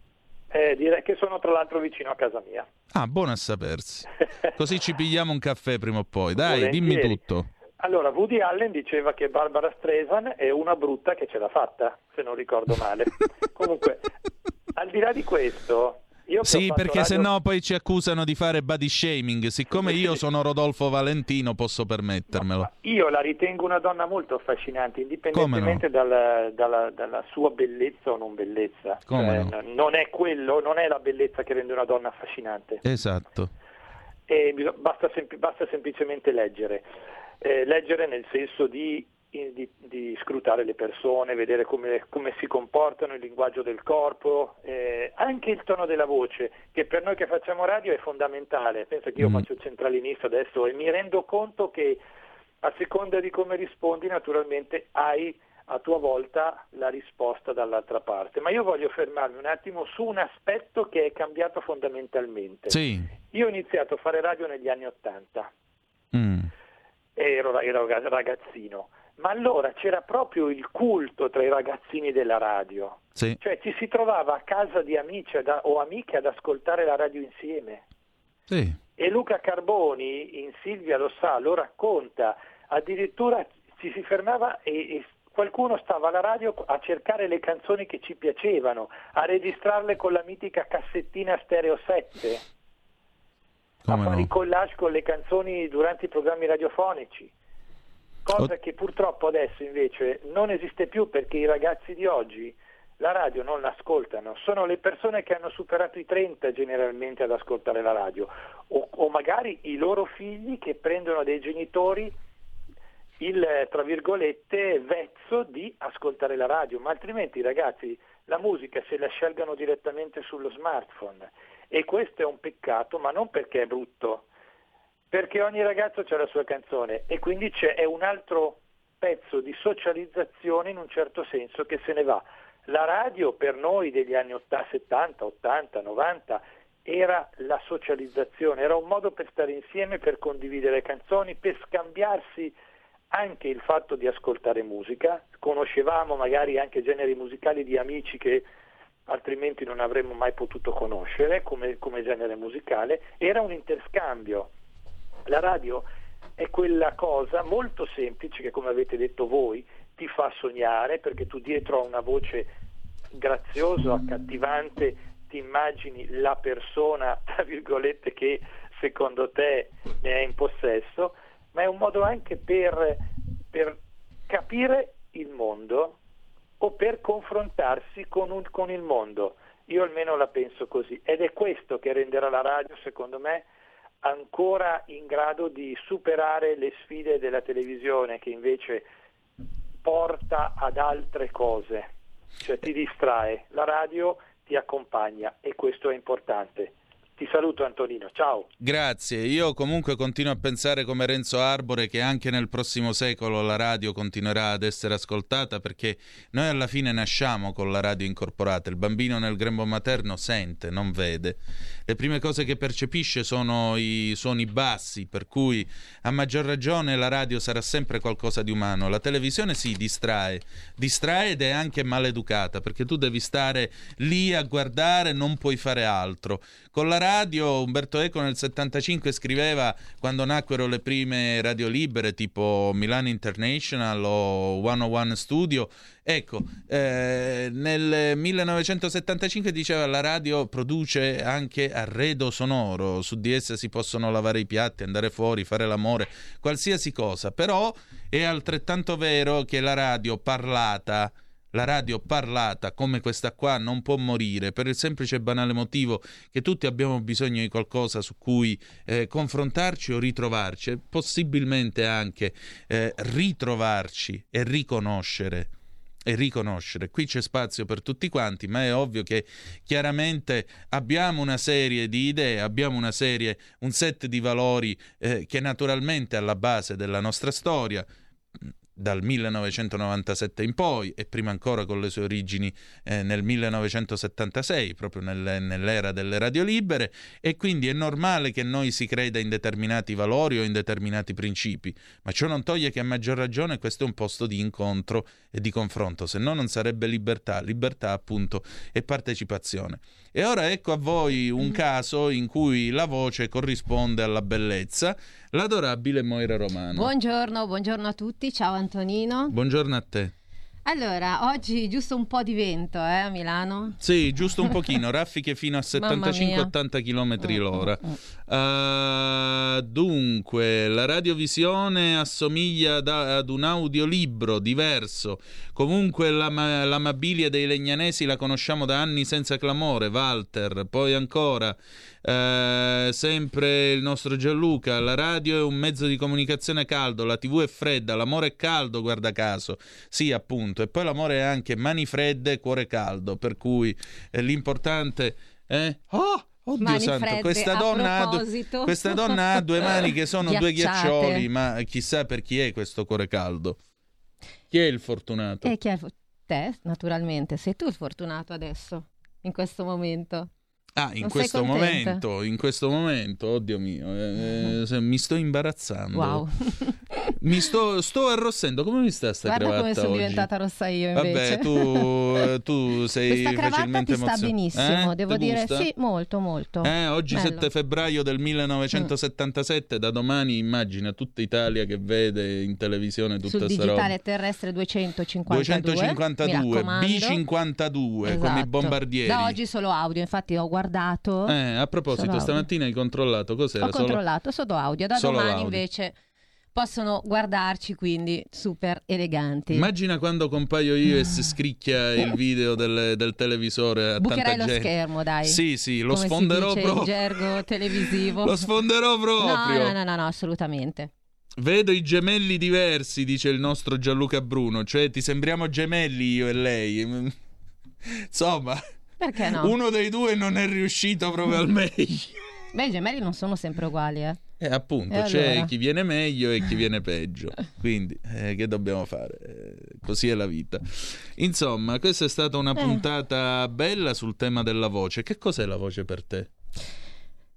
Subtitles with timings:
[0.54, 2.64] Eh, direi che sono tra l'altro vicino a casa mia.
[2.92, 4.08] Ah, buono a sapersi.
[4.56, 6.36] Così ci pigliamo un caffè prima o poi.
[6.36, 7.18] Dai, dimmi Volentieri.
[7.18, 7.46] tutto.
[7.78, 12.22] Allora, Woody Allen diceva che Barbara Streisand è una brutta che ce l'ha fatta, se
[12.22, 13.06] non ricordo male.
[13.52, 14.00] Comunque,
[14.76, 16.03] al di là di questo,
[16.42, 19.46] Sì, perché radio- se no poi ci accusano di fare body shaming.
[19.48, 22.72] Siccome io sono Rodolfo Valentino, posso permettermelo.
[22.82, 28.36] Io la ritengo una donna molto affascinante, indipendentemente dalla, dalla- dalla sua bellezza o non
[28.36, 28.98] bellezza.
[29.06, 32.80] Come Cioè, n- Non è quello, non è la bellezza che rende una donna affascinante.
[32.82, 33.50] Esatto.
[34.26, 36.84] E basta, sempl- basta semplicemente leggere.
[37.40, 39.06] Eh, leggere nel senso di,
[39.54, 45.12] di- di scrutare le persone, vedere come, come si comportano, il linguaggio del corpo, eh,
[45.16, 48.86] anche il tono della voce, che per noi che facciamo radio è fondamentale.
[48.86, 49.34] Pensa che io Mm.
[49.34, 51.98] faccio il centralinista adesso e mi rendo conto che
[52.60, 58.40] a seconda di come rispondi, naturalmente hai a tua volta la risposta dall'altra parte.
[58.40, 62.70] Ma io voglio fermarmi un attimo su un aspetto che è cambiato fondamentalmente.
[62.70, 63.00] Sì.
[63.32, 65.52] Io ho iniziato a fare radio negli anni Ottanta,
[66.16, 66.40] Mm.
[67.16, 73.00] ero, ero ragazzino, ma allora c'era proprio il culto tra i ragazzini della radio.
[73.14, 73.38] Sì.
[73.40, 77.22] Cioè ci si trovava a casa di amici ad- o amiche ad ascoltare la radio
[77.22, 77.84] insieme.
[78.46, 78.74] Sì.
[78.96, 82.38] E Luca Carboni in Silvia lo sa, lo racconta,
[82.68, 83.46] addirittura
[83.78, 88.16] ci si fermava e, e qualcuno stava alla radio a cercare le canzoni che ci
[88.16, 92.40] piacevano, a registrarle con la mitica cassettina stereo 7,
[93.86, 94.22] Come a fare no?
[94.22, 97.32] i collage con le canzoni durante i programmi radiofonici.
[98.24, 102.56] Cosa che purtroppo adesso invece non esiste più perché i ragazzi di oggi
[102.98, 107.82] la radio non l'ascoltano, sono le persone che hanno superato i 30 generalmente ad ascoltare
[107.82, 108.28] la radio.
[108.68, 112.12] O, o magari i loro figli che prendono dai genitori
[113.18, 118.98] il tra virgolette vezzo di ascoltare la radio, ma altrimenti i ragazzi la musica se
[118.98, 121.32] la scelgano direttamente sullo smartphone.
[121.68, 124.26] E questo è un peccato, ma non perché è brutto,
[125.14, 128.62] perché ogni ragazzo ha la sua canzone e quindi è un altro
[128.98, 132.20] pezzo di socializzazione in un certo senso che se ne va.
[132.66, 136.42] La radio per noi degli anni 80, 70, 80, 90
[136.82, 142.52] era la socializzazione, era un modo per stare insieme, per condividere canzoni, per scambiarsi
[143.10, 148.44] anche il fatto di ascoltare musica, conoscevamo magari anche generi musicali di amici che
[149.04, 154.50] altrimenti non avremmo mai potuto conoscere come, come genere musicale, era un interscambio.
[155.26, 155.84] La radio
[156.36, 159.66] è quella cosa molto semplice che, come avete detto voi,
[159.96, 162.48] ti fa sognare perché tu dietro a una voce
[163.12, 164.96] graziosa, accattivante,
[165.28, 168.40] ti immagini la persona, tra virgolette, che
[168.80, 169.70] secondo te
[170.02, 171.16] ne è in possesso,
[171.52, 172.98] ma è un modo anche per,
[173.50, 173.78] per
[174.26, 176.00] capire il mondo
[176.58, 179.36] o per confrontarsi con, un, con il mondo.
[179.66, 183.46] Io almeno la penso così ed è questo che renderà la radio, secondo me,
[184.04, 188.84] ancora in grado di superare le sfide della televisione che invece
[189.82, 191.90] porta ad altre cose,
[192.38, 196.74] cioè ti distrae, la radio ti accompagna e questo è importante.
[197.16, 198.48] Ti saluto Antonino, ciao.
[198.58, 203.56] Grazie, io comunque continuo a pensare come Renzo Arbore che anche nel prossimo secolo la
[203.56, 205.98] radio continuerà ad essere ascoltata perché
[206.32, 210.92] noi alla fine nasciamo con la radio incorporata, il bambino nel grembo materno sente, non
[210.92, 211.38] vede.
[211.86, 215.68] Le prime cose che percepisce sono i suoni bassi, per cui
[216.04, 218.88] a maggior ragione la radio sarà sempre qualcosa di umano.
[218.88, 220.40] La televisione si distrae,
[220.76, 225.84] distrae ed è anche maleducata perché tu devi stare lì a guardare, non puoi fare
[225.84, 226.42] altro.
[226.72, 232.72] Con la radio Umberto Eco nel 75 scriveva quando nacquero le prime radio libere tipo
[232.74, 235.70] Milan International o 101 Studio
[236.06, 243.70] Ecco, eh, nel 1975 diceva la radio produce anche arredo sonoro, su di essa si
[243.70, 246.10] possono lavare i piatti, andare fuori, fare l'amore,
[246.42, 247.74] qualsiasi cosa, però
[248.10, 251.10] è altrettanto vero che la radio parlata
[251.52, 256.02] la radio parlata come questa qua non può morire per il semplice e banale motivo
[256.32, 262.34] che tutti abbiamo bisogno di qualcosa su cui eh, confrontarci o ritrovarci possibilmente anche
[262.66, 265.50] eh, ritrovarci e riconoscere
[266.04, 266.90] e riconoscere.
[266.90, 269.26] Qui c'è spazio per tutti quanti, ma è ovvio che
[269.64, 275.40] chiaramente abbiamo una serie di idee, abbiamo una serie, un set di valori eh, che
[275.40, 277.86] naturalmente è alla base della nostra storia
[278.74, 282.52] dal 1997 in poi e prima ancora con le sue origini
[282.84, 288.72] eh, nel 1976, proprio nel, nell'era delle radio libere e quindi è normale che noi
[288.72, 292.84] si creda in determinati valori o in determinati principi, ma ciò non toglie che a
[292.84, 296.88] maggior ragione questo è un posto di incontro e di confronto, se no non sarebbe
[296.88, 299.80] libertà, libertà appunto è partecipazione.
[300.12, 301.52] E ora ecco a voi un mm.
[301.52, 304.96] caso in cui la voce corrisponde alla bellezza,
[305.34, 306.74] l'adorabile Moira Romano.
[306.74, 309.30] Buongiorno, buongiorno a tutti, ciao Antonino.
[309.30, 310.14] Buongiorno a te.
[310.66, 313.76] Allora, oggi giusto un po' di vento eh, a Milano?
[313.80, 317.78] Sì, giusto un pochino, raffiche fino a 75-80 km mm, l'ora.
[319.58, 325.20] Uh, dunque, la radiovisione assomiglia da, ad un audiolibro diverso.
[325.52, 330.66] Comunque la, l'amabilia dei legnanesi la conosciamo da anni senza clamore, Walter.
[330.70, 331.54] Poi ancora...
[332.06, 337.44] Eh, sempre il nostro Gianluca, la radio è un mezzo di comunicazione caldo, la tv
[337.44, 339.58] è fredda, l'amore è caldo, guarda caso.
[339.88, 340.62] Sì, appunto.
[340.62, 343.76] E poi l'amore è anche mani fredde e cuore caldo, per cui
[344.12, 345.76] eh, l'importante è...
[345.92, 346.28] Oh!
[346.46, 350.34] Oddio mani santo, fredde, questa donna, ha due, questa donna ha due mani che sono
[350.34, 353.60] due ghiaccioli, ma chissà per chi è questo cuore caldo.
[354.50, 355.48] Chi è il fortunato?
[355.48, 355.94] E chi è il?
[356.26, 357.38] Te, naturalmente.
[357.38, 358.90] Sei tu il fortunato adesso,
[359.22, 360.32] in questo momento.
[360.76, 365.98] Ah, in questo momento, in questo momento, oddio mio, eh, eh, mi sto imbarazzando.
[366.00, 366.28] Wow.
[367.22, 368.64] mi sto, sto, arrossendo.
[368.64, 369.98] Come mi sta sta Guarda cravatta come sono oggi?
[370.00, 371.38] diventata rossa io invece.
[371.38, 374.36] Vabbè, tu, tu sei Questa cravatta facilmente ti sta emozionata.
[374.36, 374.96] benissimo, eh?
[374.96, 375.46] devo dire.
[375.46, 375.58] gusta?
[375.58, 376.64] Sì, molto, molto.
[376.64, 377.28] Eh, oggi Bello.
[377.30, 383.40] 7 febbraio del 1977, da domani immagina tutta Italia che vede in televisione tutta Sul
[383.42, 384.00] sta digitale roba.
[384.00, 385.36] terrestre 252.
[385.36, 386.88] 252, mi raccomando.
[386.88, 388.46] B52 come i Esatto.
[388.48, 389.08] bombardieri.
[389.08, 390.62] Da oggi solo audio, infatti ho guardato.
[391.30, 393.66] Eh, a proposito, stamattina hai controllato cos'era?
[393.66, 395.44] Ho Solo- controllato solo audio, da Solo domani audio.
[395.46, 395.94] invece
[396.54, 399.56] possono guardarci, quindi super eleganti.
[399.56, 404.46] Immagina quando compaio io e si scricchia il video del, del televisore a Bucherai lo
[404.46, 404.60] gente.
[404.62, 405.26] schermo, dai.
[405.26, 406.84] Sì, sì, lo Come sfonderò proprio.
[406.84, 408.24] gergo televisivo.
[408.26, 409.64] Lo sfonderò proprio.
[409.64, 410.92] No, no, no, no, assolutamente.
[411.38, 414.64] Vedo i gemelli diversi, dice il nostro Gianluca Bruno.
[414.64, 417.12] Cioè, ti sembriamo gemelli io e lei.
[418.06, 418.56] Insomma,
[419.06, 419.48] Perché no?
[419.50, 421.86] uno dei due non è riuscito proprio al meglio.
[422.54, 424.16] Beh, i gemelli non sono sempre uguali, eh.
[424.38, 425.46] E appunto, E c'è allora?
[425.46, 427.30] chi viene meglio e chi viene peggio.
[427.60, 429.18] Quindi, eh, che dobbiamo fare?
[429.22, 430.60] Eh, così è la vita.
[431.16, 432.62] Insomma, questa è stata una Eh.
[432.62, 435.02] puntata bella sul tema della voce.
[435.02, 436.30] Che cos'è la voce per te?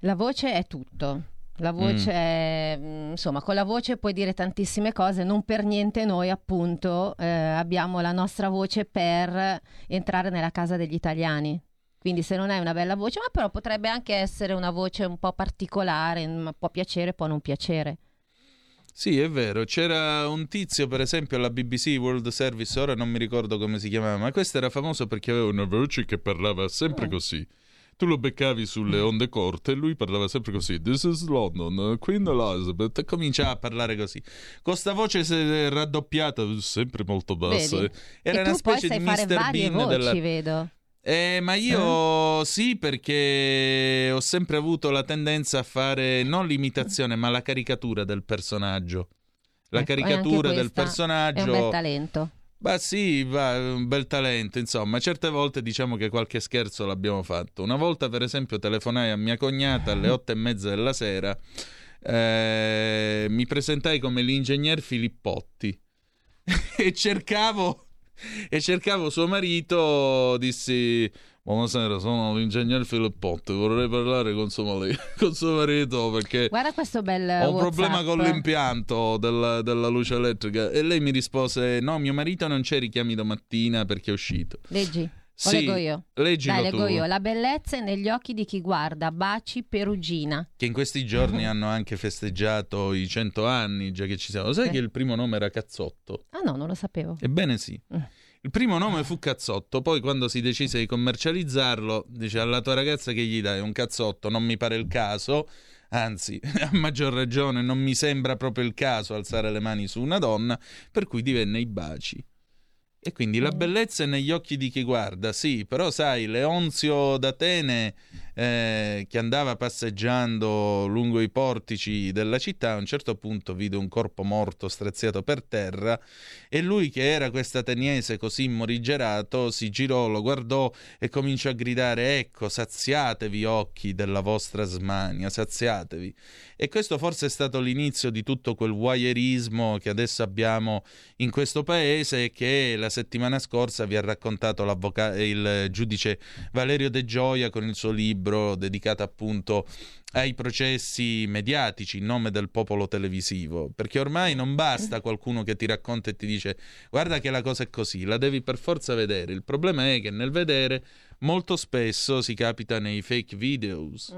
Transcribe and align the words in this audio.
La 0.01 0.15
voce 0.15 0.53
è 0.53 0.67
tutto. 0.67 1.23
La 1.61 1.73
voce, 1.73 2.11
è, 2.13 2.79
mm, 2.79 3.11
insomma, 3.13 3.41
con 3.41 3.55
la 3.55 3.65
voce 3.65 3.97
puoi 3.97 4.13
dire 4.13 4.35
tantissime 4.35 4.93
cose, 4.93 5.25
non 5.25 5.43
per 5.43 5.65
niente 5.65 6.05
noi 6.05 6.29
appunto 6.31 7.17
eh, 7.17 7.27
abbiamo 7.27 8.01
la 8.01 8.13
nostra 8.13 8.49
voce 8.49 8.85
per 8.85 9.61
entrare 9.89 10.29
nella 10.31 10.51
casa 10.51 10.77
degli 10.77 10.95
italiani. 10.95 11.59
Quindi 11.99 12.23
se 12.23 12.37
non 12.37 12.51
hai 12.51 12.61
una 12.61 12.73
bella 12.75 12.95
voce, 12.95 13.19
ma 13.21 13.29
però 13.33 13.51
potrebbe 13.51 13.89
anche 13.89 14.15
essere 14.15 14.53
una 14.53 14.71
voce 14.71 15.05
un 15.05 15.19
po' 15.19 15.33
particolare, 15.33 16.27
ma 16.27 16.53
può 16.53 16.69
piacere, 16.71 17.15
può 17.15 17.27
non 17.27 17.41
piacere. 17.41 17.99
Sì, 18.93 19.21
è 19.21 19.29
vero. 19.29 19.65
C'era 19.65 20.27
un 20.29 20.49
tizio, 20.49 20.87
per 20.87 21.01
esempio, 21.01 21.37
alla 21.37 21.51
BBC 21.51 21.97
World 21.99 22.29
Service, 22.29 22.79
ora 22.79 22.95
non 22.95 23.09
mi 23.11 23.19
ricordo 23.19 23.59
come 23.59 23.79
si 23.79 23.89
chiamava, 23.89 24.17
ma 24.17 24.31
questo 24.33 24.57
era 24.59 24.71
famoso 24.71 25.07
perché 25.07 25.33
aveva 25.33 25.49
una 25.49 25.65
voce 25.65 26.05
che 26.05 26.19
parlava 26.19 26.69
sempre 26.69 27.07
Mm. 27.07 27.11
così. 27.11 27.47
Tu 27.97 28.05
lo 28.05 28.19
beccavi 28.19 28.67
sulle 28.67 29.01
onde 29.01 29.31
corte 29.31 29.73
e 29.73 29.75
lui 29.75 29.97
parlava 29.97 30.29
sempre 30.29 30.53
così. 30.53 30.83
This 30.83 31.05
is 31.05 31.27
London, 31.27 31.97
Queen 31.99 32.27
Elizabeth. 32.27 32.99
E 32.99 33.05
cominciava 33.05 33.53
a 33.53 33.57
parlare 33.57 33.97
così. 33.97 34.23
Con 34.61 34.77
sta 34.77 34.93
voce 34.93 35.71
raddoppiata, 35.71 36.45
sempre 36.61 37.05
molto 37.07 37.37
bassa. 37.37 37.77
Vedi? 37.79 37.95
Era 38.21 38.39
e 38.39 38.43
una 38.43 38.55
specie 38.55 38.89
di 38.89 38.99
Mr. 38.99 39.51
Bean 39.51 39.73
voci, 39.73 39.89
della... 39.89 40.13
vedo. 40.13 40.71
Eh, 41.01 41.39
ma 41.41 41.55
io 41.55 42.45
sì, 42.45 42.77
perché 42.77 44.11
ho 44.13 44.21
sempre 44.21 44.57
avuto 44.59 44.91
la 44.91 45.05
tendenza 45.05 45.61
a 45.61 45.63
fare 45.63 46.23
non 46.23 46.47
l'imitazione, 46.47 47.17
ma 47.17 47.31
la 47.31 47.41
caricatura 47.41 48.05
del 48.05 48.25
personaggio. 48.25 49.09
La 49.71 49.81
Ecco, 49.81 49.95
caricatura 49.95 50.49
del 50.49 50.71
questa 50.71 50.83
personaggio. 50.83 51.41
È 51.41 51.45
un 51.45 51.51
bel 51.51 51.71
talento. 51.71 52.31
Beh 52.67 52.81
sì, 52.81 53.23
va, 53.23 53.57
un 53.59 53.87
bel 53.87 54.09
talento, 54.09 54.59
insomma, 54.59 54.99
certe 54.99 55.29
volte 55.29 55.63
diciamo 55.63 55.95
che 55.95 56.09
qualche 56.09 56.41
scherzo 56.41 56.85
l'abbiamo 56.85 57.23
fatto. 57.23 57.63
Una 57.63 57.77
volta, 57.77 58.09
per 58.09 58.23
esempio, 58.23 58.59
telefonai 58.59 59.11
a 59.11 59.17
mia 59.17 59.37
cognata 59.37 59.93
alle 59.93 60.09
otto 60.09 60.33
e 60.33 60.35
mezza 60.35 60.71
della 60.71 60.93
sera, 60.93 61.39
eh, 62.03 63.27
mi 63.31 63.47
presentai 63.47 64.01
come 64.01 64.21
l'ingegner 64.23 64.81
Filippotti 64.81 65.81
e 66.77 66.93
cercavo, 66.93 67.87
e 68.49 68.61
cercavo 68.61 69.11
suo 69.11 69.29
marito, 69.29 70.37
dissi... 70.37 71.09
Buonasera, 71.51 72.01
sono 72.01 72.35
l'ingegner 72.35 72.85
Filippotti, 72.85 73.53
vorrei 73.53 73.89
parlare 73.89 74.35
con 74.35 74.51
suo, 74.51 74.65
mari- 74.65 74.97
con 75.17 75.33
suo 75.33 75.55
marito 75.55 76.11
perché 76.11 76.49
Guarda 76.49 76.73
questo 76.73 77.03
bel 77.03 77.23
ho 77.23 77.51
un 77.51 77.55
WhatsApp. 77.55 77.61
problema 77.73 78.03
con 78.03 78.19
l'impianto 78.19 79.17
della, 79.17 79.63
della 79.63 79.87
luce 79.87 80.17
elettrica 80.17 80.71
e 80.71 80.83
lei 80.83 80.99
mi 80.99 81.13
rispose 81.13 81.79
no 81.81 81.99
mio 82.01 82.13
marito 82.13 82.49
non 82.49 82.63
c'è 82.63 82.81
richiami 82.81 83.15
domattina 83.15 83.85
perché 83.85 84.11
è 84.11 84.13
uscito 84.13 84.59
Leggi. 84.71 85.03
O 85.03 85.09
Sì, 85.51 85.57
leggo 85.59 85.77
io. 85.77 86.05
leggilo 86.15 86.55
Dai, 86.55 86.63
leggo 86.65 86.87
tu. 86.87 86.93
io. 86.95 87.05
La 87.07 87.21
bellezza 87.21 87.77
è 87.77 87.81
negli 87.81 88.09
occhi 88.09 88.33
di 88.35 88.45
chi 88.47 88.61
guarda. 88.63 89.13
Baci 89.13 89.63
Perugina. 89.63 90.49
che 90.57 90.65
in 90.67 90.73
questi 90.73 91.05
giorni 91.07 91.47
hanno 91.47 91.67
anche 91.69 91.97
festeggiato 91.97 92.93
i 92.93 93.07
100 93.07 93.47
anni 93.47 93.93
già 93.93 94.07
che 94.07 94.17
ci 94.17 94.33
siamo 94.33 94.51
sai 94.53 94.65
Sì. 94.65 94.71
che 94.73 94.79
il 94.79 94.91
primo 94.91 95.15
nome 95.15 95.37
era 95.37 95.49
Cazzotto 95.51 96.25
Ah 96.31 96.41
no, 96.43 96.57
non 96.57 96.67
lo 96.67 96.75
sapevo. 96.75 97.17
ebbene 97.21 97.57
sì 97.57 97.81
Mm. 97.95 98.01
Il 98.43 98.51
primo 98.51 98.79
nome 98.79 99.05
fu 99.05 99.19
Cazzotto 99.19 99.83
poi 99.83 100.01
quando 100.01 100.29
si 100.29 100.41
decise 100.41 100.79
di 100.79 100.87
commercializzarlo 100.87 102.07
dice 102.09 102.39
alla 102.39 102.61
tua 102.61 102.75
ragazza 102.75 103.13
che 103.13 103.23
gli 103.23 103.41
dai 103.41 103.61
un 103.61 103.73
cazzotto 103.73 104.29
non 104.29 104.45
mi 104.45 104.57
pare 104.57 104.77
il 104.77 104.87
caso 104.87 105.49
Anzi, 105.91 106.41
a 106.61 106.71
maggior 106.73 107.13
ragione 107.13 107.63
non 107.63 107.79
mi 107.79 107.95
sembra 107.95 108.37
proprio 108.37 108.65
il 108.65 108.75
caso 108.75 109.15
alzare 109.15 109.51
le 109.51 109.61
mani 109.61 109.87
su 109.87 110.01
una 110.01 110.19
donna, 110.19 110.59
per 110.91 111.07
cui 111.07 111.23
divenne 111.23 111.61
i 111.61 111.67
baci. 111.67 112.23
E 113.07 113.13
quindi 113.13 113.39
la 113.39 113.53
bellezza 113.53 114.03
è 114.03 114.07
negli 114.07 114.33
occhi 114.33 114.57
di 114.57 114.69
chi 114.69 114.83
guarda, 114.83 115.33
sì, 115.33 115.65
però 115.65 115.93
sai, 115.93 116.27
Leonzio 116.27 117.17
d'Atene, 117.19 117.95
eh, 118.35 119.07
che 119.09 119.19
andava 119.19 119.55
passeggiando 119.55 120.87
lungo 120.89 121.21
i 121.21 121.31
portici 121.31 122.11
della 122.11 122.39
città, 122.39 122.73
a 122.73 122.77
un 122.77 122.85
certo 122.85 123.15
punto 123.15 123.55
vide 123.55 123.77
un 123.77 123.89
corpo 123.89 124.25
morto 124.25 124.69
straziato 124.69 125.23
per 125.23 125.43
terra 125.43 125.99
e 126.49 126.61
lui, 126.61 126.91
che 126.91 127.13
era 127.13 127.31
questo 127.31 127.59
ateniese 127.59 128.19
così 128.19 128.49
morigerato, 128.49 129.51
si 129.51 129.71
girò, 129.71 130.09
lo 130.09 130.21
guardò 130.21 130.71
e 130.99 131.09
cominciò 131.09 131.51
a 131.51 131.55
gridare: 131.55 132.19
Ecco, 132.19 132.49
saziatevi, 132.49 133.45
occhi 133.45 133.95
della 133.95 134.21
vostra 134.21 134.65
smania, 134.65 135.31
saziatevi. 135.31 136.15
E 136.57 136.69
questo 136.69 136.99
forse 136.99 137.27
è 137.27 137.31
stato 137.31 137.61
l'inizio 137.61 138.11
di 138.11 138.23
tutto 138.23 138.55
quel 138.55 138.73
voyeurismo 138.73 139.79
che 139.79 139.91
adesso 139.91 140.23
abbiamo 140.23 140.85
in 141.17 141.31
questo 141.31 141.63
paese 141.63 142.25
e 142.25 142.33
che 142.33 142.75
la 142.77 142.91
settimana 142.97 143.39
scorsa 143.39 143.85
vi 143.85 143.95
ha 143.95 144.01
raccontato 144.01 144.65
il 145.17 145.69
giudice 145.71 146.19
Valerio 146.53 146.89
De 146.89 147.05
Gioia 147.05 147.51
con 147.51 147.65
il 147.65 147.75
suo 147.75 147.91
libro 147.91 148.55
dedicato 148.55 149.03
appunto 149.03 149.67
ai 150.13 150.33
processi 150.33 151.27
mediatici 151.29 151.99
in 151.99 152.07
nome 152.07 152.31
del 152.31 152.49
popolo 152.49 152.89
televisivo, 152.89 153.71
perché 153.75 153.99
ormai 153.99 154.35
non 154.35 154.55
basta 154.55 155.03
qualcuno 155.03 155.43
che 155.43 155.57
ti 155.57 155.67
racconta 155.67 156.09
e 156.09 156.17
ti 156.17 156.27
dice 156.27 156.57
guarda 156.89 157.19
che 157.19 157.29
la 157.29 157.43
cosa 157.43 157.65
è 157.65 157.69
così, 157.69 158.05
la 158.05 158.17
devi 158.17 158.41
per 158.41 158.57
forza 158.57 158.95
vedere. 158.95 159.35
Il 159.35 159.45
problema 159.45 159.93
è 159.93 160.01
che 160.01 160.11
nel 160.11 160.31
vedere 160.31 160.83
molto 161.19 161.57
spesso 161.57 162.23
si 162.23 162.33
capita 162.33 162.79
nei 162.79 163.03
fake 163.03 163.37
videos. 163.37 164.15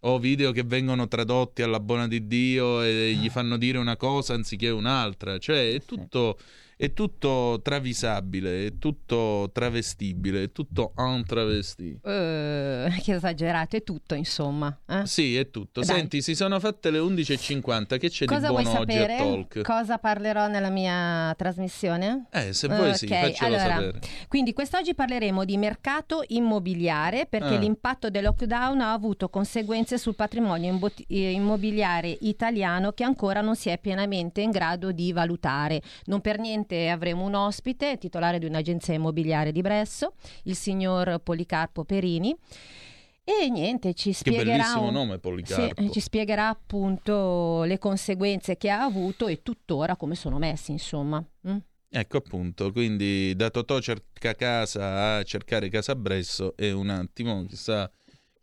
O 0.00 0.18
video 0.18 0.52
che 0.52 0.62
vengono 0.62 1.08
tradotti 1.08 1.62
alla 1.62 1.80
buona 1.80 2.06
di 2.06 2.26
Dio 2.26 2.82
e 2.82 3.14
gli 3.14 3.28
fanno 3.28 3.56
dire 3.56 3.78
una 3.78 3.96
cosa 3.96 4.34
anziché 4.34 4.68
un'altra, 4.70 5.38
cioè 5.38 5.72
è 5.72 5.82
tutto, 5.84 6.38
è 6.78 6.92
tutto 6.92 7.60
travisabile, 7.62 8.66
è 8.66 8.78
tutto 8.78 9.50
travestibile, 9.52 10.42
è 10.44 10.52
tutto 10.52 10.92
un 10.96 11.24
travesti. 11.24 11.98
Eh, 12.04 12.88
che 13.02 13.14
esagerato, 13.14 13.76
è 13.76 13.82
tutto 13.82 14.14
insomma. 14.14 14.76
eh? 14.86 15.06
Sì, 15.06 15.36
è 15.36 15.50
tutto. 15.50 15.80
Dai. 15.80 15.96
Senti, 15.96 16.20
si 16.20 16.34
sono 16.34 16.60
fatte 16.60 16.90
le 16.90 16.98
11.50, 16.98 17.98
che 17.98 18.10
c'è 18.10 18.26
Cosa 18.26 18.48
di 18.48 18.52
buono 18.52 18.70
oggi 18.80 18.84
a? 18.84 19.16
Talk? 19.16 19.62
Cosa 19.62 19.96
parlerò 19.98 20.48
nella 20.48 20.68
mia 20.68 21.34
trasmissione? 21.36 22.26
Eh, 22.30 22.52
se 22.52 22.68
vuoi 22.68 22.94
sì, 22.94 23.06
Ok, 23.06 23.14
faccelo 23.20 23.54
allora, 23.56 23.74
sapere. 23.74 24.00
Quindi 24.28 24.52
quest'oggi 24.52 24.94
parleremo 24.94 25.44
di 25.44 25.56
mercato 25.56 26.24
immobiliare 26.28 27.26
perché 27.26 27.54
Ah. 27.54 27.58
l'impatto 27.58 28.10
del 28.10 28.24
lockdown 28.24 28.80
ha 28.80 28.92
avuto 28.92 29.28
conseguenze 29.28 29.96
sul 29.98 30.14
patrimonio 30.14 30.78
eh, 31.08 31.30
immobiliare 31.30 32.16
italiano 32.20 32.92
che 32.92 33.04
ancora 33.04 33.40
non 33.40 33.56
si 33.56 33.68
è 33.70 33.78
pienamente 33.78 34.40
in 34.42 34.50
grado 34.50 34.92
di 34.92 35.12
valutare. 35.12 35.80
Non 36.06 36.20
per 36.20 36.38
niente 36.38 36.64
avremo 36.74 37.24
un 37.24 37.34
ospite, 37.34 37.96
titolare 37.98 38.38
di 38.38 38.46
un'agenzia 38.46 38.94
immobiliare 38.94 39.52
di 39.52 39.60
Bresso, 39.60 40.14
il 40.44 40.56
signor 40.56 41.20
Policarpo 41.20 41.84
Perini. 41.84 42.34
E 43.28 43.48
niente, 43.50 43.92
ci 43.94 44.12
spiegherà, 44.12 44.52
bellissimo 44.52 44.86
un- 44.86 44.92
nome. 44.92 45.20
Sì, 45.44 45.90
ci 45.90 46.00
spiegherà 46.00 46.48
appunto 46.48 47.64
le 47.64 47.78
conseguenze 47.78 48.56
che 48.56 48.70
ha 48.70 48.82
avuto 48.84 49.26
e 49.26 49.42
tuttora 49.42 49.96
come 49.96 50.14
sono 50.14 50.38
messi, 50.38 50.70
insomma. 50.70 51.24
Mm? 51.48 51.56
Ecco 51.88 52.16
appunto, 52.18 52.70
quindi 52.72 53.34
da 53.34 53.50
Totò 53.50 53.80
cerca 53.80 54.34
casa 54.34 55.16
a 55.16 55.22
cercare 55.22 55.68
casa 55.68 55.92
a 55.92 55.96
Bresso 55.96 56.56
e 56.56 56.70
un 56.72 56.88
attimo, 56.90 57.44
chissà, 57.46 57.90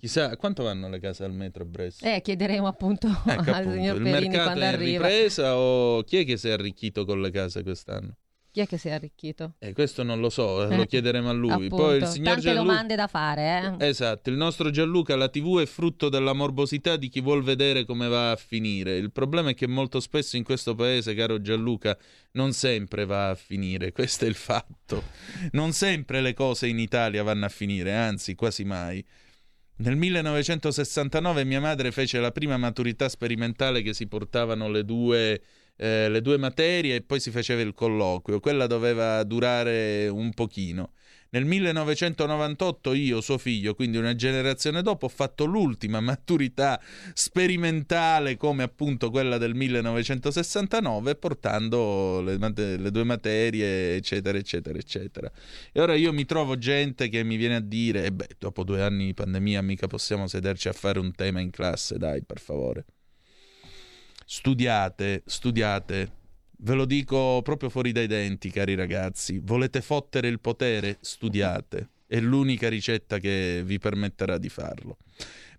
chissà 0.03 0.35
quanto 0.35 0.63
vanno 0.63 0.89
le 0.89 0.99
case 0.99 1.23
al 1.23 1.31
metro 1.31 1.63
a 1.63 1.65
Bresso? 1.65 2.03
Eh, 2.05 2.19
chiederemo 2.21 2.67
appunto 2.67 3.07
Ecco 3.25 3.39
al 3.39 3.47
appunto, 3.47 3.71
signor 3.71 4.01
Perini 4.01 4.35
quando 4.35 4.65
arriva. 4.65 5.07
ripresa 5.07 5.55
o 5.57 6.03
chi 6.03 6.17
è 6.17 6.25
che 6.25 6.35
si 6.35 6.49
è 6.49 6.51
arricchito 6.51 7.05
con 7.05 7.21
le 7.21 7.31
case 7.31 7.63
quest'anno? 7.63 8.17
Chi 8.51 8.59
è 8.59 8.67
che 8.67 8.77
si 8.77 8.89
è 8.89 8.91
arricchito? 8.91 9.55
Eh, 9.57 9.73
questo 9.73 10.03
non 10.03 10.19
lo 10.19 10.29
so, 10.29 10.69
eh, 10.69 10.75
lo 10.75 10.83
Eh, 10.83 10.85
chiederemo 10.85 11.27
a 11.27 11.31
lui. 11.31 11.49
Appunto, 11.65 11.75
Poi 11.75 11.97
il 11.97 12.05
signor 12.05 12.33
Tante 12.33 12.41
Gianluca... 12.41 12.67
domande 12.67 12.95
da 12.95 13.07
fare, 13.07 13.75
eh? 13.79 13.87
Esatto, 13.87 14.29
il 14.29 14.35
nostro 14.35 14.69
Gianluca, 14.69 15.15
la 15.15 15.27
TV 15.29 15.61
è 15.61 15.65
frutto 15.65 16.07
della 16.09 16.33
morbosità 16.33 16.95
di 16.95 17.07
chi 17.09 17.19
vuol 17.19 17.41
vedere 17.41 17.83
come 17.83 18.07
va 18.07 18.29
a 18.29 18.35
finire. 18.35 18.95
Il 18.97 19.11
problema 19.11 19.49
è 19.51 19.53
che 19.55 19.65
molto 19.65 19.99
spesso 19.99 20.37
in 20.37 20.43
questo 20.43 20.75
paese, 20.75 21.15
caro 21.15 21.41
Gianluca, 21.41 21.97
non 22.33 22.51
sempre 22.53 23.05
va 23.05 23.29
a 23.29 23.35
finire, 23.35 23.89
questo 23.93 24.25
è 24.25 24.27
il 24.27 24.35
fatto. 24.35 25.01
Non 25.53 25.71
sempre 25.71 26.21
le 26.21 26.33
cose 26.35 26.67
in 26.67 26.77
Italia 26.77 27.23
vanno 27.23 27.45
a 27.45 27.49
finire, 27.49 27.95
anzi 27.95 28.35
quasi 28.35 28.63
mai. 28.65 29.03
Nel 29.83 29.97
1969 29.97 31.43
mia 31.43 31.59
madre 31.59 31.91
fece 31.91 32.21
la 32.21 32.31
prima 32.31 32.55
maturità 32.55 33.09
sperimentale 33.09 33.81
che 33.81 33.93
si 33.93 34.07
portavano 34.07 34.69
le 34.69 34.85
due, 34.85 35.41
eh, 35.75 36.07
le 36.07 36.21
due 36.21 36.37
materie 36.37 36.95
e 36.95 37.01
poi 37.01 37.19
si 37.19 37.31
faceva 37.31 37.59
il 37.59 37.73
colloquio. 37.73 38.39
Quella 38.39 38.65
doveva 38.65 39.21
durare 39.23 40.07
un 40.07 40.31
pochino. 40.33 40.91
Nel 41.33 41.45
1998 41.45 42.93
io, 42.93 43.19
suo 43.19 43.39
figlio, 43.39 43.73
quindi 43.73 43.97
una 43.97 44.13
generazione 44.13 44.83
dopo, 44.83 45.07
ho 45.07 45.09
fatto 45.09 45.45
l'ultima 45.45 45.99
maturità 45.99 46.79
sperimentale 47.13 48.37
come 48.37 48.61
appunto 48.61 49.09
quella 49.09 49.39
del 49.39 49.55
1969, 49.55 51.15
portando 51.15 52.21
le, 52.21 52.37
le 52.37 52.91
due 52.91 53.03
materie, 53.03 53.95
eccetera, 53.95 54.37
eccetera, 54.37 54.77
eccetera. 54.77 55.31
E 55.71 55.81
ora 55.81 55.95
io 55.95 56.13
mi 56.13 56.25
trovo 56.25 56.55
gente 56.59 57.09
che 57.09 57.23
mi 57.23 57.35
viene 57.35 57.55
a 57.55 57.61
dire, 57.61 58.05
e 58.05 58.11
beh, 58.11 58.35
dopo 58.37 58.63
due 58.63 58.83
anni 58.83 59.05
di 59.05 59.13
pandemia 59.15 59.63
mica 59.63 59.87
possiamo 59.87 60.27
sederci 60.27 60.67
a 60.67 60.73
fare 60.73 60.99
un 60.99 61.15
tema 61.15 61.39
in 61.39 61.49
classe, 61.49 61.97
dai, 61.97 62.23
per 62.23 62.39
favore. 62.39 62.85
Studiate, 64.23 65.23
studiate. 65.25 66.21
Ve 66.63 66.75
lo 66.75 66.85
dico 66.85 67.41
proprio 67.43 67.69
fuori 67.69 67.91
dai 67.91 68.07
denti, 68.07 68.49
cari 68.49 68.73
ragazzi. 68.73 69.41
Volete 69.43 69.81
fottere 69.81 70.29
il 70.29 70.39
potere? 70.39 70.97
Studiate. 71.01 71.89
È 72.07 72.17
l'unica 72.21 72.69
ricetta 72.69 73.19
che 73.19 73.61
vi 73.65 73.79
permetterà 73.79 74.37
di 74.37 74.47
farlo. 74.47 74.95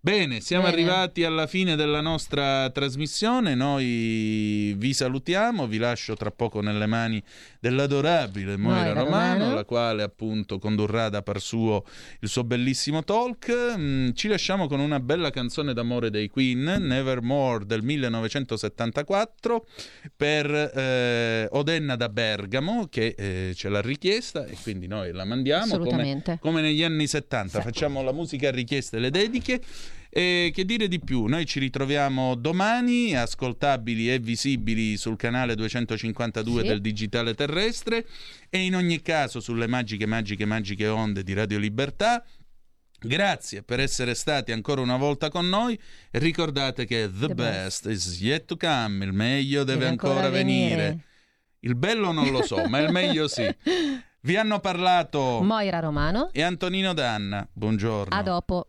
Bene, 0.04 0.42
siamo 0.42 0.64
Bene. 0.64 0.74
arrivati 0.74 1.24
alla 1.24 1.46
fine 1.46 1.76
della 1.76 2.02
nostra 2.02 2.68
trasmissione. 2.68 3.54
Noi 3.54 4.74
vi 4.76 4.92
salutiamo, 4.92 5.66
vi 5.66 5.78
lascio 5.78 6.14
tra 6.14 6.30
poco 6.30 6.60
nelle 6.60 6.84
mani 6.84 7.22
dell'adorabile 7.58 8.58
Moira 8.58 8.92
Romano, 8.92 9.38
Romano. 9.38 9.54
la 9.54 9.64
quale 9.64 10.02
appunto 10.02 10.58
condurrà 10.58 11.08
da 11.08 11.22
par 11.22 11.40
suo 11.40 11.86
il 12.20 12.28
suo 12.28 12.44
bellissimo 12.44 13.02
talk. 13.02 13.76
Mm, 13.78 14.10
Ci 14.10 14.28
lasciamo 14.28 14.66
con 14.66 14.78
una 14.78 15.00
bella 15.00 15.30
canzone 15.30 15.72
d'amore 15.72 16.10
dei 16.10 16.28
Queen, 16.28 16.64
Nevermore 16.80 17.64
del 17.64 17.82
1974, 17.82 19.66
per 20.14 20.50
eh, 20.52 21.48
Odenna 21.50 21.96
da 21.96 22.10
Bergamo, 22.10 22.88
che 22.90 23.14
eh, 23.16 23.52
ce 23.56 23.70
l'ha 23.70 23.80
richiesta 23.80 24.44
e 24.44 24.54
quindi 24.62 24.86
noi 24.86 25.12
la 25.12 25.24
mandiamo 25.24 25.78
come, 25.78 26.22
come 26.40 26.60
negli 26.60 26.82
anni 26.82 27.06
70. 27.06 27.56
Sì. 27.56 27.64
Facciamo 27.64 28.02
la 28.02 28.12
musica 28.12 28.48
a 28.48 28.50
richiesta 28.50 28.98
e 28.98 29.00
le 29.00 29.10
dediche. 29.10 29.62
E 30.16 30.52
che 30.54 30.64
dire 30.64 30.86
di 30.86 31.00
più? 31.00 31.24
Noi 31.24 31.44
ci 31.44 31.58
ritroviamo 31.58 32.36
domani, 32.36 33.16
ascoltabili 33.16 34.12
e 34.12 34.20
visibili 34.20 34.96
sul 34.96 35.16
canale 35.16 35.56
252 35.56 36.60
Sì. 36.60 36.68
del 36.68 36.80
Digitale 36.80 37.34
Terrestre 37.34 38.06
e 38.48 38.58
in 38.58 38.76
ogni 38.76 39.02
caso 39.02 39.40
sulle 39.40 39.66
magiche, 39.66 40.06
magiche, 40.06 40.44
magiche 40.44 40.86
onde 40.86 41.24
di 41.24 41.32
Radio 41.32 41.58
Libertà. 41.58 42.24
Grazie 42.96 43.64
per 43.64 43.80
essere 43.80 44.14
stati 44.14 44.52
ancora 44.52 44.80
una 44.80 44.96
volta 44.96 45.30
con 45.30 45.48
noi 45.48 45.76
ricordate 46.12 46.84
che 46.86 47.10
the, 47.12 47.26
The 47.26 47.34
best 47.34 47.86
is 47.86 48.20
yet 48.20 48.44
to 48.44 48.56
come, 48.56 49.04
il 49.04 49.12
meglio 49.12 49.64
deve, 49.64 49.78
Deve 49.80 49.90
ancora, 49.90 50.12
ancora 50.12 50.30
venire. 50.30 50.74
venire. 50.76 51.04
Il 51.60 51.74
bello 51.74 52.12
non 52.12 52.30
lo 52.30 52.42
so, 52.42 52.64
ma 52.68 52.78
il 52.78 52.92
meglio 52.92 53.26
sì. 53.26 53.44
Vi 54.24 54.36
hanno 54.36 54.60
parlato 54.60 55.40
Moira 55.42 55.80
Romano. 55.80 56.30
e 56.32 56.40
Antonino 56.42 56.94
Danna. 56.94 57.46
Buongiorno. 57.52 58.16
A 58.16 58.22
dopo. 58.22 58.68